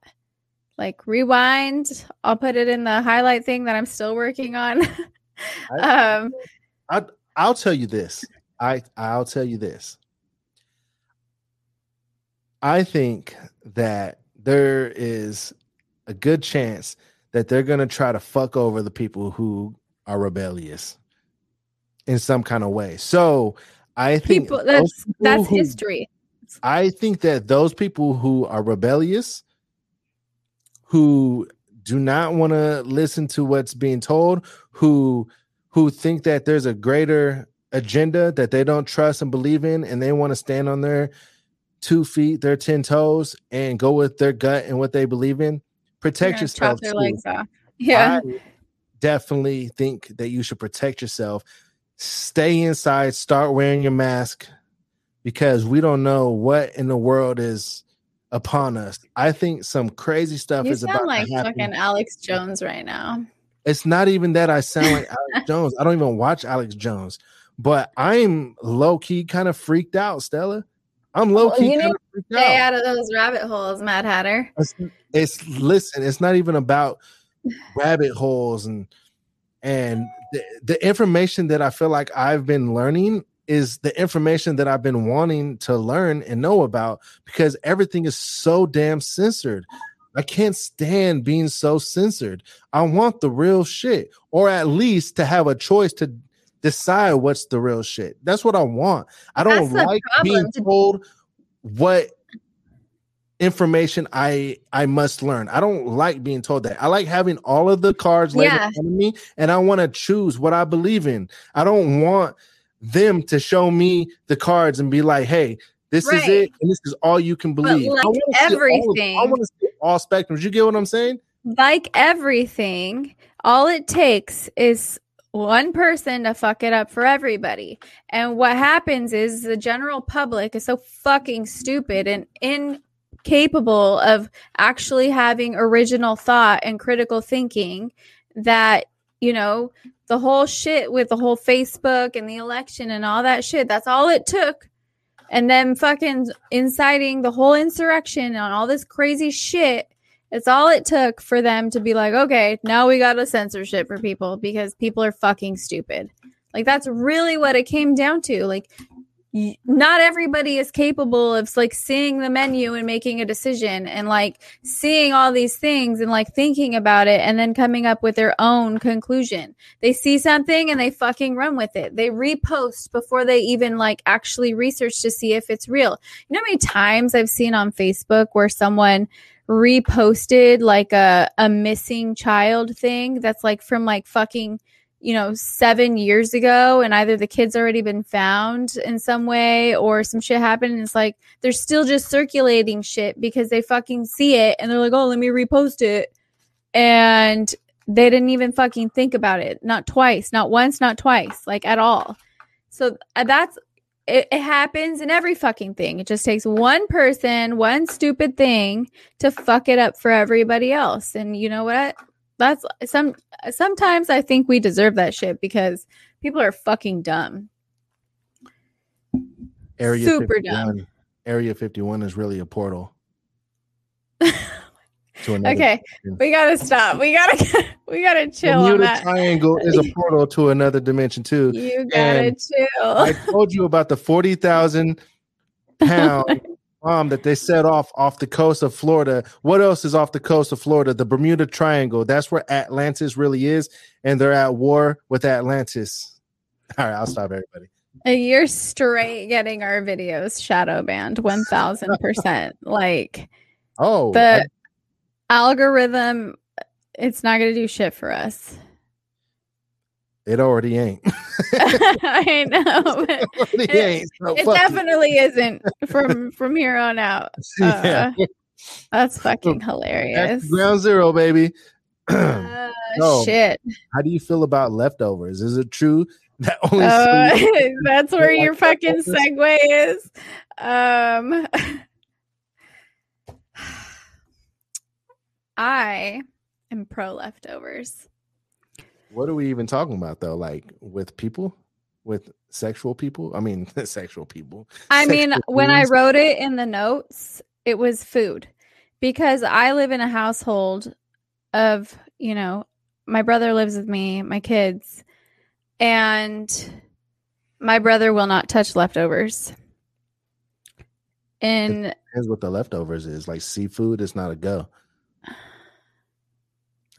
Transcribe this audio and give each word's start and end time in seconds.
Like 0.78 1.06
rewind. 1.06 2.04
I'll 2.24 2.36
put 2.36 2.56
it 2.56 2.68
in 2.68 2.84
the 2.84 3.02
highlight 3.02 3.44
thing 3.44 3.64
that 3.64 3.76
I'm 3.76 3.86
still 3.86 4.14
working 4.14 4.56
on. 4.56 4.82
um, 5.80 6.32
I, 6.88 7.04
I'll 7.36 7.54
tell 7.54 7.74
you 7.74 7.86
this. 7.86 8.24
I 8.58 8.82
I'll 8.96 9.24
tell 9.24 9.44
you 9.44 9.58
this. 9.58 9.96
I 12.62 12.84
think 12.84 13.36
that 13.74 14.20
there 14.36 14.88
is 14.94 15.52
a 16.06 16.14
good 16.14 16.42
chance 16.42 16.96
that 17.32 17.48
they're 17.48 17.62
going 17.62 17.80
to 17.80 17.86
try 17.86 18.12
to 18.12 18.20
fuck 18.20 18.56
over 18.56 18.82
the 18.82 18.90
people 18.90 19.30
who 19.30 19.74
are 20.06 20.18
rebellious 20.18 20.98
in 22.06 22.18
some 22.18 22.42
kind 22.42 22.62
of 22.62 22.70
way. 22.70 22.96
So 22.96 23.56
I 23.96 24.18
think 24.18 24.44
people, 24.44 24.64
that's 24.64 25.04
that's 25.20 25.48
who, 25.48 25.56
history. 25.56 26.08
I 26.62 26.90
think 26.90 27.20
that 27.20 27.48
those 27.48 27.74
people 27.74 28.14
who 28.14 28.44
are 28.46 28.62
rebellious, 28.62 29.42
who 30.82 31.48
do 31.82 31.98
not 31.98 32.34
want 32.34 32.52
to 32.52 32.82
listen 32.82 33.26
to 33.28 33.44
what's 33.44 33.74
being 33.74 34.00
told, 34.00 34.46
who 34.70 35.28
who 35.68 35.90
think 35.90 36.24
that 36.24 36.44
there's 36.44 36.66
a 36.66 36.74
greater 36.74 37.48
agenda 37.72 38.30
that 38.32 38.50
they 38.50 38.62
don't 38.62 38.86
trust 38.86 39.22
and 39.22 39.30
believe 39.30 39.64
in, 39.64 39.84
and 39.84 40.02
they 40.02 40.12
want 40.12 40.30
to 40.30 40.36
stand 40.36 40.68
on 40.68 40.82
their 40.82 41.10
two 41.82 42.04
feet, 42.04 42.40
their 42.40 42.56
ten 42.56 42.82
toes, 42.82 43.36
and 43.50 43.78
go 43.78 43.92
with 43.92 44.16
their 44.16 44.32
gut 44.32 44.64
and 44.64 44.78
what 44.78 44.92
they 44.92 45.04
believe 45.04 45.42
in. 45.42 45.60
Protect 46.00 46.40
yourself. 46.40 46.80
Their 46.80 46.94
legs 46.94 47.26
off. 47.26 47.46
Yeah. 47.78 48.20
I 48.24 48.40
definitely 49.00 49.68
think 49.68 50.08
that 50.16 50.30
you 50.30 50.42
should 50.42 50.58
protect 50.58 51.02
yourself. 51.02 51.44
Stay 51.96 52.62
inside. 52.62 53.14
Start 53.14 53.52
wearing 53.52 53.82
your 53.82 53.92
mask 53.92 54.48
because 55.22 55.64
we 55.64 55.80
don't 55.80 56.02
know 56.02 56.30
what 56.30 56.74
in 56.76 56.88
the 56.88 56.96
world 56.96 57.38
is 57.38 57.84
upon 58.30 58.76
us. 58.76 58.98
I 59.14 59.32
think 59.32 59.64
some 59.64 59.90
crazy 59.90 60.38
stuff 60.38 60.66
you 60.66 60.72
is 60.72 60.82
about 60.82 61.06
like 61.06 61.26
to 61.26 61.34
happen. 61.34 61.52
fucking 61.52 61.74
Alex 61.74 62.16
Jones 62.16 62.62
right 62.62 62.84
now. 62.84 63.24
It's 63.64 63.86
not 63.86 64.08
even 64.08 64.32
that 64.32 64.50
I 64.50 64.60
sound 64.60 64.90
like 64.92 65.08
Alex 65.34 65.46
Jones. 65.46 65.74
I 65.78 65.84
don't 65.84 65.94
even 65.94 66.16
watch 66.16 66.44
Alex 66.44 66.74
Jones, 66.74 67.18
but 67.58 67.92
I'm 67.96 68.56
low 68.62 68.98
key 68.98 69.24
kind 69.24 69.46
of 69.48 69.56
freaked 69.56 69.94
out, 69.94 70.22
Stella. 70.22 70.64
I'm 71.14 71.32
low 71.32 71.50
key 71.50 71.76
well, 71.76 71.92
freaked 72.12 72.26
stay 72.32 72.56
out. 72.56 72.72
out 72.72 72.78
of 72.78 72.84
those 72.84 73.08
rabbit 73.14 73.42
holes, 73.42 73.82
Mad 73.82 74.04
Hatter. 74.04 74.50
It's, 74.56 74.74
it's 75.12 75.48
listen. 75.48 76.02
It's 76.02 76.20
not 76.20 76.36
even 76.36 76.56
about 76.56 76.98
rabbit 77.76 78.12
holes 78.12 78.66
and 78.66 78.86
and 79.62 80.06
the, 80.32 80.42
the 80.62 80.86
information 80.86 81.48
that 81.48 81.62
I 81.62 81.70
feel 81.70 81.88
like 81.88 82.10
I've 82.16 82.46
been 82.46 82.74
learning 82.74 83.24
is 83.46 83.78
the 83.78 83.98
information 84.00 84.56
that 84.56 84.68
I've 84.68 84.82
been 84.82 85.06
wanting 85.06 85.58
to 85.58 85.76
learn 85.76 86.22
and 86.22 86.40
know 86.40 86.62
about 86.62 87.00
because 87.24 87.56
everything 87.64 88.06
is 88.06 88.16
so 88.16 88.66
damn 88.66 89.00
censored. 89.00 89.66
I 90.16 90.22
can't 90.22 90.56
stand 90.56 91.24
being 91.24 91.48
so 91.48 91.78
censored. 91.78 92.42
I 92.72 92.82
want 92.82 93.20
the 93.20 93.30
real 93.30 93.64
shit, 93.64 94.10
or 94.30 94.48
at 94.48 94.68
least 94.68 95.16
to 95.16 95.24
have 95.24 95.46
a 95.46 95.54
choice 95.54 95.92
to 95.94 96.12
decide 96.62 97.14
what's 97.14 97.46
the 97.46 97.60
real 97.60 97.82
shit. 97.82 98.16
That's 98.22 98.44
what 98.44 98.56
I 98.56 98.62
want. 98.62 99.08
I 99.34 99.44
don't 99.44 99.72
like 99.72 100.02
being 100.22 100.50
told 100.52 101.04
what 101.60 102.10
information 103.40 104.06
I 104.12 104.58
I 104.72 104.86
must 104.86 105.22
learn. 105.22 105.48
I 105.48 105.60
don't 105.60 105.86
like 105.86 106.22
being 106.22 106.40
told 106.40 106.62
that. 106.62 106.80
I 106.82 106.86
like 106.86 107.06
having 107.08 107.36
all 107.38 107.68
of 107.68 107.82
the 107.82 107.92
cards 107.92 108.34
laid 108.36 108.46
yeah. 108.46 108.68
in 108.68 108.72
front 108.72 108.88
of 108.88 108.92
me, 108.92 109.14
and 109.36 109.50
I 109.50 109.58
want 109.58 109.80
to 109.80 109.88
choose 109.88 110.38
what 110.38 110.52
I 110.52 110.64
believe 110.64 111.06
in. 111.06 111.28
I 111.54 111.64
don't 111.64 112.00
want 112.00 112.36
them 112.80 113.22
to 113.24 113.38
show 113.38 113.70
me 113.70 114.08
the 114.28 114.36
cards 114.36 114.78
and 114.78 114.90
be 114.90 115.02
like, 115.02 115.26
"Hey, 115.26 115.58
this 115.90 116.06
right. 116.06 116.22
is 116.22 116.28
it, 116.28 116.52
and 116.60 116.70
this 116.70 116.80
is 116.84 116.94
all 117.02 117.18
you 117.18 117.36
can 117.36 117.52
believe." 117.52 117.90
Like 117.90 118.04
I 118.40 118.44
everything, 118.52 119.16
all, 119.16 119.26
I 119.26 119.28
want 119.28 119.40
to 119.40 119.48
see 119.60 119.68
all 119.80 119.98
spectrums. 119.98 120.42
You 120.42 120.50
get 120.50 120.64
what 120.64 120.76
I'm 120.76 120.86
saying? 120.86 121.18
Like 121.44 121.90
everything, 121.94 123.16
all 123.42 123.66
it 123.66 123.88
takes 123.88 124.48
is 124.56 125.00
one 125.32 125.72
person 125.72 126.24
to 126.24 126.34
fuck 126.34 126.62
it 126.62 126.72
up 126.72 126.90
for 126.90 127.04
everybody. 127.04 127.78
And 128.10 128.36
what 128.36 128.56
happens 128.56 129.12
is 129.12 129.42
the 129.42 129.56
general 129.56 130.00
public 130.00 130.54
is 130.54 130.66
so 130.66 130.76
fucking 130.76 131.46
stupid 131.46 132.06
and 132.06 132.26
incapable 132.42 133.98
of 134.00 134.30
actually 134.58 135.08
having 135.10 135.54
original 135.54 136.16
thought 136.16 136.60
and 136.62 136.78
critical 136.78 137.22
thinking 137.22 137.92
that, 138.36 138.86
you 139.20 139.32
know, 139.32 139.72
the 140.08 140.18
whole 140.18 140.44
shit 140.44 140.92
with 140.92 141.08
the 141.08 141.16
whole 141.16 141.36
Facebook 141.36 142.14
and 142.14 142.28
the 142.28 142.36
election 142.36 142.90
and 142.90 143.04
all 143.04 143.22
that 143.22 143.44
shit, 143.44 143.68
that's 143.68 143.86
all 143.86 144.10
it 144.10 144.26
took. 144.26 144.68
And 145.30 145.48
then 145.48 145.74
fucking 145.74 146.30
inciting 146.50 147.22
the 147.22 147.30
whole 147.30 147.54
insurrection 147.54 148.36
on 148.36 148.52
all 148.52 148.66
this 148.66 148.84
crazy 148.84 149.30
shit 149.30 149.91
it's 150.32 150.48
all 150.48 150.68
it 150.68 150.86
took 150.86 151.20
for 151.20 151.42
them 151.42 151.68
to 151.70 151.78
be 151.78 151.92
like, 151.92 152.14
okay, 152.14 152.58
now 152.64 152.88
we 152.88 152.98
got 152.98 153.18
a 153.18 153.26
censorship 153.26 153.86
for 153.86 153.98
people 153.98 154.38
because 154.38 154.74
people 154.74 155.04
are 155.04 155.12
fucking 155.12 155.58
stupid. 155.58 156.10
Like 156.54 156.64
that's 156.64 156.88
really 156.88 157.36
what 157.36 157.54
it 157.54 157.64
came 157.64 157.94
down 157.94 158.22
to. 158.22 158.46
Like 158.46 158.70
not 159.64 160.00
everybody 160.02 160.58
is 160.58 160.70
capable 160.70 161.34
of 161.34 161.54
like 161.56 161.72
seeing 161.72 162.18
the 162.18 162.28
menu 162.28 162.74
and 162.74 162.86
making 162.86 163.20
a 163.20 163.24
decision 163.24 163.86
and 163.86 164.06
like 164.06 164.42
seeing 164.62 165.14
all 165.14 165.32
these 165.32 165.56
things 165.56 166.00
and 166.00 166.10
like 166.10 166.34
thinking 166.34 166.74
about 166.74 167.08
it 167.08 167.20
and 167.20 167.38
then 167.38 167.54
coming 167.54 167.86
up 167.86 168.02
with 168.02 168.14
their 168.14 168.34
own 168.38 168.78
conclusion. 168.78 169.54
They 169.80 169.94
see 169.94 170.18
something 170.18 170.70
and 170.70 170.78
they 170.78 170.90
fucking 170.90 171.34
run 171.34 171.56
with 171.56 171.74
it. 171.76 171.96
They 171.96 172.10
repost 172.10 172.90
before 172.92 173.24
they 173.24 173.38
even 173.38 173.78
like 173.78 174.02
actually 174.04 174.52
research 174.52 175.00
to 175.00 175.10
see 175.10 175.32
if 175.32 175.48
it's 175.48 175.68
real. 175.68 175.98
You 176.28 176.34
know 176.34 176.40
how 176.40 176.44
many 176.44 176.58
times 176.58 177.14
I've 177.14 177.30
seen 177.30 177.54
on 177.54 177.72
Facebook 177.72 178.28
where 178.32 178.50
someone 178.50 179.08
reposted 179.52 180.60
like 180.62 180.92
a 180.92 181.28
a 181.38 181.48
missing 181.48 182.14
child 182.14 182.76
thing 182.76 183.20
that's 183.20 183.44
like 183.44 183.60
from 183.60 183.84
like 183.84 184.06
fucking 184.06 184.58
you 185.00 185.12
know 185.12 185.34
7 185.34 185.96
years 185.96 186.32
ago 186.32 186.80
and 186.80 186.94
either 186.94 187.16
the 187.16 187.26
kid's 187.26 187.56
already 187.56 187.82
been 187.82 188.02
found 188.02 188.76
in 188.84 188.98
some 188.98 189.26
way 189.26 189.76
or 189.76 190.04
some 190.04 190.20
shit 190.20 190.38
happened 190.38 190.72
and 190.72 190.82
it's 190.82 190.94
like 190.94 191.16
they're 191.40 191.52
still 191.52 191.84
just 191.84 192.08
circulating 192.08 192.82
shit 192.82 193.20
because 193.20 193.50
they 193.50 193.60
fucking 193.60 194.04
see 194.06 194.36
it 194.36 194.56
and 194.58 194.70
they're 194.70 194.78
like 194.78 194.92
oh 194.92 195.06
let 195.06 195.18
me 195.18 195.28
repost 195.28 195.82
it. 195.82 196.16
And 196.74 197.54
they 197.88 198.08
didn't 198.10 198.30
even 198.30 198.52
fucking 198.52 198.90
think 198.90 199.14
about 199.14 199.40
it. 199.40 199.62
Not 199.62 199.86
twice. 199.86 200.32
Not 200.32 200.50
once 200.50 200.80
not 200.80 200.98
twice. 200.98 201.46
Like 201.46 201.66
at 201.66 201.78
all. 201.78 202.16
So 202.70 202.96
uh, 203.16 203.24
that's 203.24 203.58
it, 204.06 204.28
it, 204.32 204.40
happens 204.40 205.00
in 205.00 205.10
every 205.10 205.34
fucking 205.34 205.74
thing. 205.74 206.00
It 206.00 206.06
just 206.06 206.24
takes 206.24 206.44
one 206.44 206.86
person, 206.88 207.56
one 207.56 207.86
stupid 207.86 208.36
thing 208.36 208.90
to 209.20 209.30
fuck 209.30 209.68
it 209.68 209.78
up 209.78 209.98
for 209.98 210.10
everybody 210.10 210.72
else. 210.72 211.14
And 211.14 211.36
you 211.36 211.48
know 211.48 211.64
what? 211.64 211.96
That's 212.38 212.64
some 212.84 213.14
sometimes 213.50 214.10
I 214.10 214.22
think 214.22 214.48
we 214.48 214.58
deserve 214.58 214.96
that 214.96 215.14
shit 215.14 215.40
because 215.40 215.86
people 216.20 216.40
are 216.40 216.52
fucking 216.52 217.02
dumb. 217.02 217.48
Area 219.78 220.04
Super 220.04 220.34
51, 220.34 220.76
dumb. 220.76 220.86
Area 221.26 221.54
51 221.54 222.02
is 222.02 222.16
really 222.16 222.40
a 222.40 222.46
portal. 222.46 222.94
okay, 225.28 225.82
we 226.18 226.30
gotta 226.30 226.58
stop. 226.58 226.98
We 226.98 227.12
gotta 227.12 227.66
we 227.88 228.02
gotta 228.02 228.30
chill. 228.30 228.62
Bermuda 228.62 228.74
on 228.74 228.80
that. 228.80 229.02
Triangle 229.02 229.58
is 229.58 229.76
a 229.76 229.84
portal 229.92 230.26
to 230.28 230.50
another 230.50 230.80
dimension 230.80 231.22
too. 231.22 231.52
You 231.54 231.84
gotta 231.86 232.20
and 232.20 232.38
chill. 232.38 232.96
I 232.96 233.12
told 233.30 233.52
you 233.52 233.64
about 233.64 233.88
the 233.88 233.96
forty 233.96 234.34
thousand 234.34 235.00
pound 235.80 236.40
bomb 236.82 237.08
that 237.08 237.22
they 237.22 237.34
set 237.34 237.64
off 237.64 237.90
off 237.94 238.18
the 238.18 238.26
coast 238.26 238.62
of 238.62 238.74
Florida. 238.74 239.24
What 239.42 239.60
else 239.60 239.84
is 239.84 239.94
off 239.94 240.12
the 240.12 240.20
coast 240.20 240.52
of 240.52 240.60
Florida? 240.60 240.92
The 240.94 241.04
Bermuda 241.04 241.46
Triangle. 241.46 242.04
That's 242.04 242.30
where 242.30 242.50
Atlantis 242.52 243.16
really 243.16 243.46
is, 243.46 243.70
and 244.04 244.20
they're 244.20 244.32
at 244.32 244.56
war 244.56 244.98
with 245.08 245.24
Atlantis. 245.24 246.20
All 246.78 246.84
right, 246.84 246.94
I'll 246.94 247.06
stop 247.06 247.24
everybody. 247.24 247.66
Uh, 247.66 248.10
a 248.10 248.16
year 248.16 248.46
straight 248.46 249.28
getting 249.28 249.62
our 249.62 249.82
videos 249.82 250.42
shadow 250.42 250.82
banned, 250.82 251.18
one 251.18 251.44
thousand 251.44 251.96
percent. 252.00 252.56
Like, 252.62 253.28
oh, 253.78 254.12
the 254.12 254.48
algorithm 255.32 256.36
it's 256.98 257.22
not 257.22 257.38
going 257.38 257.54
to 257.54 257.60
do 257.60 257.66
shit 257.66 257.94
for 257.94 258.12
us. 258.12 258.56
It 260.26 260.38
already 260.38 260.78
ain't. 260.78 261.00
I 261.54 262.46
know. 262.48 263.06
It, 263.08 263.70
it, 263.70 264.08
so 264.22 264.34
it 264.36 264.44
definitely 264.44 265.18
isn't 265.18 265.62
from 265.86 266.30
from 266.36 266.54
here 266.54 266.76
on 266.76 266.98
out. 266.98 267.30
Uh, 267.60 267.80
yeah. 267.84 268.12
That's 268.92 269.18
fucking 269.18 269.60
hilarious. 269.60 270.48
Ground 270.48 270.80
zero, 270.80 271.12
baby. 271.12 271.52
uh, 272.08 272.70
so, 272.98 273.24
shit. 273.24 273.60
How 273.92 274.02
do 274.02 274.10
you 274.10 274.20
feel 274.20 274.44
about 274.44 274.70
leftovers? 274.70 275.40
Is 275.40 275.56
it 275.56 275.72
true 275.72 276.06
that 276.40 276.58
only 276.70 276.84
uh, 276.84 277.70
that's 277.82 278.12
where 278.12 278.32
your 278.32 278.54
fucking 278.54 279.02
segue 279.02 279.58
is? 279.62 280.10
Um 280.58 281.48
I 285.56 286.22
am 286.70 286.86
pro 286.86 287.14
leftovers. 287.14 288.08
What 289.10 289.28
are 289.28 289.34
we 289.34 289.50
even 289.50 289.66
talking 289.66 289.96
about 289.96 290.20
though? 290.20 290.36
Like 290.36 290.72
with 290.80 291.16
people? 291.16 291.56
with 292.04 292.30
sexual 292.50 292.94
people? 292.94 293.34
I 293.34 293.40
mean, 293.40 293.66
sexual 293.84 294.26
people. 294.26 294.68
I 294.90 295.06
mean, 295.06 295.30
Sexual 295.30 295.54
when 295.54 295.70
I 295.70 295.84
wrote 295.84 296.16
it 296.16 296.38
in 296.38 296.56
the 296.56 296.66
notes, 296.66 297.42
it 297.64 297.78
was 297.78 298.04
food 298.04 298.48
because 299.00 299.42
I 299.42 299.72
live 299.72 299.90
in 299.90 300.00
a 300.00 300.08
household 300.08 300.92
of, 301.52 301.96
you 302.18 302.34
know, 302.34 302.66
my 303.06 303.22
brother 303.22 303.52
lives 303.52 303.76
with 303.76 303.88
me, 303.88 304.22
my 304.22 304.40
kids, 304.40 305.04
and 305.80 306.82
my 307.58 307.78
brother 307.78 308.12
will 308.12 308.26
not 308.26 308.48
touch 308.48 308.76
leftovers. 308.76 309.52
And 311.40 311.94
Depends 312.12 312.28
what 312.28 312.40
the 312.40 312.50
leftovers 312.50 313.06
is. 313.06 313.26
Like 313.26 313.40
seafood 313.40 314.00
is 314.00 314.14
not 314.14 314.30
a 314.30 314.36
go. 314.36 314.68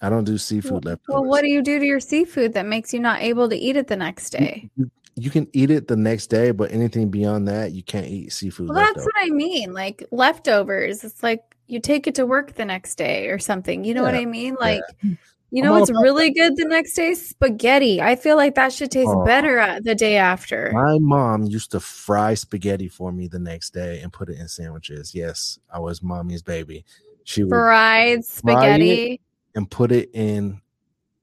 I 0.04 0.10
don't 0.10 0.26
do 0.26 0.38
seafood 0.38 0.84
leftovers. 0.84 1.08
well, 1.08 1.24
what 1.24 1.42
do 1.42 1.48
you 1.48 1.62
do 1.62 1.80
to 1.80 1.86
your 1.86 2.02
seafood 2.02 2.54
that 2.54 2.66
makes 2.66 2.94
you 2.94 3.00
not 3.00 3.22
able 3.22 3.48
to 3.48 3.56
eat 3.56 3.78
it 3.78 3.88
the 3.88 3.96
next 3.96 4.32
day? 4.32 4.70
You, 4.76 4.92
you 5.16 5.30
can 5.30 5.48
eat 5.54 5.72
it 5.72 5.88
the 5.88 5.96
next 5.96 6.28
day, 6.28 6.52
but 6.52 6.72
anything 6.72 7.10
beyond 7.10 7.48
that, 7.48 7.72
you 7.72 7.84
can't 7.84 8.08
eat 8.08 8.34
seafood. 8.34 8.68
Well, 8.68 8.78
that's 8.78 9.06
what 9.06 9.16
I 9.18 9.30
mean. 9.30 9.74
Like 9.74 10.06
leftovers. 10.12 11.06
It's 11.06 11.24
like 11.24 11.42
you 11.68 11.80
take 11.80 12.06
it 12.06 12.16
to 12.16 12.26
work 12.26 12.56
the 12.56 12.66
next 12.66 12.96
day 12.96 13.28
or 13.28 13.40
something. 13.40 13.86
You 13.86 13.94
know 13.94 14.04
what 14.04 14.14
I 14.14 14.26
mean? 14.26 14.58
Like, 14.60 14.84
hmm. 15.02 15.14
you 15.52 15.64
know 15.64 15.78
it's 15.78 15.90
really 15.90 16.32
good 16.32 16.58
the 16.58 16.66
next 16.66 16.96
day? 16.96 17.14
Spaghetti. 17.14 18.02
I 18.02 18.18
feel 18.18 18.36
like 18.36 18.56
that 18.56 18.74
should 18.74 18.92
taste 18.92 19.08
Oh. 19.10 19.24
better 19.24 19.80
the 19.82 19.96
day 19.96 20.18
after. 20.18 20.70
My 20.74 20.98
mom 21.00 21.44
used 21.46 21.72
to 21.72 21.80
fry 21.80 22.34
spaghetti 22.34 22.90
for 22.90 23.14
me 23.14 23.30
the 23.30 23.40
next 23.40 23.70
day 23.70 24.02
and 24.02 24.12
put 24.12 24.28
it 24.28 24.38
in 24.38 24.50
sandwiches. 24.50 25.16
Yes, 25.16 25.60
I 25.74 25.80
was 25.80 26.04
mommy's 26.04 26.42
baby. 26.42 26.84
She 27.24 27.44
would 27.44 27.52
Fried 27.52 28.26
fry 28.26 28.58
spaghetti. 28.58 29.22
And 29.56 29.70
put 29.70 29.92
it 29.92 30.10
in 30.14 30.62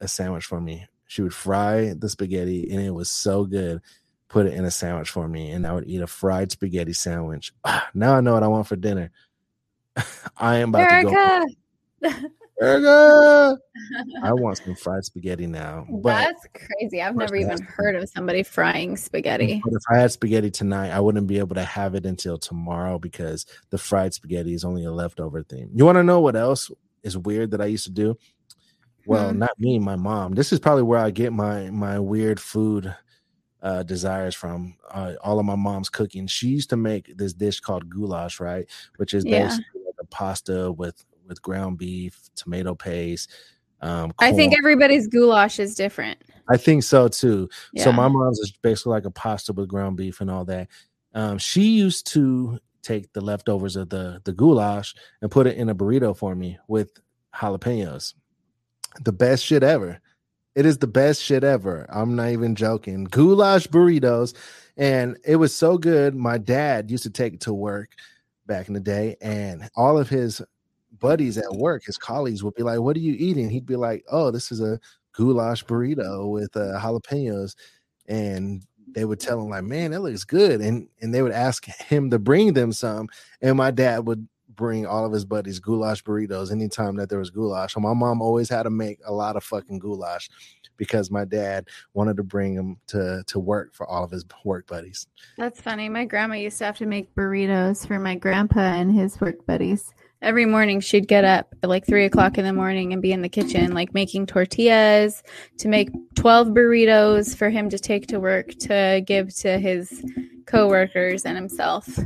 a 0.01 0.09
sandwich 0.09 0.45
for 0.45 0.61
me. 0.61 0.87
She 1.07 1.23
would 1.23 1.35
fry 1.35 1.95
the 1.97 2.09
spaghetti 2.09 2.71
and 2.71 2.81
it 2.81 2.91
was 2.91 3.11
so 3.11 3.45
good. 3.45 3.81
Put 4.29 4.47
it 4.47 4.55
in 4.55 4.65
a 4.65 4.71
sandwich 4.71 5.11
for 5.11 5.27
me, 5.27 5.51
and 5.51 5.67
I 5.67 5.73
would 5.73 5.89
eat 5.89 6.01
a 6.01 6.07
fried 6.07 6.53
spaghetti 6.53 6.93
sandwich. 6.93 7.53
Now 7.95 8.15
I 8.15 8.21
know 8.21 8.35
what 8.35 8.45
I 8.45 8.47
want 8.47 8.69
for 8.69 8.77
dinner. 8.77 9.11
I 10.37 10.59
am 10.59 10.69
about 10.69 10.89
to 10.89 11.03
go. 11.03 11.11
Erica. 12.03 12.31
Erica! 12.61 13.59
I 14.23 14.33
want 14.33 14.59
some 14.59 14.77
fried 14.77 15.05
spaghetti 15.05 15.47
now. 15.47 15.87
But 15.91 16.11
That's 16.11 16.47
crazy. 16.55 17.03
I've 17.03 17.17
never 17.17 17.35
even 17.37 17.61
heard 17.63 17.97
of 17.97 18.09
somebody 18.09 18.43
frying 18.43 18.97
spaghetti. 18.97 19.61
But 19.65 19.73
if 19.73 19.83
I 19.91 19.99
had 19.99 20.13
spaghetti 20.13 20.51
tonight, 20.51 20.91
I 20.91 21.01
wouldn't 21.01 21.27
be 21.27 21.39
able 21.39 21.55
to 21.57 21.65
have 21.65 21.95
it 21.95 22.05
until 22.05 22.39
tomorrow 22.39 22.99
because 22.99 23.47
the 23.71 23.79
fried 23.79 24.15
spaghetti 24.15 24.53
is 24.53 24.65
only 24.65 24.85
a 24.85 24.93
leftover 24.93 25.43
thing. 25.43 25.71
You 25.75 25.85
want 25.87 25.97
to 25.97 26.05
know 26.05 26.21
what 26.21 26.37
else 26.37 26.71
is 27.03 27.17
weird 27.17 27.51
that 27.53 27.61
I 27.61 27.67
used 27.67 27.85
to 27.85 27.91
do? 27.93 28.17
Well, 29.07 29.33
Hmm. 29.33 29.39
not 29.39 29.59
me, 29.59 29.79
my 29.79 29.97
mom. 29.97 30.35
This 30.35 30.53
is 30.53 30.61
probably 30.61 30.83
where 30.83 30.99
I 31.01 31.11
get 31.11 31.33
my 31.33 31.71
my 31.71 31.99
weird 31.99 32.39
food 32.41 32.95
uh 33.63 33.83
desires 33.83 34.35
from. 34.35 34.75
Uh, 34.91 35.15
all 35.23 35.39
of 35.39 35.47
my 35.47 35.55
mom's 35.57 35.89
cooking. 35.89 36.27
She 36.27 36.49
used 36.49 36.71
to 36.71 36.77
make 36.77 37.17
this 37.17 37.33
dish 37.33 37.61
called 37.61 37.89
goulash, 37.89 38.41
right? 38.41 38.67
Which 38.97 39.15
is 39.15 39.25
Yeah. 39.25 39.45
basically 39.49 39.83
like 39.87 39.95
a 40.01 40.07
pasta 40.07 40.73
with 40.73 41.03
with 41.27 41.41
ground 41.43 41.79
beef, 41.79 42.19
tomato 42.35 42.75
paste. 42.75 43.31
Um, 43.81 44.13
I 44.19 44.33
think 44.33 44.55
everybody's 44.59 45.07
goulash 45.07 45.59
is 45.59 45.75
different. 45.75 46.19
I 46.49 46.57
think 46.57 46.83
so 46.83 47.07
too. 47.09 47.49
Yeah. 47.73 47.85
So 47.85 47.93
my 47.93 48.09
mom's 48.09 48.41
is 48.41 48.53
basically 48.63 48.91
like 48.91 49.05
a 49.05 49.11
pasta 49.11 49.53
with 49.53 49.69
ground 49.69 49.97
beef 49.97 50.21
and 50.21 50.31
all 50.31 50.45
that. 50.47 50.69
Um, 51.15 51.39
she 51.39 51.63
used 51.63 52.07
to 52.09 52.59
take 52.83 53.13
the 53.13 53.21
leftovers 53.21 53.77
of 53.77 53.91
the 53.91 54.21
the 54.25 54.33
goulash 54.33 54.95
and 55.23 55.31
put 55.31 55.47
it 55.47 55.57
in 55.57 55.69
a 55.69 55.75
burrito 55.75 56.17
for 56.17 56.35
me 56.35 56.59
with 56.69 56.91
jalapenos. 57.35 58.15
The 59.03 59.13
best 59.13 59.45
shit 59.45 59.63
ever. 59.63 60.01
It 60.57 60.67
is 60.67 60.79
the 60.79 60.87
best 60.89 61.23
shit 61.23 61.45
ever. 61.45 61.87
I'm 61.91 62.17
not 62.17 62.31
even 62.31 62.57
joking. 62.57 63.05
Goulash 63.05 63.69
burritos, 63.69 64.35
and 64.77 65.17
it 65.25 65.37
was 65.37 65.55
so 65.55 65.79
good. 65.79 66.15
My 66.15 66.39
dad 66.39 66.91
used 66.91 67.05
to 67.05 67.11
take 67.11 67.35
it 67.35 67.41
to 67.43 67.55
work 67.55 67.91
back 68.47 68.67
in 68.67 68.75
the 68.75 68.81
day, 68.81 69.17
and 69.21 69.71
all 69.77 69.97
of 69.97 70.09
his 70.09 70.43
buddies 70.99 71.39
at 71.39 71.53
work, 71.53 71.85
his 71.85 71.97
colleagues, 71.97 72.43
would 72.43 72.55
be 72.55 72.65
like, 72.65 72.81
"What 72.81 72.97
are 72.97 73.01
you 73.01 73.15
eating?" 73.17 73.49
He'd 73.49 73.67
be 73.67 73.77
like, 73.77 74.05
"Oh, 74.11 74.33
this 74.33 74.51
is 74.51 74.61
a 74.61 74.81
goulash 75.13 75.65
burrito 75.65 76.31
with 76.31 76.57
uh, 76.57 76.81
jalapenos," 76.81 77.55
and 78.09 78.67
they 78.95 79.05
would 79.05 79.21
tell 79.21 79.41
him 79.41 79.49
like, 79.49 79.65
"Man, 79.65 79.91
that 79.91 80.01
looks 80.01 80.25
good," 80.25 80.61
and 80.61 80.89
and 81.01 81.15
they 81.15 81.23
would 81.23 81.33
ask 81.33 81.65
him 81.65 82.11
to 82.11 82.19
bring 82.19 82.53
them 82.53 82.73
some, 82.73 83.09
and 83.41 83.57
my 83.57 83.71
dad 83.71 84.07
would 84.07 84.27
bring 84.49 84.85
all 84.85 85.07
of 85.07 85.13
his 85.13 85.25
buddies 85.25 85.59
goulash 85.59 86.05
burritos 86.05 86.53
anytime 86.53 86.97
that 86.97 87.09
there 87.09 87.19
was 87.19 87.31
goulash. 87.31 87.73
So 87.73 87.81
my 87.81 87.95
mom 87.95 88.21
always 88.21 88.51
had 88.51 88.65
to 88.65 88.71
make 88.71 88.99
a 89.07 89.13
lot 89.13 89.37
of 89.37 89.45
fucking 89.45 89.79
goulash 89.79 90.29
because 90.77 91.11
my 91.11 91.25
dad 91.25 91.69
wanted 91.95 92.17
to 92.19 92.23
bring 92.23 92.57
them 92.57 92.77
to 92.89 93.23
to 93.27 93.39
work 93.39 93.75
for 93.75 93.87
all 93.87 94.05
of 94.05 94.11
his 94.11 94.25
work 94.45 94.67
buddies. 94.67 95.07
That's 95.39 95.61
funny. 95.61 95.89
My 95.89 96.05
grandma 96.05 96.35
used 96.35 96.59
to 96.59 96.65
have 96.67 96.79
to 96.79 96.87
make 96.87 97.15
burritos 97.15 97.87
for 97.87 97.99
my 97.99 98.17
grandpa 98.17 98.61
and 98.61 98.93
his 98.93 99.21
work 99.21 99.47
buddies. 99.47 99.93
Every 100.23 100.45
morning, 100.45 100.81
she'd 100.81 101.09
get 101.09 101.25
up 101.25 101.55
at 101.63 101.69
like 101.71 101.87
three 101.87 102.05
o'clock 102.05 102.37
in 102.37 102.45
the 102.45 102.53
morning 102.53 102.93
and 102.93 103.01
be 103.01 103.11
in 103.11 103.23
the 103.23 103.29
kitchen, 103.29 103.73
like 103.73 103.95
making 103.95 104.27
tortillas 104.27 105.23
to 105.59 105.69
make 105.69 105.89
12 106.15 106.49
burritos 106.49 107.35
for 107.35 107.49
him 107.49 107.71
to 107.71 107.79
take 107.79 108.07
to 108.09 108.21
work 108.21 108.51
to 108.61 109.03
give 109.07 109.35
to 109.37 109.59
his 109.59 110.05
coworkers 110.45 111.25
and 111.25 111.37
himself. 111.37 111.99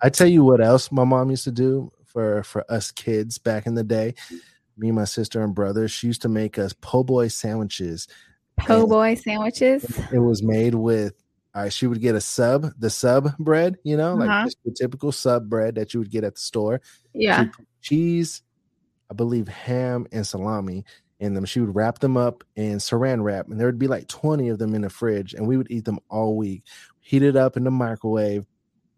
I 0.00 0.08
tell 0.08 0.28
you 0.28 0.44
what 0.44 0.60
else 0.60 0.92
my 0.92 1.02
mom 1.02 1.30
used 1.30 1.44
to 1.44 1.50
do 1.50 1.90
for 2.06 2.44
for 2.44 2.64
us 2.70 2.92
kids 2.92 3.38
back 3.38 3.66
in 3.66 3.74
the 3.74 3.84
day. 3.84 4.14
Me, 4.76 4.92
my 4.92 5.04
sister, 5.04 5.42
and 5.42 5.52
brother. 5.52 5.88
She 5.88 6.06
used 6.06 6.22
to 6.22 6.28
make 6.28 6.58
us 6.58 6.72
po' 6.72 7.02
boy 7.02 7.26
sandwiches. 7.26 8.06
Po' 8.56 8.86
boy 8.86 9.16
sandwiches. 9.16 9.84
It 10.12 10.18
was 10.18 10.42
made 10.44 10.74
with. 10.76 11.14
All 11.54 11.62
right, 11.62 11.72
she 11.72 11.86
would 11.86 12.00
get 12.00 12.14
a 12.14 12.20
sub, 12.20 12.72
the 12.78 12.90
sub 12.90 13.36
bread, 13.38 13.76
you 13.82 13.96
know, 13.96 14.14
like 14.14 14.28
Uh-huh. 14.28 14.44
just 14.44 14.58
the 14.64 14.70
typical 14.72 15.10
sub 15.12 15.48
bread 15.48 15.74
that 15.76 15.94
you 15.94 16.00
would 16.00 16.10
get 16.10 16.24
at 16.24 16.34
the 16.34 16.40
store. 16.40 16.80
Yeah. 17.14 17.46
Cheese, 17.80 18.42
I 19.10 19.14
believe 19.14 19.48
ham 19.48 20.06
and 20.12 20.26
salami 20.26 20.84
in 21.20 21.34
them. 21.34 21.46
She 21.46 21.60
would 21.60 21.74
wrap 21.74 21.98
them 22.00 22.16
up 22.16 22.44
in 22.54 22.76
saran 22.78 23.22
wrap, 23.24 23.48
and 23.48 23.58
there 23.58 23.66
would 23.66 23.78
be 23.78 23.88
like 23.88 24.06
20 24.08 24.50
of 24.50 24.58
them 24.58 24.74
in 24.74 24.82
the 24.82 24.90
fridge, 24.90 25.32
and 25.34 25.46
we 25.48 25.56
would 25.56 25.70
eat 25.70 25.84
them 25.86 25.98
all 26.10 26.36
week. 26.36 26.64
Heat 27.00 27.22
it 27.22 27.34
up 27.34 27.56
in 27.56 27.64
the 27.64 27.70
microwave, 27.70 28.44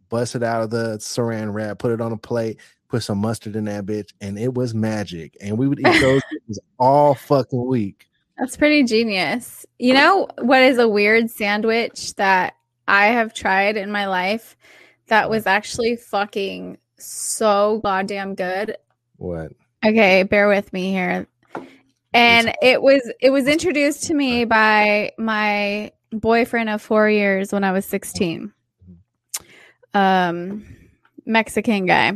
bust 0.08 0.34
it 0.34 0.42
out 0.42 0.62
of 0.62 0.70
the 0.70 0.98
saran 0.98 1.54
wrap, 1.54 1.78
put 1.78 1.92
it 1.92 2.00
on 2.00 2.10
a 2.12 2.16
plate, 2.18 2.58
put 2.88 3.04
some 3.04 3.18
mustard 3.18 3.54
in 3.54 3.66
that 3.66 3.86
bitch, 3.86 4.12
and 4.20 4.36
it 4.38 4.52
was 4.54 4.74
magic. 4.74 5.36
And 5.40 5.56
we 5.56 5.68
would 5.68 5.78
eat 5.78 6.00
those 6.00 6.22
all 6.78 7.14
fucking 7.14 7.64
week. 7.66 8.08
That's 8.40 8.56
pretty 8.56 8.84
genius. 8.84 9.66
You 9.78 9.92
know 9.92 10.26
what 10.38 10.62
is 10.62 10.78
a 10.78 10.88
weird 10.88 11.30
sandwich 11.30 12.14
that 12.14 12.54
I 12.88 13.08
have 13.08 13.34
tried 13.34 13.76
in 13.76 13.92
my 13.92 14.06
life 14.06 14.56
that 15.08 15.28
was 15.28 15.46
actually 15.46 15.96
fucking 15.96 16.78
so 16.96 17.80
goddamn 17.84 18.34
good? 18.34 18.78
What? 19.18 19.52
Okay, 19.84 20.22
bear 20.22 20.48
with 20.48 20.72
me 20.72 20.90
here. 20.90 21.26
And 22.14 22.54
it 22.62 22.80
was 22.80 23.12
it 23.20 23.28
was 23.28 23.46
introduced 23.46 24.04
to 24.04 24.14
me 24.14 24.46
by 24.46 25.12
my 25.18 25.92
boyfriend 26.10 26.70
of 26.70 26.80
4 26.80 27.10
years 27.10 27.52
when 27.52 27.62
I 27.62 27.72
was 27.72 27.84
16. 27.84 28.52
Um 29.92 30.64
Mexican 31.26 31.84
guy. 31.84 32.12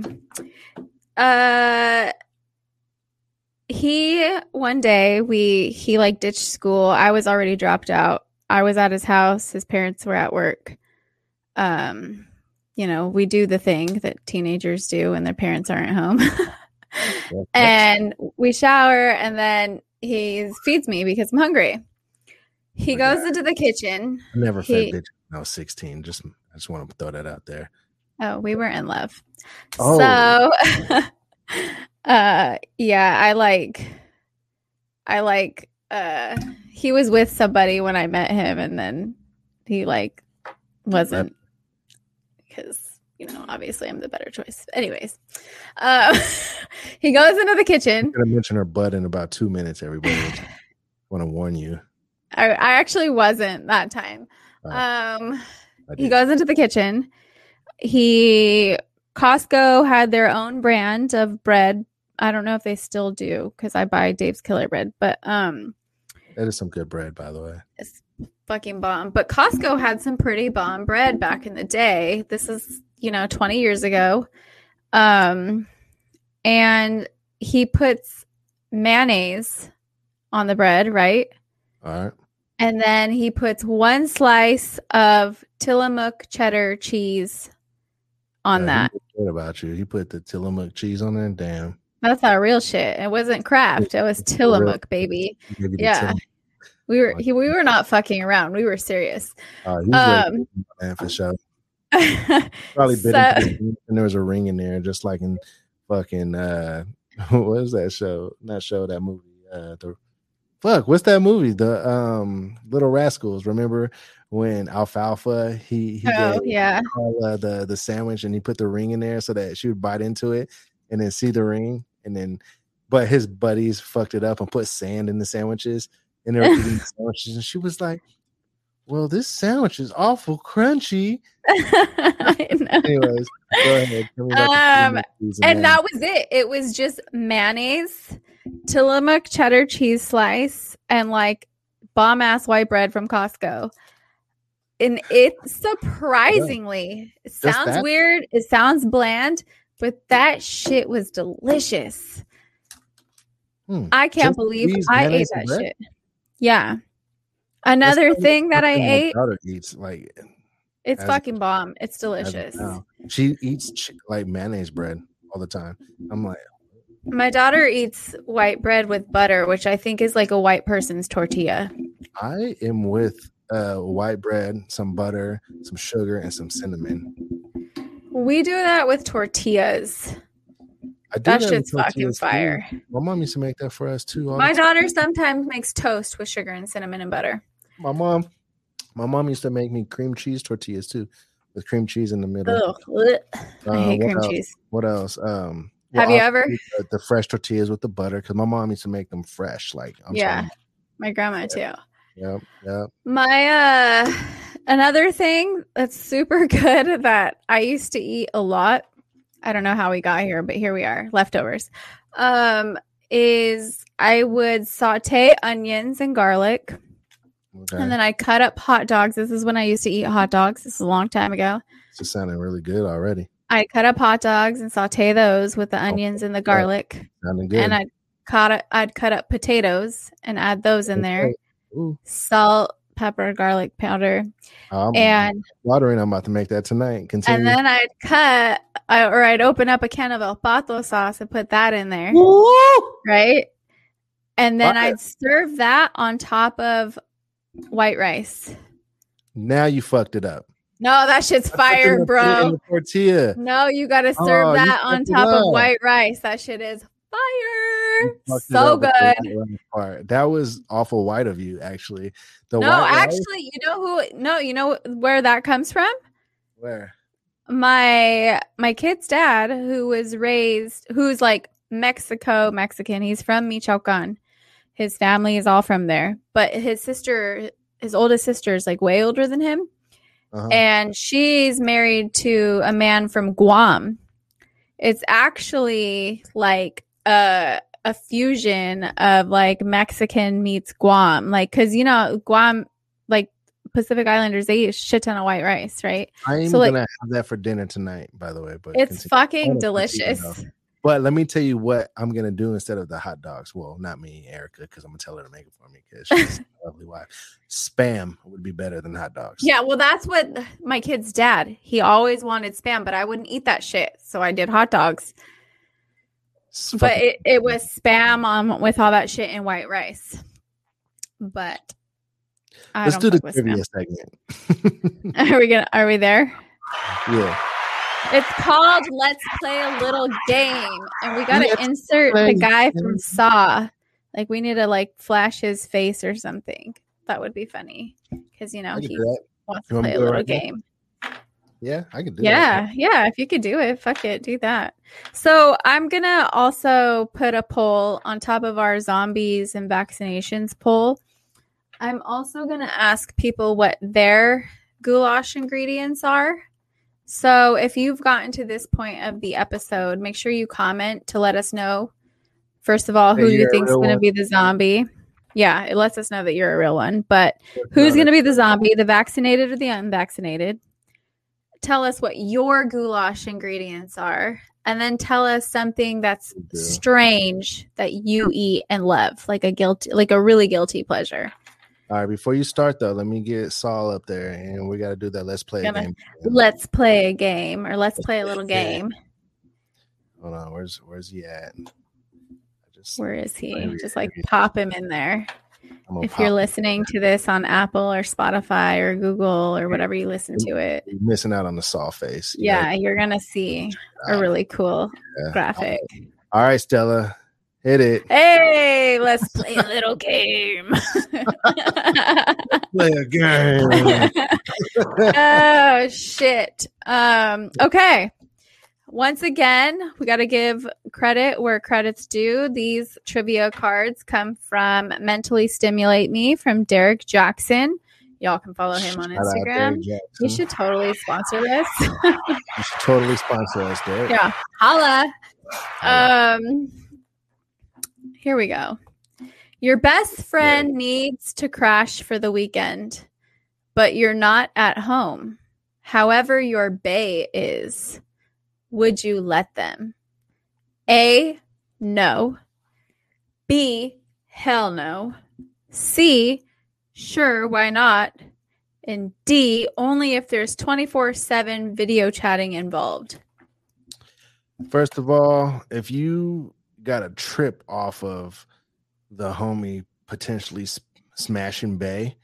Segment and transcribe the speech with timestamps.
[1.18, 2.12] Uh
[3.68, 6.86] he one day we he like ditched school.
[6.86, 8.26] I was already dropped out.
[8.50, 9.52] I was at his house.
[9.52, 10.76] His parents were at work.
[11.56, 12.26] Um,
[12.76, 16.20] you know, we do the thing that teenagers do when their parents aren't home.
[17.54, 21.82] and we shower and then he feeds me because I'm hungry.
[22.74, 24.20] He goes into the kitchen.
[24.34, 26.02] I never fed He- bitch when I was 16.
[26.02, 27.70] Just I just want to throw that out there.
[28.20, 29.22] Oh, we were in love.
[29.78, 30.50] Oh.
[30.90, 31.00] So
[32.04, 33.86] uh yeah, I like
[35.06, 36.36] I like uh
[36.70, 39.14] he was with somebody when I met him and then
[39.66, 40.22] he like
[40.84, 41.34] wasn't
[42.46, 44.66] because you know, obviously I'm the better choice.
[44.74, 45.18] Anyways,
[45.78, 46.18] uh
[46.98, 48.06] he goes into the kitchen.
[48.06, 50.14] I'm gonna mention her butt in about two minutes, everybody.
[51.10, 51.78] want to warn you.
[52.34, 54.26] I, I actually wasn't that time.
[54.64, 54.70] Oh.
[54.70, 55.40] Um
[55.96, 57.10] he goes into the kitchen.
[57.78, 58.78] He
[59.14, 61.84] Costco had their own brand of bread.
[62.18, 65.74] I don't know if they still do because I buy Dave's Killer Bread, but um,
[66.36, 67.56] that is some good bread, by the way.
[67.78, 68.02] it's
[68.46, 69.10] fucking bomb.
[69.10, 72.24] But Costco had some pretty bomb bread back in the day.
[72.28, 74.26] This is, you know, 20 years ago.
[74.92, 75.66] Um,
[76.44, 77.08] and
[77.40, 78.26] he puts
[78.70, 79.70] mayonnaise
[80.32, 81.28] on the bread, right?
[81.84, 82.12] All right.
[82.58, 87.50] And then he puts one slice of Tillamook cheddar cheese
[88.44, 88.92] on Yeah, that.
[89.14, 89.72] What about you.
[89.72, 91.28] He put the Tillamook cheese on there.
[91.30, 91.78] Damn.
[92.04, 93.00] That's our real shit.
[93.00, 93.94] It wasn't Kraft.
[93.94, 95.38] It was Tillamook, baby.
[95.48, 96.00] He gave you the Yeah.
[96.00, 96.22] Tillamook.
[96.86, 98.52] We were he, we were not fucking around.
[98.52, 99.34] We were serious.
[99.64, 100.46] Uh, Um,
[100.78, 101.34] for for sure.
[102.74, 105.38] Probably bit so- and there was a ring in there, just like in
[105.88, 106.84] fucking uh,
[107.30, 108.32] what was that show?
[108.42, 109.22] Not show that movie.
[109.50, 109.94] Uh, the
[110.60, 111.52] fuck, what's that movie?
[111.52, 113.46] The um, Little Rascals.
[113.46, 113.90] Remember
[114.28, 116.80] when Alfalfa he he oh gave yeah.
[116.96, 119.80] Darla the the sandwich and he put the ring in there so that she would
[119.80, 120.50] bite into it
[120.90, 122.38] and then see the ring and then,
[122.88, 125.88] but his buddies fucked it up and put sand in the sandwiches
[126.26, 128.00] and they were eating the sandwiches and she was like,
[128.86, 133.26] "Well, this sandwich is awful crunchy." Anyways,
[133.64, 134.10] go ahead.
[134.16, 135.02] Tell me about the Um,
[135.42, 136.28] And that was it.
[136.30, 138.18] It was just mayonnaise,
[138.66, 141.48] Tillamook cheddar cheese slice, and like
[141.94, 143.70] bomb ass white bread from Costco.
[144.80, 148.26] And it surprisingly sounds weird.
[148.32, 149.44] It sounds bland,
[149.80, 152.24] but that shit was delicious.
[153.66, 153.88] Hmm.
[153.92, 155.60] I can't Just believe I ate that bread?
[155.60, 155.76] shit.
[156.38, 156.76] Yeah.
[157.64, 159.14] Another thing that I ate,
[159.46, 160.14] eats like
[160.84, 161.74] it's fucking bomb.
[161.80, 162.56] It's delicious.
[163.08, 165.00] She eats ch- like mayonnaise bread
[165.32, 165.78] all the time.
[166.10, 166.36] I'm like,
[167.06, 171.08] My daughter eats white bread with butter, which I think is like a white person's
[171.08, 171.70] tortilla.
[172.20, 177.33] I am with uh, white bread, some butter, some sugar, and some cinnamon.
[178.14, 180.14] We do that with tortillas.
[181.12, 182.26] I do That shit's fucking tortillas, too.
[182.26, 182.66] fire.
[182.88, 184.30] My mom used to make that for us too.
[184.36, 187.42] My daughter sometimes makes toast with sugar and cinnamon and butter.
[187.76, 188.24] my mom,
[188.94, 191.08] my mom used to make me cream cheese tortillas too,
[191.56, 192.54] with cream cheese in the middle.
[192.56, 193.18] Ugh, blech.
[193.34, 194.28] I Uh, hate what cream else?
[194.28, 194.56] cheese.
[194.70, 195.18] What else?
[195.18, 196.46] Um, Have you ever?
[196.78, 199.74] The, the fresh tortillas with the butter because my mom used to make them fresh.
[199.74, 200.34] Like, I'm Yeah.
[200.36, 200.50] telling
[200.98, 201.58] My grandma too.
[201.58, 201.72] you.
[202.16, 202.90] Yep, yep.
[203.04, 203.48] My
[204.06, 204.12] uh
[204.66, 208.86] another thing that's super good that I used to eat a lot.
[209.42, 211.70] I don't know how we got here, but here we are, leftovers.
[212.16, 212.78] Um
[213.10, 216.74] is I would saute onions and garlic
[217.56, 217.76] Okay.
[217.80, 219.14] and then I cut up hot dogs.
[219.14, 220.64] This is when I used to eat hot dogs.
[220.64, 221.60] This is a long time ago.
[221.90, 223.28] It's just sounding really good already.
[223.50, 227.06] I cut up hot dogs and saute those with the onions and the garlic.
[227.22, 227.60] Sounding good.
[227.60, 227.88] And I'd
[228.26, 231.32] cut I'd cut up potatoes and add those in there.
[231.76, 234.24] Ooh, Salt, pepper, garlic powder,
[234.70, 235.98] I'm and watering.
[235.98, 237.08] I'm about to make that tonight.
[237.08, 237.38] Continue.
[237.38, 241.20] and then I'd cut I, or I'd open up a can of El Pato sauce
[241.20, 242.52] and put that in there, Woo!
[243.06, 243.46] right?
[244.36, 244.84] And then Fire.
[244.84, 246.98] I'd serve that on top of
[247.70, 248.54] white rice.
[249.34, 250.46] Now you fucked it up.
[250.80, 252.50] No, that shit's I fire, were gonna in bro.
[252.52, 253.34] the Tortilla.
[253.36, 256.20] No, you got to oh, serve Oh, that on top of white rice.
[256.20, 257.73] That shit is fire.
[258.00, 259.58] You fucked it So up with the good.
[259.72, 260.08] part.
[260.08, 262.12] That was awful white of you, actually.
[262.50, 264.18] The No, actually, you know who?
[264.18, 265.92] No, you know where that comes from?
[266.56, 266.94] where?
[267.48, 273.02] My my kid's dad, who was raised, who's like Mexico Mexican.
[273.02, 274.18] He's from Michoacan.
[274.72, 279.04] His family is all from there, but his sister, his oldest sister, is like way
[279.04, 279.68] older than him,
[280.32, 280.48] Uh-huh.
[280.50, 283.98] and she's married to a man from Guam.
[284.78, 292.20] It's actually like a a fusion of like Mexican meets Guam, like because you know
[292.24, 292.66] Guam,
[293.08, 293.30] like
[293.72, 296.10] Pacific Islanders, they eat shit ton of white rice, right?
[296.26, 298.56] I'm so, like- gonna have that for dinner tonight, by the way.
[298.62, 299.08] But It's continue.
[299.10, 300.44] fucking continue, delicious.
[300.82, 303.54] But let me tell you what I'm gonna do instead of the hot dogs.
[303.54, 306.06] Well, not me, Erica, because I'm gonna tell her to make it for me because
[306.08, 307.08] she's a lovely wife.
[307.48, 309.38] Spam would be better than hot dogs.
[309.42, 311.56] Yeah, well, that's what my kid's dad.
[311.60, 315.14] He always wanted spam, but I wouldn't eat that shit, so I did hot dogs.
[316.54, 320.16] It's But it, it was spam um, with all that shit and white rice.
[321.20, 321.60] But
[322.76, 323.64] I let's do the trivia spam.
[323.74, 325.16] segment.
[325.32, 325.66] Are we gonna?
[325.72, 326.32] Are we there?
[327.10, 327.38] yeah.
[328.12, 332.70] It's called "Let's Play a Little Game," and we gotta Let's insert play the guy
[332.70, 333.68] from Saw.
[334.16, 336.76] Like we need to like flash his face or something.
[337.08, 337.96] That would be funny
[338.30, 338.96] because you know he
[339.48, 340.52] wants to play a little right now?
[341.64, 342.28] Yeah, I can do that.
[342.28, 343.06] Yeah, yeah.
[343.06, 344.74] If you could do it, fuck it, do that.
[345.14, 351.00] So I'm gonna also put a poll on top of our zombies and vaccinations poll.
[351.80, 354.48] I'm also gonna ask people what their
[354.82, 356.36] goulash ingredients are.
[357.06, 361.18] So if you've gotten to this point of the episode, make sure you comment to
[361.18, 361.92] let us know.
[362.60, 364.00] First of all, who That you think's gonna one.
[364.00, 364.84] be the zombie.
[365.32, 367.06] Yeah, it lets us know that you're a real one.
[367.08, 367.36] But
[367.72, 370.60] who's going to be the zombie, the vaccinated or the unvaccinated?
[371.64, 376.58] Tell us what your goulash ingredients are, and then tell us something that's Okay.
[376.58, 381.32] strange that you eat and love, like a guilty, like a really guilty pleasure.
[381.90, 384.90] All right, before you start though, let me get Saul up there, and we got
[384.90, 385.24] to do that.
[385.24, 385.96] Let's play a Gonna- game.
[386.22, 388.62] Let's play a game, or let's play a little Yeah.
[388.62, 388.90] game.
[390.22, 391.54] Hold on, where's where's he at?
[392.74, 393.76] Just Where is he?
[393.80, 395.26] Just like pop him in there.
[396.02, 400.36] If you're listening to this on Apple or Spotify or Google or whatever you listen
[400.38, 402.34] to it, You're missing out on the saw face.
[402.38, 403.70] You yeah, you're gonna see
[404.08, 405.32] a really cool yeah.
[405.32, 405.80] graphic.
[406.32, 407.14] All right, Stella,
[407.62, 408.04] hit it.
[408.08, 410.72] Hey, let's play a little game.
[412.72, 414.10] Play a game.
[415.16, 416.66] oh shit.
[416.86, 418.10] Um okay.
[418.94, 422.48] Once again, we got to give credit where credit's due.
[422.48, 427.76] These trivia cards come from Mentally Stimulate Me from Derek Jackson.
[428.20, 429.84] Y'all can follow him on Shout Instagram.
[430.20, 431.66] You should totally sponsor this.
[431.80, 431.88] You
[432.62, 434.10] should totally sponsor us, Derek.
[434.12, 434.30] Yeah.
[434.60, 435.12] Holla.
[435.82, 436.70] Um
[438.16, 438.78] here we go.
[439.58, 443.04] Your best friend needs to crash for the weekend,
[443.74, 445.40] but you're not at home.
[445.80, 448.00] However, your bay is.
[448.74, 449.94] Would you let them?
[450.90, 451.38] A.
[451.78, 452.38] No.
[453.46, 454.00] B.
[454.26, 455.14] Hell no.
[455.70, 456.42] C.
[456.92, 458.20] Sure, why not?
[458.82, 459.68] And D.
[459.78, 463.20] Only if there's 24 7 video chatting involved.
[464.70, 466.52] First of all, if you
[466.82, 468.44] got a trip off of
[469.08, 470.66] the homie potentially
[471.14, 472.16] smashing Bay,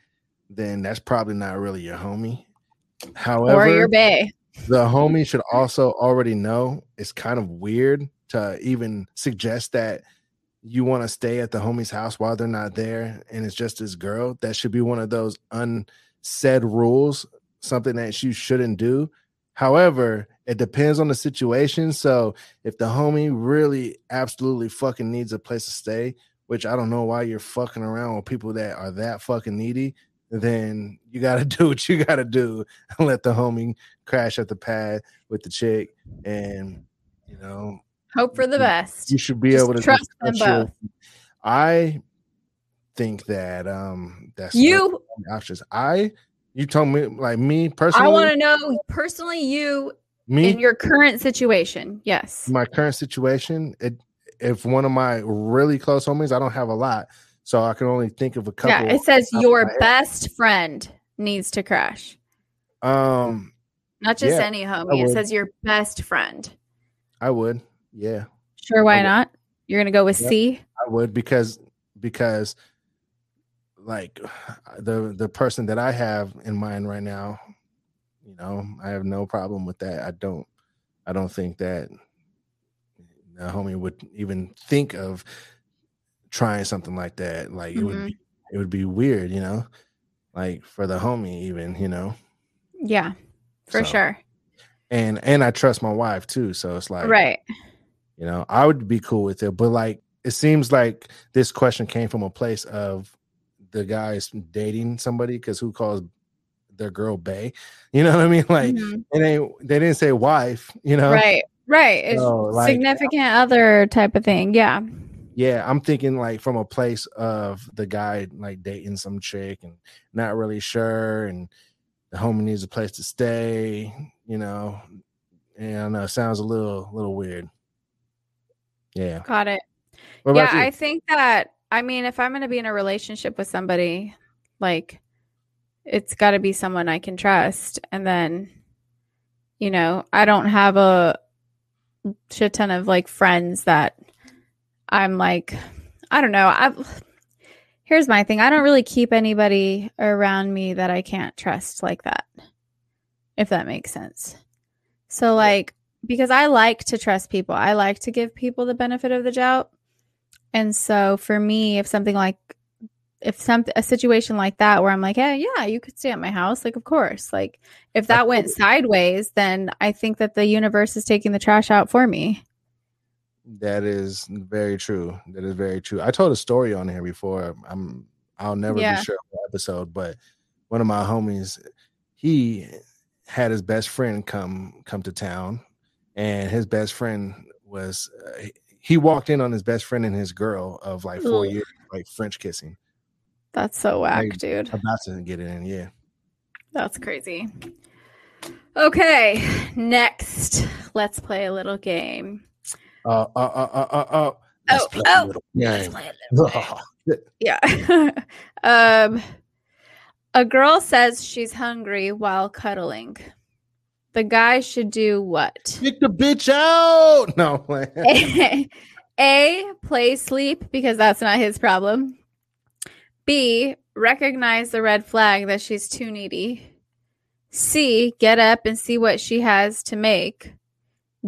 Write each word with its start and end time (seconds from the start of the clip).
then 0.48 0.82
that's 0.82 0.98
probably 0.98 1.34
not 1.34 1.60
really 1.60 1.82
your 1.82 1.96
homie. 1.96 2.44
However, 3.14 3.62
or 3.62 3.68
your 3.68 3.88
bay. 3.88 4.32
The 4.68 4.86
homie 4.86 5.26
should 5.26 5.42
also 5.52 5.92
already 5.92 6.34
know 6.34 6.82
it's 6.98 7.12
kind 7.12 7.38
of 7.38 7.48
weird 7.48 8.08
to 8.28 8.58
even 8.60 9.06
suggest 9.14 9.72
that 9.72 10.02
you 10.62 10.84
want 10.84 11.02
to 11.02 11.08
stay 11.08 11.40
at 11.40 11.50
the 11.50 11.58
homie's 11.58 11.90
house 11.90 12.18
while 12.18 12.36
they're 12.36 12.46
not 12.46 12.74
there 12.74 13.22
and 13.30 13.44
it's 13.44 13.54
just 13.54 13.78
his 13.78 13.96
girl. 13.96 14.36
That 14.40 14.56
should 14.56 14.72
be 14.72 14.80
one 14.80 14.98
of 14.98 15.10
those 15.10 15.38
unsaid 15.50 16.64
rules, 16.64 17.26
something 17.60 17.96
that 17.96 18.22
you 18.22 18.32
shouldn't 18.32 18.78
do. 18.78 19.10
However, 19.54 20.28
it 20.46 20.58
depends 20.58 21.00
on 21.00 21.08
the 21.08 21.14
situation. 21.14 21.92
So 21.92 22.34
if 22.64 22.76
the 22.78 22.86
homie 22.86 23.30
really 23.32 23.98
absolutely 24.10 24.68
fucking 24.68 25.10
needs 25.10 25.32
a 25.32 25.38
place 25.38 25.64
to 25.66 25.70
stay, 25.70 26.14
which 26.46 26.66
I 26.66 26.74
don't 26.76 26.90
know 26.90 27.04
why 27.04 27.22
you're 27.22 27.38
fucking 27.38 27.82
around 27.82 28.16
with 28.16 28.24
people 28.24 28.52
that 28.54 28.76
are 28.76 28.90
that 28.92 29.22
fucking 29.22 29.56
needy, 29.56 29.94
then 30.30 30.98
you 31.10 31.20
got 31.20 31.36
to 31.36 31.44
do 31.56 31.68
what 31.68 31.88
you 31.88 32.04
got 32.04 32.16
to 32.16 32.24
do 32.24 32.64
and 32.98 33.06
let 33.08 33.22
the 33.22 33.32
homie 33.32 33.74
crash 34.06 34.38
at 34.38 34.48
the 34.48 34.56
pad 34.56 35.02
with 35.28 35.42
the 35.42 35.50
chick. 35.50 35.94
And, 36.24 36.84
you 37.26 37.36
know, 37.38 37.80
Hope 38.14 38.34
for 38.34 38.46
the 38.46 38.58
best. 38.58 39.10
you 39.10 39.18
should 39.18 39.40
be 39.40 39.52
Just 39.52 39.64
able 39.64 39.74
to 39.74 39.82
trust 39.82 40.08
them 40.20 40.34
both. 40.38 40.72
I 41.44 42.02
think 42.96 43.24
that 43.26 43.66
um 43.68 44.32
that's 44.36 44.54
You, 44.54 45.02
options. 45.32 45.62
I 45.70 46.10
you 46.54 46.66
told 46.66 46.88
me 46.88 47.06
like 47.06 47.38
me 47.38 47.68
personally. 47.68 48.06
I 48.08 48.10
want 48.10 48.30
to 48.30 48.36
know 48.36 48.80
personally, 48.88 49.40
you 49.40 49.92
me 50.26 50.50
in 50.50 50.58
your 50.58 50.74
current 50.74 51.20
situation. 51.20 52.00
Yes. 52.04 52.48
my 52.48 52.64
current 52.64 52.96
situation. 52.96 53.74
It 53.80 53.94
if 54.40 54.64
one 54.64 54.84
of 54.84 54.90
my 54.90 55.22
really 55.24 55.78
close 55.78 56.06
homies, 56.06 56.32
I 56.34 56.38
don't 56.38 56.52
have 56.52 56.68
a 56.68 56.74
lot, 56.74 57.06
so 57.44 57.62
I 57.62 57.74
can 57.74 57.86
only 57.86 58.08
think 58.08 58.36
of 58.36 58.48
a 58.48 58.52
couple. 58.52 58.86
Yeah. 58.86 58.94
It 58.94 59.02
says 59.02 59.28
your 59.32 59.76
best 59.80 60.34
friend 60.36 60.88
needs 61.18 61.50
to 61.52 61.62
crash, 61.62 62.18
um, 62.82 63.52
not 64.00 64.16
just 64.16 64.38
Yeah, 64.38 64.44
any 64.46 64.62
homie. 64.62 65.04
It 65.04 65.10
says 65.10 65.30
your 65.32 65.48
best 65.62 66.02
friend. 66.02 66.50
I 67.20 67.30
would, 67.30 67.60
yeah, 67.92 68.24
Sure, 68.62 68.84
why 68.84 69.02
not? 69.02 69.30
You're 69.66 69.80
gonna 69.80 69.90
go 69.90 70.04
with 70.04 70.20
Yep. 70.20 70.28
C. 70.28 70.60
I 70.86 70.90
would 70.90 71.12
because 71.12 71.58
because 71.98 72.56
like 73.78 74.20
the 74.78 75.12
the 75.16 75.28
person 75.28 75.66
that 75.66 75.78
I 75.78 75.92
have 75.92 76.32
in 76.44 76.56
mind 76.56 76.88
right 76.88 77.02
now, 77.02 77.40
you 78.24 78.34
know, 78.36 78.66
I 78.82 78.90
have 78.90 79.04
no 79.04 79.26
problem 79.26 79.66
with 79.66 79.78
that. 79.78 80.02
I 80.02 80.12
don't 80.12 80.46
I 81.06 81.12
don't 81.12 81.30
think 81.30 81.58
that 81.58 81.88
the 83.34 83.44
homie 83.44 83.76
would 83.76 84.08
even 84.14 84.54
think 84.68 84.94
of 84.94 85.24
trying 86.30 86.64
something 86.64 86.94
like 86.96 87.16
that. 87.16 87.52
Like 87.52 87.76
it 87.76 87.82
would 87.82 87.96
Mhm. 87.96 88.06
be 88.06 88.18
it 88.52 88.58
would 88.58 88.70
be 88.70 88.84
weird, 88.84 89.30
you 89.30 89.40
know? 89.40 89.64
Like 90.34 90.64
for 90.64 90.86
the 90.86 90.98
homie 90.98 91.42
even, 91.42 91.74
you 91.76 91.88
know. 91.88 92.14
Yeah, 92.74 93.12
for 93.66 93.84
So, 93.84 93.90
sure. 93.90 94.18
And 94.90 95.22
and 95.24 95.44
I 95.44 95.50
trust 95.52 95.82
my 95.82 95.92
wife 95.92 96.26
too, 96.26 96.52
so 96.52 96.76
it's 96.76 96.90
like 96.90 97.06
right. 97.08 97.38
you 98.16 98.26
know, 98.26 98.44
I 98.48 98.66
would 98.66 98.88
be 98.88 98.98
cool 99.00 99.22
with 99.24 99.42
it, 99.42 99.52
but 99.52 99.68
like 99.68 100.02
it 100.24 100.32
seems 100.32 100.70
like 100.72 101.08
this 101.32 101.50
question 101.52 101.86
came 101.86 102.08
from 102.08 102.22
a 102.22 102.30
place 102.30 102.64
of 102.64 103.16
the 103.70 103.84
guys 103.84 104.28
dating 104.50 104.98
somebody 104.98 105.34
because 105.36 105.58
who 105.60 105.70
calls 105.72 106.02
their 106.76 106.90
girl 106.90 107.16
Bay? 107.16 107.52
You 107.92 108.04
know 108.04 108.16
what 108.16 108.24
I 108.26 108.28
mean? 108.28 108.44
Like 108.48 108.74
Mhm. 108.74 109.04
it 109.12 109.20
ain't 109.22 109.52
they 109.68 109.78
didn't 109.78 109.96
say 109.96 110.12
wife, 110.12 110.70
you 110.82 110.96
know? 110.96 111.10
Right. 111.12 111.42
Right. 111.66 112.04
It's 112.04 112.20
So, 112.20 112.36
like- 112.46 112.68
significant 112.70 113.22
other 113.32 113.86
type 113.86 114.14
of 114.16 114.24
thing. 114.24 114.54
Yeah. 114.54 114.80
Yeah, 115.40 115.64
I'm 115.66 115.80
thinking 115.80 116.18
like 116.18 116.42
from 116.42 116.58
a 116.58 116.66
place 116.66 117.06
of 117.16 117.66
the 117.72 117.86
guy 117.86 118.26
like 118.36 118.62
dating 118.62 118.98
some 118.98 119.20
chick 119.20 119.60
and 119.62 119.72
not 120.12 120.36
really 120.36 120.60
sure, 120.60 121.28
and 121.28 121.48
the 122.10 122.18
homie 122.18 122.42
needs 122.42 122.62
a 122.62 122.68
place 122.68 122.90
to 122.92 123.02
stay, 123.02 123.90
you 124.26 124.36
know. 124.36 124.78
And 125.58 125.96
it 125.96 126.08
sounds 126.08 126.40
a 126.40 126.44
little 126.44 126.90
little 126.92 127.16
weird. 127.16 127.48
Yeah. 128.94 129.20
Got 129.20 129.48
it. 129.48 129.62
Yeah. 130.26 130.50
I 130.52 130.70
think 130.70 131.04
that 131.08 131.54
I 131.72 131.80
mean, 131.80 132.04
if 132.04 132.20
I'm 132.20 132.32
going 132.32 132.42
to 132.42 132.48
be 132.48 132.58
in 132.58 132.66
a 132.66 132.72
relationship 132.74 133.38
with 133.38 133.48
somebody, 133.48 134.14
like 134.58 135.00
it's 135.86 136.14
got 136.14 136.32
to 136.32 136.38
be 136.38 136.52
someone 136.52 136.86
I 136.86 136.98
can 136.98 137.16
trust, 137.16 137.80
and 137.90 138.06
then, 138.06 138.50
you 139.58 139.70
know, 139.70 140.04
I 140.12 140.26
don't 140.26 140.48
have 140.48 140.76
a 140.76 141.18
shit 142.30 142.52
ton 142.52 142.70
of 142.70 142.86
like 142.86 143.08
friends 143.08 143.64
that 143.64 143.94
I'm 144.90 145.16
like, 145.16 145.56
I 146.10 146.20
don't 146.20 146.32
know. 146.32 146.48
I 146.48 146.72
here's 147.84 148.08
my 148.08 148.22
thing. 148.22 148.40
I 148.40 148.50
don't 148.50 148.62
really 148.62 148.82
keep 148.82 149.12
anybody 149.12 149.90
around 149.98 150.52
me 150.52 150.74
that 150.74 150.90
I 150.90 151.02
can't 151.02 151.36
trust 151.36 151.82
like 151.82 152.02
that. 152.02 152.26
If 153.36 153.48
that 153.48 153.66
makes 153.66 153.90
sense. 153.90 154.36
So 155.08 155.34
like 155.34 155.74
because 156.06 156.30
I 156.30 156.46
like 156.46 156.84
to 156.84 156.98
trust 156.98 157.30
people. 157.30 157.54
I 157.54 157.74
like 157.74 158.00
to 158.00 158.10
give 158.10 158.34
people 158.34 158.66
the 158.66 158.74
benefit 158.74 159.12
of 159.12 159.24
the 159.24 159.32
doubt. 159.32 159.70
And 160.52 160.74
so 160.74 161.16
for 161.16 161.38
me, 161.38 161.78
if 161.78 161.86
something 161.86 162.14
like 162.14 162.38
if 163.20 163.38
some 163.38 163.64
a 163.76 163.82
situation 163.82 164.36
like 164.36 164.56
that 164.58 164.82
where 164.82 164.90
I'm 164.90 165.02
like, 165.02 165.16
hey, 165.16 165.44
yeah, 165.56 165.66
you 165.66 165.78
could 165.78 165.98
stay 165.98 166.10
at 166.10 166.18
my 166.18 166.30
house, 166.30 166.64
like 166.64 166.76
of 166.76 166.84
course. 166.84 167.32
Like 167.32 167.60
if 167.94 168.06
that 168.06 168.26
went 168.26 168.50
sideways, 168.50 169.30
then 169.32 169.70
I 169.80 169.92
think 169.92 170.18
that 170.18 170.34
the 170.34 170.46
universe 170.46 170.96
is 170.96 171.04
taking 171.04 171.32
the 171.32 171.38
trash 171.38 171.70
out 171.70 171.90
for 171.90 172.06
me. 172.06 172.42
That 173.44 173.84
is 173.84 174.26
very 174.28 174.76
true. 174.76 175.18
That 175.28 175.44
is 175.44 175.54
very 175.54 175.80
true. 175.80 176.00
I 176.02 176.10
told 176.10 176.32
a 176.32 176.36
story 176.36 176.74
on 176.74 176.88
here 176.88 177.02
before. 177.02 177.56
I'm 177.68 178.06
I'll 178.38 178.56
never 178.56 178.80
Yeah. 178.80 178.96
be 178.96 179.02
sure 179.04 179.16
of 179.16 179.30
the 179.32 179.38
episode, 179.48 179.92
but 179.92 180.16
one 180.68 180.80
of 180.80 180.86
my 180.86 181.02
homies, 181.04 181.60
he 182.14 182.66
had 183.26 183.50
his 183.50 183.62
best 183.62 183.88
friend 183.88 184.26
come 184.26 184.82
come 184.84 185.02
to 185.02 185.12
town, 185.12 185.60
and 186.16 186.50
his 186.50 186.66
best 186.66 186.92
friend 186.94 187.34
was 187.64 188.10
uh, 188.26 188.46
he 188.78 188.96
walked 188.96 189.30
in 189.30 189.40
on 189.40 189.52
his 189.52 189.62
best 189.62 189.84
friend 189.84 190.04
and 190.06 190.14
his 190.14 190.32
girl 190.32 190.78
of 190.82 191.04
like 191.04 191.20
four 191.22 191.44
Ugh. 191.46 191.52
years, 191.52 191.66
like 191.92 192.06
French 192.08 192.38
kissing, 192.38 192.76
That's 193.52 193.78
so 193.78 194.00
whack, 194.00 194.24
Like, 194.30 194.38
dude. 194.38 194.68
About 194.68 194.98
to 195.04 195.20
get 195.22 195.38
it 195.40 195.46
in, 195.48 195.66
yeah. 195.66 195.90
That's 196.72 196.98
crazy. 196.98 197.48
Okay, 198.76 199.70
next, 199.76 200.66
let's 200.94 201.20
play 201.20 201.46
a 201.46 201.52
little 201.52 201.76
game. 201.76 202.44
Uh, 203.04 203.26
uh, 203.34 203.38
uh, 203.38 203.68
uh, 203.72 203.86
uh, 203.90 204.06
uh. 204.10 204.30
Let's 204.68 204.84
Oh, 204.84 204.88
play 204.88 205.02
oh, 205.06 205.24
a 205.24 205.26
little 205.26 205.44
game. 205.56 205.94
a 205.96 206.12
little. 206.32 206.80
Yeah. 207.40 208.10
um, 208.62 209.22
a 210.34 210.44
girl 210.44 210.80
says 210.80 211.24
she's 211.24 211.52
hungry 211.52 212.12
while 212.12 212.48
cuddling. 212.48 213.16
The 214.12 214.24
guy 214.24 214.60
should 214.60 214.90
do 214.90 215.22
what? 215.22 215.78
Kick 215.80 216.00
the 216.00 216.08
bitch 216.08 216.48
out. 216.48 217.36
No, 217.36 217.64
A, 219.18 219.72
play 219.84 220.16
sleep 220.16 220.70
because 220.72 220.96
that's 220.96 221.20
not 221.20 221.38
his 221.38 221.58
problem. 221.58 222.18
B, 223.26 223.76
recognize 223.94 224.70
the 224.70 224.82
red 224.82 225.04
flag 225.04 225.46
that 225.46 225.60
she's 225.60 225.88
too 225.88 226.10
needy. 226.10 226.72
C, 227.50 228.14
get 228.18 228.38
up 228.38 228.66
and 228.66 228.78
see 228.78 228.98
what 228.98 229.20
she 229.20 229.40
has 229.40 229.82
to 229.84 229.96
make. 229.96 230.54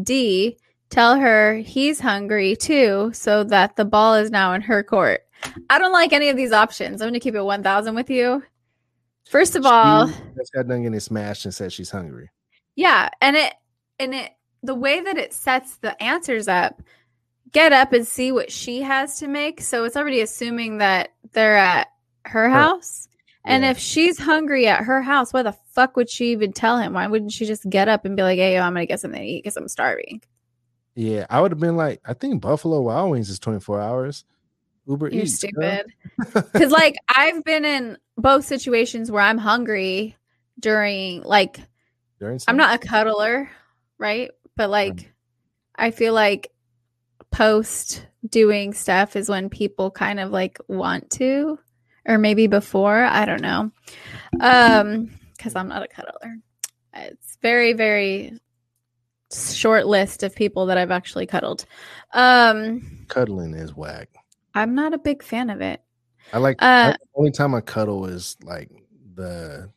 D, 0.01 0.57
tell 0.93 1.17
her 1.19 1.57
he's 1.57 1.99
hungry 1.99 2.55
too 2.55 3.11
so 3.15 3.43
that 3.45 3.75
the 3.77 3.85
ball 3.85 4.15
is 4.15 4.31
now 4.31 4.53
in 4.53 4.61
her 4.63 4.83
court. 4.83 5.23
I 5.71 5.79
don't 5.79 5.93
like 5.93 6.13
any 6.13 6.29
of 6.29 6.37
these 6.37 6.53
options. 6.53 7.01
I'm 7.03 7.07
going 7.09 7.15
to 7.19 7.21
keep 7.21 7.35
it 7.35 7.43
1000 7.43 7.95
with 7.95 8.09
you. 8.11 8.43
First 9.29 9.57
of 9.57 9.65
all, 9.67 10.07
She 10.09 10.15
just 10.37 10.53
got 10.53 10.69
done 10.69 10.83
getting 10.83 11.01
smashed 11.01 11.45
and 11.47 11.55
said 11.55 11.73
she's 11.73 11.91
hungry. 11.91 12.31
yeah, 12.77 13.09
and 13.21 13.35
it 13.37 13.55
and 13.99 14.15
it 14.15 14.31
the 14.63 14.75
way 14.75 15.01
that 15.01 15.19
it 15.19 15.33
sets 15.33 15.77
the 15.79 16.01
answers 16.03 16.47
up, 16.47 16.81
get 17.51 17.73
up 17.73 17.93
and 17.93 18.07
see 18.07 18.31
what 18.31 18.53
she 18.53 18.83
has 18.83 19.19
to 19.19 19.27
make. 19.29 19.61
So 19.61 19.85
it's 19.85 19.97
already 19.97 20.21
assuming 20.21 20.79
that 20.79 21.11
they're 21.33 21.57
at 21.57 21.89
her 22.27 22.49
house. 22.49 23.09
And 23.45 23.65
Yeah. 23.65 23.71
if 23.73 23.79
she's 23.79 24.19
hungry 24.21 24.69
at 24.69 24.85
her 24.85 25.03
house, 25.03 25.33
why 25.33 25.43
the 25.43 25.57
fuck 25.73 25.97
would 25.97 26.09
she 26.09 26.31
even 26.31 26.53
tell 26.53 26.79
him? 26.79 26.93
Why 26.93 27.09
wouldn't 27.09 27.33
she 27.33 27.45
just 27.45 27.69
get 27.69 27.89
up 27.89 28.05
and 28.05 28.17
be 28.17 28.23
like, 28.23 28.39
"Hey, 28.39 28.55
yo, 28.55 28.61
I'm 28.63 28.73
gonna 28.75 28.87
get 28.87 29.01
something 29.01 29.21
to 29.21 29.27
eat 29.27 29.43
because 29.43 29.57
I'm 29.57 29.67
starving"? 29.69 30.23
Yeah, 30.95 31.27
I 31.31 31.41
would 31.41 31.53
have 31.53 31.61
been 31.61 31.77
like, 31.77 32.01
I 32.05 32.15
think 32.15 32.41
Buffalo 32.43 32.81
Wild 32.83 33.11
Wings 33.11 33.31
is 33.31 33.39
24 33.39 33.81
hours. 33.81 34.25
Uber 34.87 35.09
You're 35.09 35.25
Eats. 35.25 35.37
stupid. 35.37 35.87
Because 36.35 36.71
like 36.71 36.97
I've 37.09 37.43
been 37.45 37.65
in 37.65 37.99
both 38.17 38.45
situations 38.45 39.11
where 39.11 39.23
I'm 39.23 39.39
hungry 39.39 40.17
during 40.59 41.23
like 41.23 41.61
During 42.19 42.39
I'm 42.47 42.57
not 42.57 42.75
a 42.75 42.87
cuddler, 42.87 43.51
right? 43.99 44.31
But 44.57 44.71
like 44.71 45.13
I 45.75 45.91
feel 45.91 46.13
like 46.13 46.53
post 47.31 48.07
doing 48.29 48.75
stuff 48.75 49.17
is 49.17 49.29
when 49.29 49.49
people 49.49 49.91
kind 49.91 50.21
of 50.21 50.31
like 50.31 50.59
want 50.69 51.11
to 51.11 51.59
or 52.07 52.19
maybe 52.19 52.47
before, 52.47 53.03
I 53.03 53.25
don't 53.25 53.43
know. 53.43 53.71
Um 54.41 55.11
cuz 55.39 55.57
I'm 55.57 55.69
not 55.69 55.83
a 55.83 55.89
cuddler. 55.89 56.37
It's 56.95 57.39
very 57.41 57.73
very 57.73 58.39
short 59.33 59.87
list 59.87 60.23
of 60.23 60.35
people 60.35 60.67
that 60.67 60.79
I've 60.79 60.91
actually 60.91 61.27
cuddled. 61.27 61.65
Um 62.13 63.05
cuddling 63.09 63.55
is 63.55 63.75
whack. 63.75 64.09
I'm 64.55 64.75
not 64.75 64.93
a 64.95 64.99
big 64.99 65.23
fan 65.23 65.51
of 65.51 65.61
it. 65.61 65.81
I 66.33 66.39
like 66.39 66.63
Uh, 66.63 66.65
I- 66.67 66.91
the 66.93 66.99
only 67.17 67.31
time 67.31 67.55
I 67.55 67.61
cuddle 67.61 68.07
is 68.07 68.37
like 68.43 68.71
the 69.15 69.71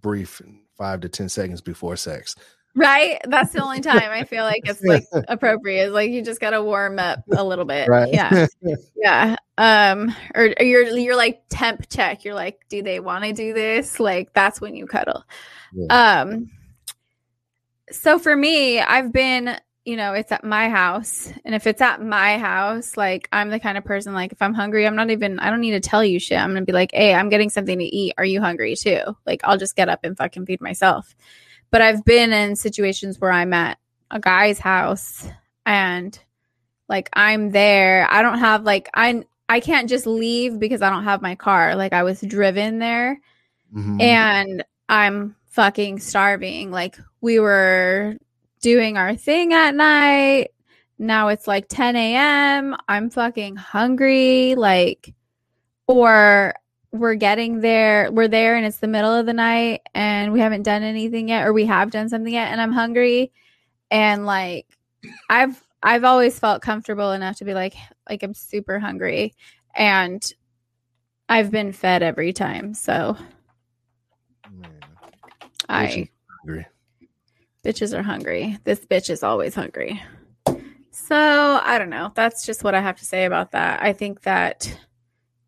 brief 0.00 0.40
five 0.76 1.00
to 1.00 1.08
ten 1.08 1.28
seconds 1.28 1.60
before 1.60 1.96
sex. 1.96 2.34
Right? 2.74 3.20
That's 3.28 3.52
the 3.52 3.62
only 3.62 3.80
time 3.80 4.10
I 4.10 4.24
feel 4.24 4.44
like 4.44 4.62
it's 4.64 4.82
like 4.82 5.04
appropriate. 5.28 5.84
It's 5.86 5.92
like 5.94 6.10
you 6.10 6.22
just 6.22 6.40
got 6.40 6.50
to 6.50 6.62
warm 6.62 6.98
up 6.98 7.20
a 7.36 7.44
little 7.44 7.66
bit. 7.66 7.86
Right. 7.88 8.12
Yeah. 8.12 8.46
Yeah. 8.96 9.36
Um 9.58 10.14
or, 10.34 10.54
or 10.58 10.64
you're 10.64 10.86
you're 10.96 11.16
like 11.16 11.42
temp 11.50 11.88
check. 11.90 12.24
You're 12.24 12.34
like 12.34 12.60
do 12.68 12.82
they 12.82 12.98
want 13.00 13.24
to 13.24 13.32
do 13.32 13.52
this? 13.52 13.98
Like 14.00 14.32
that's 14.32 14.60
when 14.60 14.74
you 14.76 14.86
cuddle. 14.86 15.24
Um 15.90 16.50
so 17.90 18.18
for 18.18 18.34
me, 18.34 18.80
I've 18.80 19.12
been, 19.12 19.56
you 19.84 19.96
know, 19.96 20.12
it's 20.14 20.30
at 20.32 20.44
my 20.44 20.68
house. 20.68 21.32
And 21.44 21.54
if 21.54 21.66
it's 21.66 21.80
at 21.80 22.00
my 22.02 22.38
house, 22.38 22.96
like 22.96 23.28
I'm 23.32 23.50
the 23.50 23.58
kind 23.60 23.76
of 23.76 23.84
person 23.84 24.14
like 24.14 24.32
if 24.32 24.40
I'm 24.40 24.54
hungry, 24.54 24.86
I'm 24.86 24.96
not 24.96 25.10
even 25.10 25.38
I 25.40 25.50
don't 25.50 25.60
need 25.60 25.72
to 25.72 25.80
tell 25.80 26.04
you 26.04 26.18
shit. 26.18 26.38
I'm 26.38 26.50
going 26.50 26.62
to 26.62 26.66
be 26.66 26.72
like, 26.72 26.92
"Hey, 26.92 27.14
I'm 27.14 27.28
getting 27.28 27.50
something 27.50 27.78
to 27.78 27.84
eat. 27.84 28.14
Are 28.18 28.24
you 28.24 28.40
hungry 28.40 28.76
too?" 28.76 29.00
Like 29.26 29.40
I'll 29.44 29.58
just 29.58 29.76
get 29.76 29.88
up 29.88 30.04
and 30.04 30.16
fucking 30.16 30.46
feed 30.46 30.60
myself. 30.60 31.14
But 31.70 31.82
I've 31.82 32.04
been 32.04 32.32
in 32.32 32.54
situations 32.56 33.20
where 33.20 33.32
I'm 33.32 33.52
at 33.52 33.78
a 34.10 34.20
guy's 34.20 34.58
house 34.58 35.26
and 35.66 36.18
like 36.88 37.08
I'm 37.14 37.50
there. 37.50 38.06
I 38.10 38.22
don't 38.22 38.38
have 38.38 38.62
like 38.64 38.88
I 38.94 39.24
I 39.48 39.60
can't 39.60 39.88
just 39.88 40.06
leave 40.06 40.58
because 40.58 40.82
I 40.82 40.90
don't 40.90 41.04
have 41.04 41.22
my 41.22 41.34
car. 41.34 41.74
Like 41.76 41.92
I 41.92 42.04
was 42.04 42.20
driven 42.20 42.78
there 42.78 43.20
Mhm. 43.74 44.00
and 44.00 44.64
I'm 44.88 45.34
fucking 45.52 46.00
starving. 46.00 46.70
Like 46.70 46.98
we 47.20 47.38
were 47.38 48.16
doing 48.60 48.96
our 48.96 49.14
thing 49.14 49.52
at 49.52 49.74
night. 49.74 50.48
Now 50.98 51.28
it's 51.28 51.46
like 51.46 51.66
10 51.68 51.94
a.m. 51.94 52.74
I'm 52.88 53.10
fucking 53.10 53.56
hungry. 53.56 54.54
Like, 54.54 55.14
or 55.86 56.54
we're 56.90 57.14
getting 57.14 57.60
there, 57.60 58.10
we're 58.10 58.28
there 58.28 58.56
and 58.56 58.64
it's 58.64 58.78
the 58.78 58.88
middle 58.88 59.12
of 59.12 59.26
the 59.26 59.32
night 59.32 59.82
and 59.94 60.32
we 60.32 60.40
haven't 60.40 60.62
done 60.62 60.82
anything 60.82 61.28
yet, 61.28 61.46
or 61.46 61.52
we 61.52 61.66
have 61.66 61.90
done 61.90 62.08
something 62.08 62.32
yet 62.32 62.50
and 62.50 62.60
I'm 62.60 62.72
hungry. 62.72 63.30
And 63.90 64.24
like, 64.24 64.66
I've, 65.28 65.62
I've 65.82 66.04
always 66.04 66.38
felt 66.38 66.62
comfortable 66.62 67.12
enough 67.12 67.36
to 67.38 67.44
be 67.44 67.52
like, 67.52 67.74
like 68.08 68.22
I'm 68.22 68.34
super 68.34 68.78
hungry 68.78 69.34
and 69.74 70.22
I've 71.28 71.50
been 71.50 71.72
fed 71.72 72.02
every 72.02 72.32
time. 72.32 72.72
So 72.72 73.16
I, 75.68 75.86
Bitches. 75.86 76.08
hungry. 76.40 76.66
bitches 77.64 77.98
are 77.98 78.02
hungry. 78.02 78.58
This 78.64 78.80
bitch 78.80 79.10
is 79.10 79.22
always 79.22 79.54
hungry. 79.54 80.02
So 80.90 81.16
I 81.62 81.78
don't 81.78 81.90
know. 81.90 82.12
That's 82.14 82.44
just 82.44 82.64
what 82.64 82.74
I 82.74 82.80
have 82.80 82.96
to 82.96 83.04
say 83.04 83.24
about 83.24 83.52
that. 83.52 83.82
I 83.82 83.92
think 83.92 84.22
that 84.22 84.78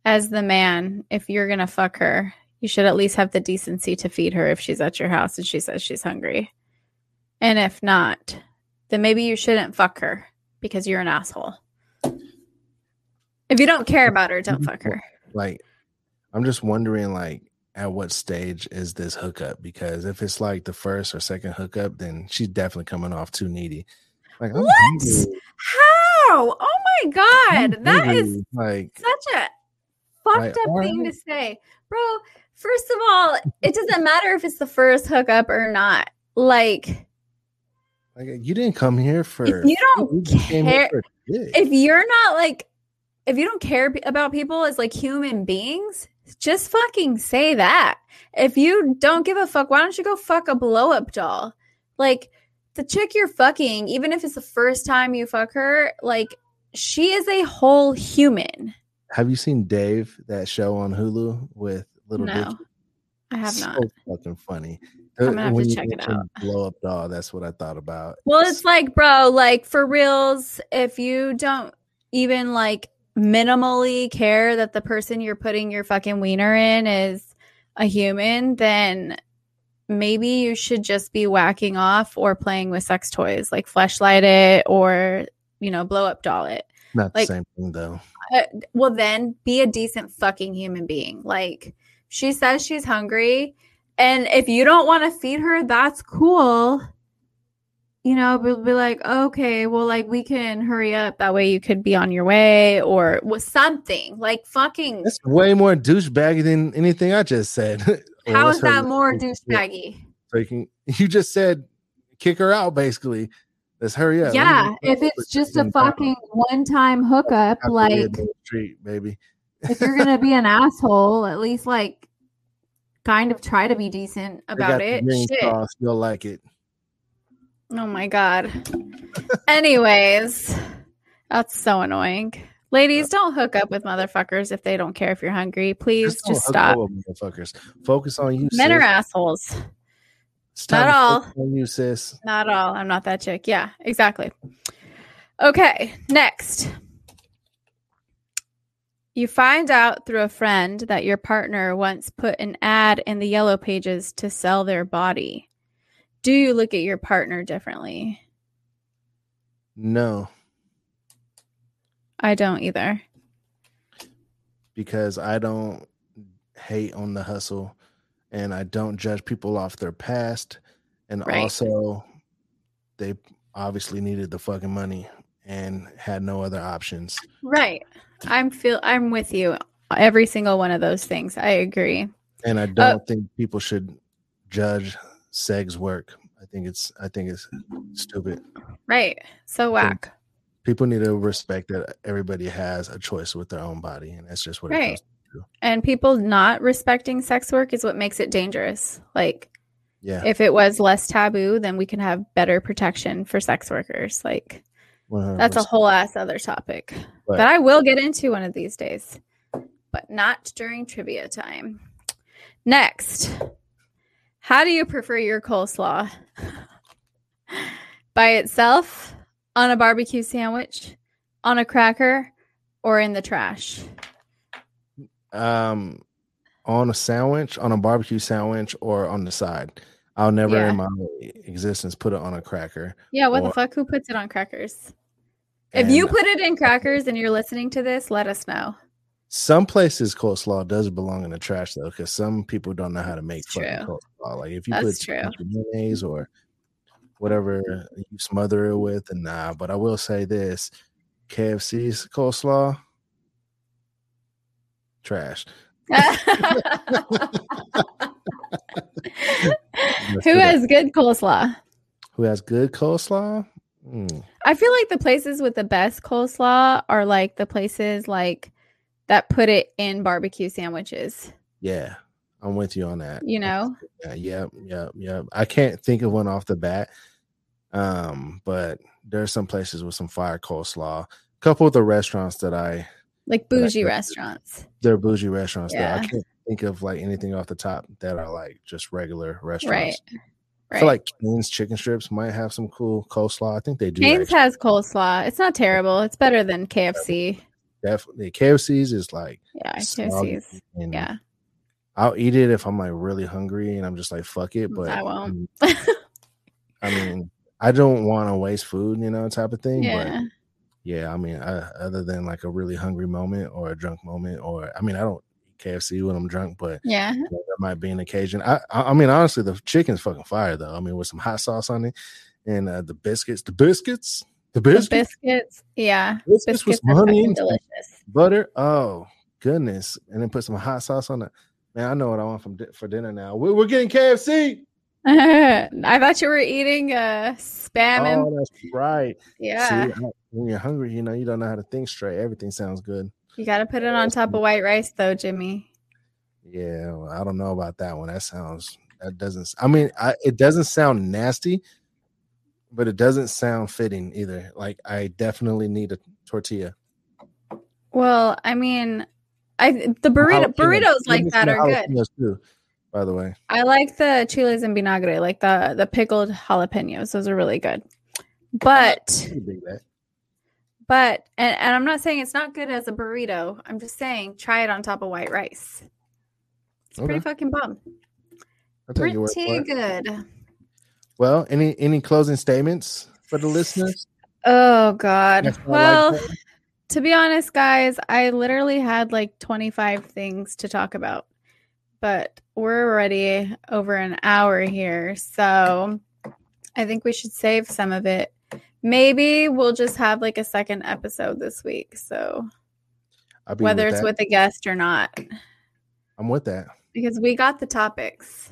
as 0.04 0.30
the 0.30 0.42
man, 0.42 1.04
if 1.10 1.28
you're 1.28 1.48
gonna 1.48 1.66
fuck 1.66 1.98
her, 1.98 2.32
you 2.60 2.68
should 2.68 2.86
at 2.86 2.96
least 2.96 3.16
have 3.16 3.30
the 3.30 3.40
decency 3.40 3.94
to 3.96 4.08
feed 4.08 4.32
her 4.32 4.46
if 4.46 4.58
she's 4.58 4.80
at 4.80 4.98
your 4.98 5.10
house 5.10 5.36
and 5.36 5.46
she 5.46 5.60
says 5.60 5.82
she's 5.82 6.02
hungry. 6.02 6.50
And 7.40 7.58
if 7.58 7.82
not, 7.82 8.38
then 8.88 9.02
maybe 9.02 9.24
you 9.24 9.36
shouldn't 9.36 9.74
fuck 9.74 10.00
her 10.00 10.26
because 10.60 10.86
you're 10.86 11.00
an 11.00 11.08
asshole. 11.08 11.54
If 13.50 13.60
you 13.60 13.66
don't 13.66 13.86
care 13.86 14.08
about 14.08 14.30
her, 14.30 14.40
don't 14.40 14.62
mm-hmm. 14.62 14.64
fuck 14.64 14.82
her. 14.84 15.02
Like, 15.34 15.60
I'm 16.32 16.44
just 16.44 16.62
wondering, 16.62 17.12
like, 17.12 17.42
at 17.74 17.92
what 17.92 18.12
stage 18.12 18.68
is 18.70 18.94
this 18.94 19.14
hookup? 19.14 19.60
Because 19.62 20.04
if 20.04 20.22
it's 20.22 20.40
like 20.40 20.64
the 20.64 20.72
first 20.72 21.14
or 21.14 21.20
second 21.20 21.52
hookup, 21.52 21.98
then 21.98 22.26
she's 22.30 22.48
definitely 22.48 22.84
coming 22.84 23.12
off 23.12 23.30
too 23.30 23.48
needy. 23.48 23.86
Like, 24.40 24.52
I'm 24.52 24.62
What? 24.62 24.74
hungry. 24.76 25.40
How? 25.56 26.56
Oh 26.60 27.02
my 27.04 27.10
god, 27.10 27.76
I'm 27.76 27.84
that 27.84 28.08
is 28.08 28.42
like 28.52 28.92
such 28.98 29.34
a 29.36 29.48
fucked 30.22 30.38
Like, 30.38 30.56
up 30.68 30.82
thing 30.82 31.04
to 31.04 31.12
say. 31.12 31.58
Bro, 31.88 32.00
first 32.54 32.90
of 32.90 32.96
all, 33.08 33.38
it 33.62 33.74
doesn't 33.74 34.02
matter 34.04 34.34
if 34.34 34.44
it's 34.44 34.58
the 34.58 34.66
first 34.66 35.06
hookup 35.06 35.48
or 35.48 35.70
not. 35.70 36.10
Like, 36.34 37.06
like 38.16 38.28
you 38.40 38.54
didn't 38.54 38.74
come 38.76 38.98
here 38.98 39.24
for 39.24 39.46
you 39.46 39.76
don't 39.96 40.12
you 40.12 40.22
just 40.22 40.48
came 40.48 40.66
here 40.66 40.88
care, 40.88 41.02
if 41.26 41.68
you're 41.70 42.06
not 42.06 42.34
like, 42.34 42.66
if 43.26 43.36
you 43.36 43.44
don't 43.44 43.60
care 43.60 43.94
about 44.04 44.32
people 44.32 44.64
as 44.64 44.78
like 44.78 44.92
human 44.92 45.44
beings, 45.44 46.08
just 46.38 46.70
fucking 46.70 47.18
say 47.18 47.54
that. 47.54 47.98
If 48.36 48.56
you 48.56 48.96
don't 48.98 49.24
give 49.24 49.36
a 49.36 49.46
fuck, 49.46 49.70
why 49.70 49.78
don't 49.78 49.96
you 49.96 50.04
go 50.04 50.16
fuck 50.16 50.48
a 50.48 50.54
blow 50.54 50.92
up 50.92 51.12
doll? 51.12 51.54
Like, 51.98 52.30
the 52.74 52.84
chick 52.84 53.14
you're 53.14 53.28
fucking, 53.28 53.88
even 53.88 54.12
if 54.12 54.24
it's 54.24 54.34
the 54.34 54.40
first 54.40 54.84
time 54.84 55.14
you 55.14 55.26
fuck 55.26 55.52
her, 55.52 55.92
like, 56.02 56.34
she 56.74 57.12
is 57.12 57.28
a 57.28 57.42
whole 57.42 57.92
human. 57.92 58.74
Have 59.10 59.30
you 59.30 59.36
seen 59.36 59.64
Dave 59.64 60.20
that 60.26 60.48
show 60.48 60.76
on 60.76 60.92
Hulu 60.92 61.48
with 61.54 61.86
Lil 62.08 62.20
No, 62.20 62.34
Dicky? 62.34 62.56
I 63.30 63.36
have 63.36 63.52
so 63.52 63.66
not. 63.66 63.82
fucking 64.08 64.36
funny. 64.36 64.80
I'm 65.18 65.26
gonna 65.26 65.42
have 65.42 65.52
When 65.52 65.68
to 65.68 65.74
check 65.74 65.86
it 65.88 66.08
out. 66.08 66.26
Blow 66.40 66.66
up 66.66 66.74
doll. 66.82 67.08
That's 67.08 67.32
what 67.32 67.44
I 67.44 67.52
thought 67.52 67.76
about. 67.76 68.16
Well, 68.24 68.40
it's 68.40 68.64
like, 68.64 68.94
bro, 68.94 69.30
like 69.32 69.64
for 69.64 69.86
reals, 69.86 70.60
if 70.72 70.98
you 70.98 71.34
don't 71.34 71.72
even 72.10 72.52
like 72.52 72.90
minimally 73.18 74.10
care 74.10 74.56
that 74.56 74.72
the 74.72 74.80
person 74.80 75.20
you're 75.20 75.36
putting 75.36 75.70
your 75.70 75.84
fucking 75.84 76.20
wiener 76.20 76.54
in 76.54 76.86
is 76.86 77.34
a 77.76 77.84
human, 77.84 78.56
then 78.56 79.16
maybe 79.88 80.28
you 80.28 80.54
should 80.54 80.82
just 80.82 81.12
be 81.12 81.26
whacking 81.26 81.76
off 81.76 82.16
or 82.16 82.34
playing 82.34 82.70
with 82.70 82.82
sex 82.82 83.10
toys, 83.10 83.52
like 83.52 83.66
fleshlight 83.66 84.22
it 84.22 84.64
or, 84.66 85.26
you 85.60 85.70
know, 85.70 85.84
blow 85.84 86.06
up 86.06 86.22
doll 86.22 86.46
it. 86.46 86.64
not 86.94 87.14
like- 87.14 87.28
the 87.28 87.34
same 87.34 87.44
thing 87.56 87.72
though. 87.72 88.00
Uh, 88.32 88.42
well, 88.72 88.90
then 88.90 89.34
be 89.44 89.60
a 89.60 89.66
decent 89.66 90.10
fucking 90.10 90.54
human 90.54 90.86
being. 90.86 91.20
Like, 91.24 91.74
she 92.08 92.32
says 92.32 92.64
she's 92.64 92.84
hungry. 92.84 93.54
And 93.98 94.26
if 94.28 94.48
you 94.48 94.64
don't 94.64 94.86
want 94.86 95.04
to 95.04 95.18
feed 95.20 95.40
her, 95.40 95.62
that's 95.64 96.00
cool. 96.02 96.80
You 98.04 98.14
know, 98.14 98.36
we'll 98.36 98.62
be 98.62 98.74
like, 98.74 99.02
okay, 99.02 99.66
well, 99.66 99.86
like 99.86 100.06
we 100.06 100.22
can 100.22 100.60
hurry 100.60 100.94
up. 100.94 101.18
That 101.18 101.32
way 101.32 101.50
you 101.50 101.58
could 101.58 101.82
be 101.82 101.96
on 101.96 102.12
your 102.12 102.24
way 102.24 102.82
or 102.82 103.18
with 103.22 103.42
something 103.42 104.18
like 104.18 104.46
fucking. 104.46 105.02
That's 105.02 105.18
way 105.24 105.54
more 105.54 105.74
douchebaggy 105.74 106.44
than 106.44 106.74
anything 106.74 107.14
I 107.14 107.22
just 107.22 107.52
said. 107.52 107.80
How 108.26 108.48
is 108.48 108.60
that 108.60 108.84
more 108.84 109.14
douchebaggy? 109.14 110.04
Freaking, 110.32 110.68
you 110.86 111.08
just 111.08 111.32
said 111.32 111.64
kick 112.18 112.38
her 112.38 112.52
out, 112.52 112.74
basically. 112.74 113.30
Let's 113.80 113.94
hurry 113.94 114.22
up. 114.22 114.34
Yeah, 114.34 114.74
if 114.82 115.02
it's 115.02 115.30
just 115.30 115.56
a 115.56 115.70
fucking 115.70 116.16
one 116.30 116.64
time 116.64 117.04
hookup, 117.04 117.58
like 117.68 118.14
treat, 118.44 118.82
baby. 118.84 119.18
if 119.62 119.80
you're 119.80 119.96
gonna 119.96 120.18
be 120.18 120.32
an 120.32 120.46
asshole, 120.46 121.26
at 121.26 121.38
least 121.38 121.66
like 121.66 122.08
kind 123.04 123.32
of 123.32 123.40
try 123.40 123.66
to 123.68 123.74
be 123.74 123.88
decent 123.88 124.42
about 124.48 124.80
it. 124.80 125.04
Shit. 125.28 125.40
Sauce, 125.40 125.68
you'll 125.80 125.96
like 125.96 126.24
it. 126.24 126.40
Oh 127.70 127.86
my 127.86 128.06
god. 128.06 128.50
Anyways, 129.48 130.54
that's 131.30 131.58
so 131.58 131.80
annoying. 131.80 132.34
Ladies, 132.70 133.08
don't 133.08 133.34
hook 133.34 133.54
up 133.54 133.70
with 133.70 133.84
motherfuckers 133.84 134.50
if 134.50 134.62
they 134.62 134.76
don't 134.76 134.94
care 134.94 135.12
if 135.12 135.22
you're 135.22 135.30
hungry. 135.30 135.74
Please 135.74 136.14
just, 136.14 136.26
just 136.26 136.46
stop. 136.46 136.76
Motherfuckers. 136.76 137.56
Focus 137.84 138.18
on 138.18 138.34
you. 138.34 138.48
Men 138.52 138.70
sis. 138.70 138.76
are 138.76 138.80
assholes. 138.80 139.56
Not 140.70 140.88
all. 140.88 141.26
On 141.36 141.52
you, 141.52 141.66
sis. 141.66 142.18
Not 142.24 142.48
all. 142.48 142.74
I'm 142.74 142.88
not 142.88 143.04
that 143.04 143.20
chick. 143.20 143.46
Yeah, 143.46 143.70
exactly. 143.80 144.32
Okay, 145.40 145.94
next. 146.08 146.68
You 149.14 149.28
find 149.28 149.70
out 149.70 150.06
through 150.06 150.22
a 150.22 150.28
friend 150.28 150.80
that 150.80 151.04
your 151.04 151.16
partner 151.16 151.76
once 151.76 152.10
put 152.10 152.34
an 152.40 152.56
ad 152.60 153.00
in 153.06 153.20
the 153.20 153.28
yellow 153.28 153.56
pages 153.56 154.12
to 154.14 154.30
sell 154.30 154.64
their 154.64 154.84
body. 154.84 155.48
Do 156.24 156.32
you 156.32 156.54
look 156.54 156.72
at 156.72 156.80
your 156.80 156.96
partner 156.96 157.42
differently? 157.42 158.18
No. 159.76 160.28
I 162.18 162.34
don't 162.34 162.62
either. 162.62 163.02
Because 164.74 165.18
I 165.18 165.38
don't 165.38 165.86
hate 166.56 166.94
on 166.94 167.12
the 167.12 167.22
hustle 167.22 167.76
and 168.32 168.54
I 168.54 168.62
don't 168.62 168.96
judge 168.96 169.22
people 169.26 169.58
off 169.58 169.76
their 169.76 169.92
past. 169.92 170.60
And 171.10 171.26
right. 171.26 171.42
also, 171.42 172.02
they 172.96 173.14
obviously 173.54 174.00
needed 174.00 174.30
the 174.30 174.38
fucking 174.38 174.72
money 174.72 175.06
and 175.44 175.88
had 175.98 176.22
no 176.22 176.42
other 176.42 176.58
options. 176.58 177.18
Right. 177.42 177.84
I'm 178.24 178.50
feel 178.50 178.80
I'm 178.82 179.10
with 179.10 179.34
you. 179.34 179.58
Every 179.94 180.24
single 180.24 180.56
one 180.56 180.70
of 180.70 180.80
those 180.80 181.04
things. 181.04 181.36
I 181.36 181.48
agree. 181.48 182.08
And 182.46 182.58
I 182.58 182.64
don't 182.64 183.02
uh, 183.02 183.04
think 183.06 183.26
people 183.36 183.60
should 183.60 183.94
judge 184.48 184.96
sex 185.34 185.76
work. 185.76 186.14
I 186.40 186.46
think 186.46 186.66
it's 186.66 186.92
I 187.00 187.08
think 187.08 187.30
it's 187.30 187.48
stupid. 187.94 188.40
Right. 188.86 189.18
So 189.46 189.72
whack. 189.72 190.12
People 190.62 190.86
need 190.86 191.04
to 191.04 191.16
respect 191.16 191.68
that 191.68 191.96
everybody 192.04 192.48
has 192.48 192.88
a 192.88 192.98
choice 192.98 193.34
with 193.34 193.48
their 193.50 193.60
own 193.60 193.80
body, 193.80 194.12
and 194.12 194.26
that's 194.28 194.42
just 194.42 194.62
what 194.62 194.72
right. 194.72 195.00
And 195.60 195.82
people 195.82 196.16
not 196.16 196.62
respecting 196.62 197.20
sex 197.20 197.50
work 197.50 197.72
is 197.72 197.82
what 197.82 197.96
makes 197.96 198.20
it 198.20 198.30
dangerous. 198.30 199.00
Like, 199.14 199.50
yeah, 200.00 200.22
if 200.24 200.40
it 200.40 200.54
was 200.54 200.78
less 200.78 201.08
taboo, 201.08 201.58
then 201.58 201.76
we 201.76 201.86
can 201.86 201.98
have 201.98 202.24
better 202.34 202.60
protection 202.60 203.24
for 203.24 203.40
sex 203.40 203.68
workers. 203.68 204.24
Like, 204.24 204.62
100%. 205.10 205.36
That's 205.36 205.56
a 205.56 205.62
whole 205.64 205.88
ass 205.88 206.16
other 206.16 206.38
topic 206.38 206.94
but, 207.26 207.38
that 207.38 207.48
I 207.48 207.58
will 207.58 207.82
get 207.82 207.98
into 207.98 208.30
one 208.30 208.44
of 208.44 208.54
these 208.54 208.76
days, 208.76 209.20
but 209.90 210.08
not 210.08 210.52
during 210.54 210.86
trivia 210.86 211.28
time. 211.28 211.80
Next, 212.64 213.30
how 214.44 214.62
do 214.62 214.70
you 214.70 214.84
prefer 214.84 215.16
your 215.16 215.40
coleslaw? 215.40 216.10
By 218.14 218.32
itself, 218.32 219.14
on 219.56 219.70
a 219.70 219.76
barbecue 219.76 220.22
sandwich, 220.22 220.96
on 221.42 221.56
a 221.56 221.64
cracker, 221.64 222.30
or 222.82 223.00
in 223.00 223.14
the 223.14 223.22
trash? 223.22 223.80
Um, 225.32 226.02
on 226.66 226.90
a 226.90 226.94
sandwich, 226.94 227.56
on 227.56 227.72
a 227.72 227.78
barbecue 227.78 228.18
sandwich, 228.18 228.76
or 228.82 229.08
on 229.08 229.24
the 229.24 229.30
side. 229.30 229.80
I'll 230.14 230.30
never 230.30 230.56
yeah. 230.56 230.68
in 230.68 230.76
my 230.76 230.88
existence 231.22 231.94
put 231.94 232.12
it 232.12 232.20
on 232.20 232.34
a 232.34 232.42
cracker. 232.42 232.96
Yeah, 233.12 233.28
what 233.28 233.44
or, 233.44 233.48
the 233.48 233.54
fuck? 233.54 233.72
Who 233.72 233.86
puts 233.86 234.10
it 234.10 234.14
on 234.14 234.28
crackers? 234.28 234.92
If 235.72 235.88
you 235.88 236.06
put 236.06 236.22
it 236.22 236.40
in 236.40 236.54
crackers 236.54 237.06
and 237.06 237.16
you're 237.16 237.30
listening 237.30 237.70
to 237.70 237.82
this, 237.82 238.10
let 238.10 238.26
us 238.26 238.46
know. 238.46 238.74
Some 239.36 239.66
places 239.66 240.14
coleslaw 240.14 240.68
does 240.68 240.88
belong 240.90 241.24
in 241.24 241.32
the 241.32 241.40
trash 241.40 241.74
though, 241.74 241.90
because 241.90 242.12
some 242.12 242.44
people 242.44 242.72
don't 242.72 242.92
know 242.92 243.02
how 243.02 243.16
to 243.16 243.22
make 243.22 243.44
fucking 243.48 243.84
coleslaw. 243.84 244.38
Like 244.38 244.52
if 244.52 244.68
you 244.68 244.74
That's 244.74 245.04
put 245.04 245.36
mayonnaise 245.44 246.04
or 246.04 246.28
whatever 247.18 247.60
you 247.96 248.04
smother 248.16 248.66
it 248.66 248.78
with, 248.78 249.10
and 249.10 249.24
nah. 249.24 249.52
But 249.52 249.72
I 249.72 249.74
will 249.74 249.96
say 249.96 250.24
this: 250.24 250.70
KFC's 251.30 252.06
coleslaw, 252.14 252.78
trash. 255.02 255.46
Who 260.22 260.38
has 260.38 260.64
good 260.68 260.92
coleslaw? 260.92 261.56
Who 262.12 262.22
has 262.22 262.40
good 262.40 262.70
coleslaw? 262.70 263.44
Mm. 263.84 264.22
I 264.46 264.54
feel 264.54 264.70
like 264.70 264.90
the 264.90 264.98
places 264.98 265.42
with 265.42 265.56
the 265.56 265.64
best 265.64 266.04
coleslaw 266.04 266.84
are 266.88 267.04
like 267.04 267.34
the 267.34 267.46
places 267.46 268.06
like 268.06 268.52
that 269.08 269.28
put 269.28 269.48
it 269.48 269.72
in 269.78 270.02
barbecue 270.02 270.48
sandwiches. 270.48 271.32
Yeah, 271.60 271.94
I'm 272.42 272.56
with 272.56 272.76
you 272.76 272.86
on 272.86 272.98
that. 272.98 273.26
You 273.26 273.40
know? 273.40 273.76
Yeah, 274.04 274.14
yep, 274.14 274.50
yep, 274.64 274.90
yep. 274.94 275.24
I 275.32 275.44
can't 275.44 275.80
think 275.80 276.02
of 276.02 276.12
one 276.12 276.28
off 276.28 276.46
the 276.46 276.56
bat. 276.56 276.90
Um, 277.72 278.40
but 278.44 278.78
there's 279.04 279.32
some 279.32 279.46
places 279.46 279.82
with 279.82 279.94
some 279.94 280.08
fire 280.08 280.38
coleslaw. 280.38 281.04
A 281.04 281.06
couple 281.40 281.66
of 281.66 281.72
the 281.72 281.82
restaurants 281.82 282.36
that 282.38 282.54
I 282.54 282.86
like 283.26 283.48
bougie 283.48 283.84
I, 283.84 283.88
restaurants. 283.88 284.66
They're 284.80 284.96
bougie 284.96 285.28
restaurants. 285.28 285.74
Yeah. 285.74 285.96
I 285.96 286.06
can't 286.06 286.24
think 286.46 286.62
of 286.62 286.82
like 286.82 287.00
anything 287.00 287.34
off 287.34 287.46
the 287.46 287.54
top 287.54 287.86
that 288.00 288.18
are 288.18 288.30
like 288.30 288.60
just 288.64 288.92
regular 288.92 289.40
restaurants. 289.42 290.00
Right. 290.12 290.20
Right. 290.70 290.78
I 290.78 290.80
feel 290.80 290.86
like 290.86 291.06
Cane's 291.20 291.50
chicken 291.50 291.76
strips 291.76 292.10
might 292.10 292.32
have 292.32 292.52
some 292.52 292.68
cool 292.68 293.06
coleslaw. 293.10 293.56
I 293.56 293.60
think 293.60 293.78
they 293.78 293.90
do. 293.90 294.02
Cane's 294.02 294.30
has 294.30 294.56
coleslaw. 294.56 295.26
It's 295.26 295.38
not 295.38 295.54
terrible. 295.54 296.00
It's 296.00 296.16
better 296.16 296.42
than 296.42 296.66
KFC. 296.66 297.40
Definitely. 297.84 298.30
KFC's 298.30 298.92
is 298.92 299.12
like 299.12 299.40
yeah, 299.54 299.76
KFC's. 299.76 300.60
Yeah. 300.76 301.16
I'll 301.96 302.16
eat 302.16 302.34
it 302.34 302.50
if 302.50 302.66
I'm 302.66 302.78
like 302.78 302.90
really 302.92 303.26
hungry 303.26 303.76
and 303.76 303.86
I'm 303.86 303.96
just 303.96 304.10
like 304.10 304.24
fuck 304.24 304.56
it. 304.56 304.72
But 304.74 304.88
I 304.88 305.02
won't. 305.02 305.50
I 306.82 306.90
mean, 306.90 307.30
I 307.60 307.72
don't 307.72 308.04
want 308.04 308.28
to 308.28 308.36
waste 308.36 308.64
food, 308.66 309.00
you 309.00 309.10
know, 309.10 309.28
type 309.28 309.52
of 309.52 309.60
thing. 309.60 309.82
Yeah. 309.82 310.20
But 310.20 310.22
yeah, 310.82 311.12
I 311.12 311.16
mean, 311.16 311.36
I, 311.36 311.58
other 311.78 312.02
than 312.02 312.24
like 312.24 312.44
a 312.44 312.48
really 312.48 312.74
hungry 312.74 313.06
moment 313.06 313.50
or 313.52 313.70
a 313.70 313.76
drunk 313.76 314.04
moment, 314.04 314.40
or 314.42 314.70
I 314.76 314.80
mean, 314.80 314.96
I 314.96 315.00
don't 315.00 315.22
KFC 315.58 316.06
when 316.06 316.16
I'm 316.16 316.28
drunk, 316.28 316.56
but 316.58 316.80
yeah, 316.84 317.12
you 317.12 317.22
know, 317.22 317.28
there 317.30 317.56
might 317.58 317.80
be 317.80 317.90
an 317.90 318.00
occasion. 318.00 318.42
I, 318.42 318.60
I, 318.70 318.82
I 318.82 318.92
mean, 318.94 319.10
honestly, 319.10 319.42
the 319.42 319.60
chicken's 319.64 320.00
fucking 320.00 320.24
fire 320.24 320.56
though. 320.56 320.74
I 320.74 320.80
mean, 320.80 320.96
with 320.96 321.06
some 321.06 321.18
hot 321.18 321.40
sauce 321.40 321.70
on 321.70 321.84
it 321.84 321.94
and 322.46 322.68
uh, 322.68 322.82
the 322.82 322.94
biscuits, 322.94 323.42
the 323.42 323.52
biscuits, 323.52 324.24
the 324.54 324.60
biscuits, 324.60 324.88
the 324.88 325.26
biscuits, 325.28 325.62
yeah, 325.76 326.18
biscuits, 326.26 326.44
biscuits 326.46 326.80
with 326.82 326.96
honey 326.96 327.24
and 327.24 327.36
delicious 327.36 328.04
butter. 328.08 328.50
Oh 328.56 329.06
goodness, 329.40 329.98
and 330.08 330.22
then 330.22 330.30
put 330.30 330.44
some 330.44 330.54
hot 330.54 330.82
sauce 330.82 331.10
on 331.10 331.22
it. 331.22 331.32
Man, 331.74 331.90
I 331.90 331.94
know 331.94 332.10
what 332.10 332.20
I 332.20 332.24
want 332.24 332.42
from 332.42 332.58
for 332.72 332.88
dinner 332.88 333.12
now. 333.12 333.36
We're, 333.36 333.52
we're 333.52 333.66
getting 333.66 333.88
KFC. 333.88 334.60
I 335.06 335.98
thought 335.98 336.22
you 336.22 336.28
were 336.28 336.38
eating 336.38 336.92
uh 336.92 337.34
spam. 337.36 338.06
And... 338.06 338.22
Oh, 338.22 338.36
that's 338.38 338.50
right. 338.72 339.16
Yeah. 339.38 339.92
See, 339.92 340.02
when 340.30 340.48
you're 340.48 340.58
hungry, 340.58 340.92
you 340.92 341.02
know 341.02 341.12
you 341.12 341.26
don't 341.26 341.40
know 341.40 341.48
how 341.48 341.56
to 341.56 341.64
think 341.64 341.88
straight. 341.88 342.18
Everything 342.18 342.50
sounds 342.50 342.80
good. 342.80 343.10
You 343.36 343.44
got 343.44 343.58
to 343.58 343.66
put 343.66 343.82
it 343.82 343.92
on 343.92 344.10
top 344.10 344.32
of 344.32 344.40
white 344.40 344.62
rice, 344.62 344.92
though, 344.92 345.14
Jimmy. 345.14 345.70
Yeah, 346.48 346.92
well, 346.92 347.10
I 347.10 347.24
don't 347.24 347.36
know 347.36 347.50
about 347.50 347.76
that 347.78 347.96
one. 347.96 348.08
That 348.08 348.22
sounds 348.22 348.78
that 349.00 349.18
doesn't. 349.18 349.54
I 349.58 349.66
mean, 349.66 349.90
I, 350.00 350.14
it 350.24 350.36
doesn't 350.36 350.64
sound 350.64 351.10
nasty, 351.10 351.62
but 352.74 352.88
it 352.88 352.96
doesn't 352.96 353.28
sound 353.28 353.70
fitting 353.70 354.12
either. 354.14 354.52
Like 354.56 354.80
I 354.84 355.08
definitely 355.08 355.68
need 355.68 355.92
a 355.92 355.98
tortilla. 356.26 356.74
Well, 357.92 358.36
I 358.44 358.54
mean, 358.54 359.06
I 359.58 359.72
the 360.02 360.10
burrito 360.10 360.54
burritos 360.54 361.06
like 361.06 361.28
that 361.30 361.48
are 361.48 361.66
good. 361.66 362.04
Too, 362.18 362.38
by 362.92 363.04
the 363.04 363.14
way, 363.14 363.34
I 363.48 363.62
like 363.62 363.96
the 363.96 364.26
chiles 364.28 364.62
and 364.62 364.76
vinagre, 364.76 365.20
like 365.20 365.40
the 365.40 365.74
the 365.76 365.86
pickled 365.86 366.30
jalapenos. 366.30 367.12
Those 367.12 367.28
are 367.28 367.36
really 367.36 367.60
good. 367.60 367.82
But 368.52 369.30
but 370.88 371.26
and, 371.38 371.56
and 371.58 371.74
I'm 371.74 371.84
not 371.84 372.00
saying 372.00 372.20
it's 372.20 372.34
not 372.34 372.54
good 372.54 372.70
as 372.70 372.88
a 372.88 372.92
burrito. 372.92 373.60
I'm 373.66 373.78
just 373.78 373.96
saying 373.96 374.36
try 374.36 374.64
it 374.64 374.70
on 374.70 374.82
top 374.82 375.02
of 375.02 375.08
white 375.08 375.30
rice. 375.30 375.84
It's 376.90 376.98
okay. 376.98 377.06
pretty 377.06 377.20
fucking 377.20 377.50
bomb. 377.50 377.78
Pretty 378.94 379.14
good. 379.64 380.26
Well, 381.18 381.46
any 381.48 381.78
any 381.78 382.00
closing 382.00 382.36
statements 382.36 383.08
for 383.22 383.38
the 383.38 383.46
listeners? 383.46 384.06
Oh 384.44 384.92
God. 384.94 385.56
Well, 385.66 386.12
like 386.12 386.20
to 386.90 387.00
be 387.00 387.12
honest, 387.12 387.52
guys, 387.52 387.98
I 388.08 388.30
literally 388.30 388.78
had 388.78 389.12
like 389.12 389.38
25 389.38 390.04
things 390.06 390.56
to 390.56 390.68
talk 390.68 390.94
about, 390.94 391.26
but 392.00 392.40
we're 392.54 392.84
already 392.84 393.54
over 393.70 393.96
an 393.96 394.16
hour 394.22 394.60
here. 394.60 395.16
So 395.16 395.98
I 396.76 396.84
think 396.84 397.04
we 397.04 397.12
should 397.12 397.32
save 397.32 397.70
some 397.70 397.92
of 397.92 398.06
it. 398.06 398.32
Maybe 398.82 399.48
we'll 399.48 399.72
just 399.72 399.96
have 399.96 400.20
like 400.20 400.36
a 400.36 400.44
second 400.44 400.82
episode 400.84 401.40
this 401.40 401.64
week. 401.64 401.96
So 401.96 402.48
whether 403.58 403.84
with 403.86 403.94
it's 403.94 404.00
that. 404.00 404.04
with 404.04 404.20
a 404.20 404.26
guest 404.26 404.66
or 404.66 404.74
not. 404.74 405.18
I'm 406.18 406.28
with 406.28 406.44
that. 406.44 406.66
Because 406.92 407.18
we 407.20 407.34
got 407.34 407.58
the 407.58 407.66
topics. 407.66 408.50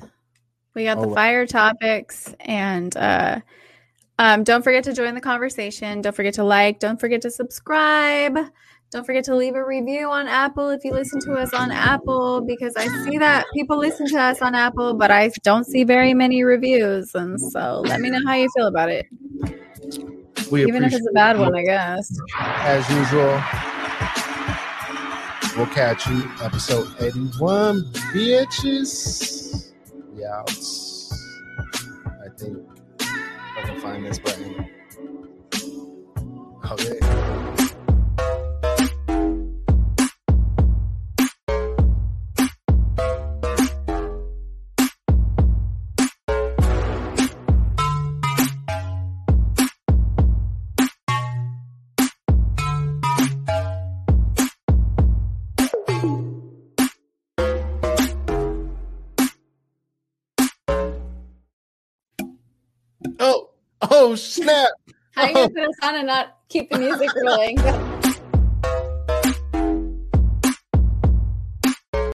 We 0.73 0.85
got 0.85 0.97
oh, 0.97 1.07
the 1.07 1.15
fire 1.15 1.45
topics 1.45 2.33
and 2.39 2.95
uh 2.97 3.41
um 4.19 4.43
don't 4.43 4.63
forget 4.63 4.83
to 4.85 4.93
join 4.93 5.15
the 5.15 5.21
conversation. 5.21 6.01
Don't 6.01 6.15
forget 6.15 6.35
to 6.35 6.43
like, 6.43 6.79
don't 6.79 6.99
forget 6.99 7.21
to 7.23 7.31
subscribe. 7.31 8.37
Don't 8.93 9.05
forget 9.07 9.23
to 9.23 9.35
leave 9.35 9.55
a 9.55 9.65
review 9.65 10.11
on 10.11 10.27
Apple 10.27 10.69
if 10.69 10.85
you 10.85 10.91
listen 10.91 11.19
to 11.21 11.33
us 11.33 11.51
on 11.51 11.71
Apple 11.71 12.41
because 12.41 12.75
I 12.75 12.85
see 13.03 13.17
that 13.17 13.43
people 13.51 13.79
listen 13.79 14.05
to 14.09 14.19
us 14.19 14.39
on 14.39 14.53
Apple, 14.53 14.93
but 14.93 15.09
I 15.09 15.31
don't 15.41 15.63
see 15.63 15.83
very 15.83 16.13
many 16.13 16.43
reviews. 16.43 17.15
And 17.15 17.41
so 17.41 17.81
let 17.83 18.01
me 18.01 18.11
know 18.11 18.19
how 18.23 18.35
you 18.35 18.47
feel 18.55 18.67
about 18.67 18.89
it. 18.89 19.07
We 20.51 20.67
Even 20.67 20.83
if 20.83 20.93
it's 20.93 21.07
a 21.07 21.13
bad 21.13 21.39
one, 21.39 21.55
I 21.55 21.63
guess. 21.63 22.15
As 22.39 22.87
usual, 22.91 23.41
we'll 25.57 25.73
catch 25.73 26.05
you 26.05 26.29
episode 26.43 26.87
81, 26.99 27.85
bitches. 28.13 29.72
Out. 30.21 30.49
I 32.23 32.29
think 32.37 32.57
I 32.99 33.61
can 33.65 33.81
find 33.81 34.05
this 34.05 34.19
button. 34.19 34.69
Okay. 36.71 37.42
Oh 64.13 64.15
snap! 64.15 64.69
How 65.15 65.23
are 65.23 65.27
you 65.29 65.33
gonna 65.33 65.49
put 65.49 65.63
us 65.63 65.75
on 65.81 65.95
and 65.95 66.05
not 66.05 66.37
keep 66.47 66.69
the 66.69 66.77
music 66.77 67.09
rolling? 67.15 67.57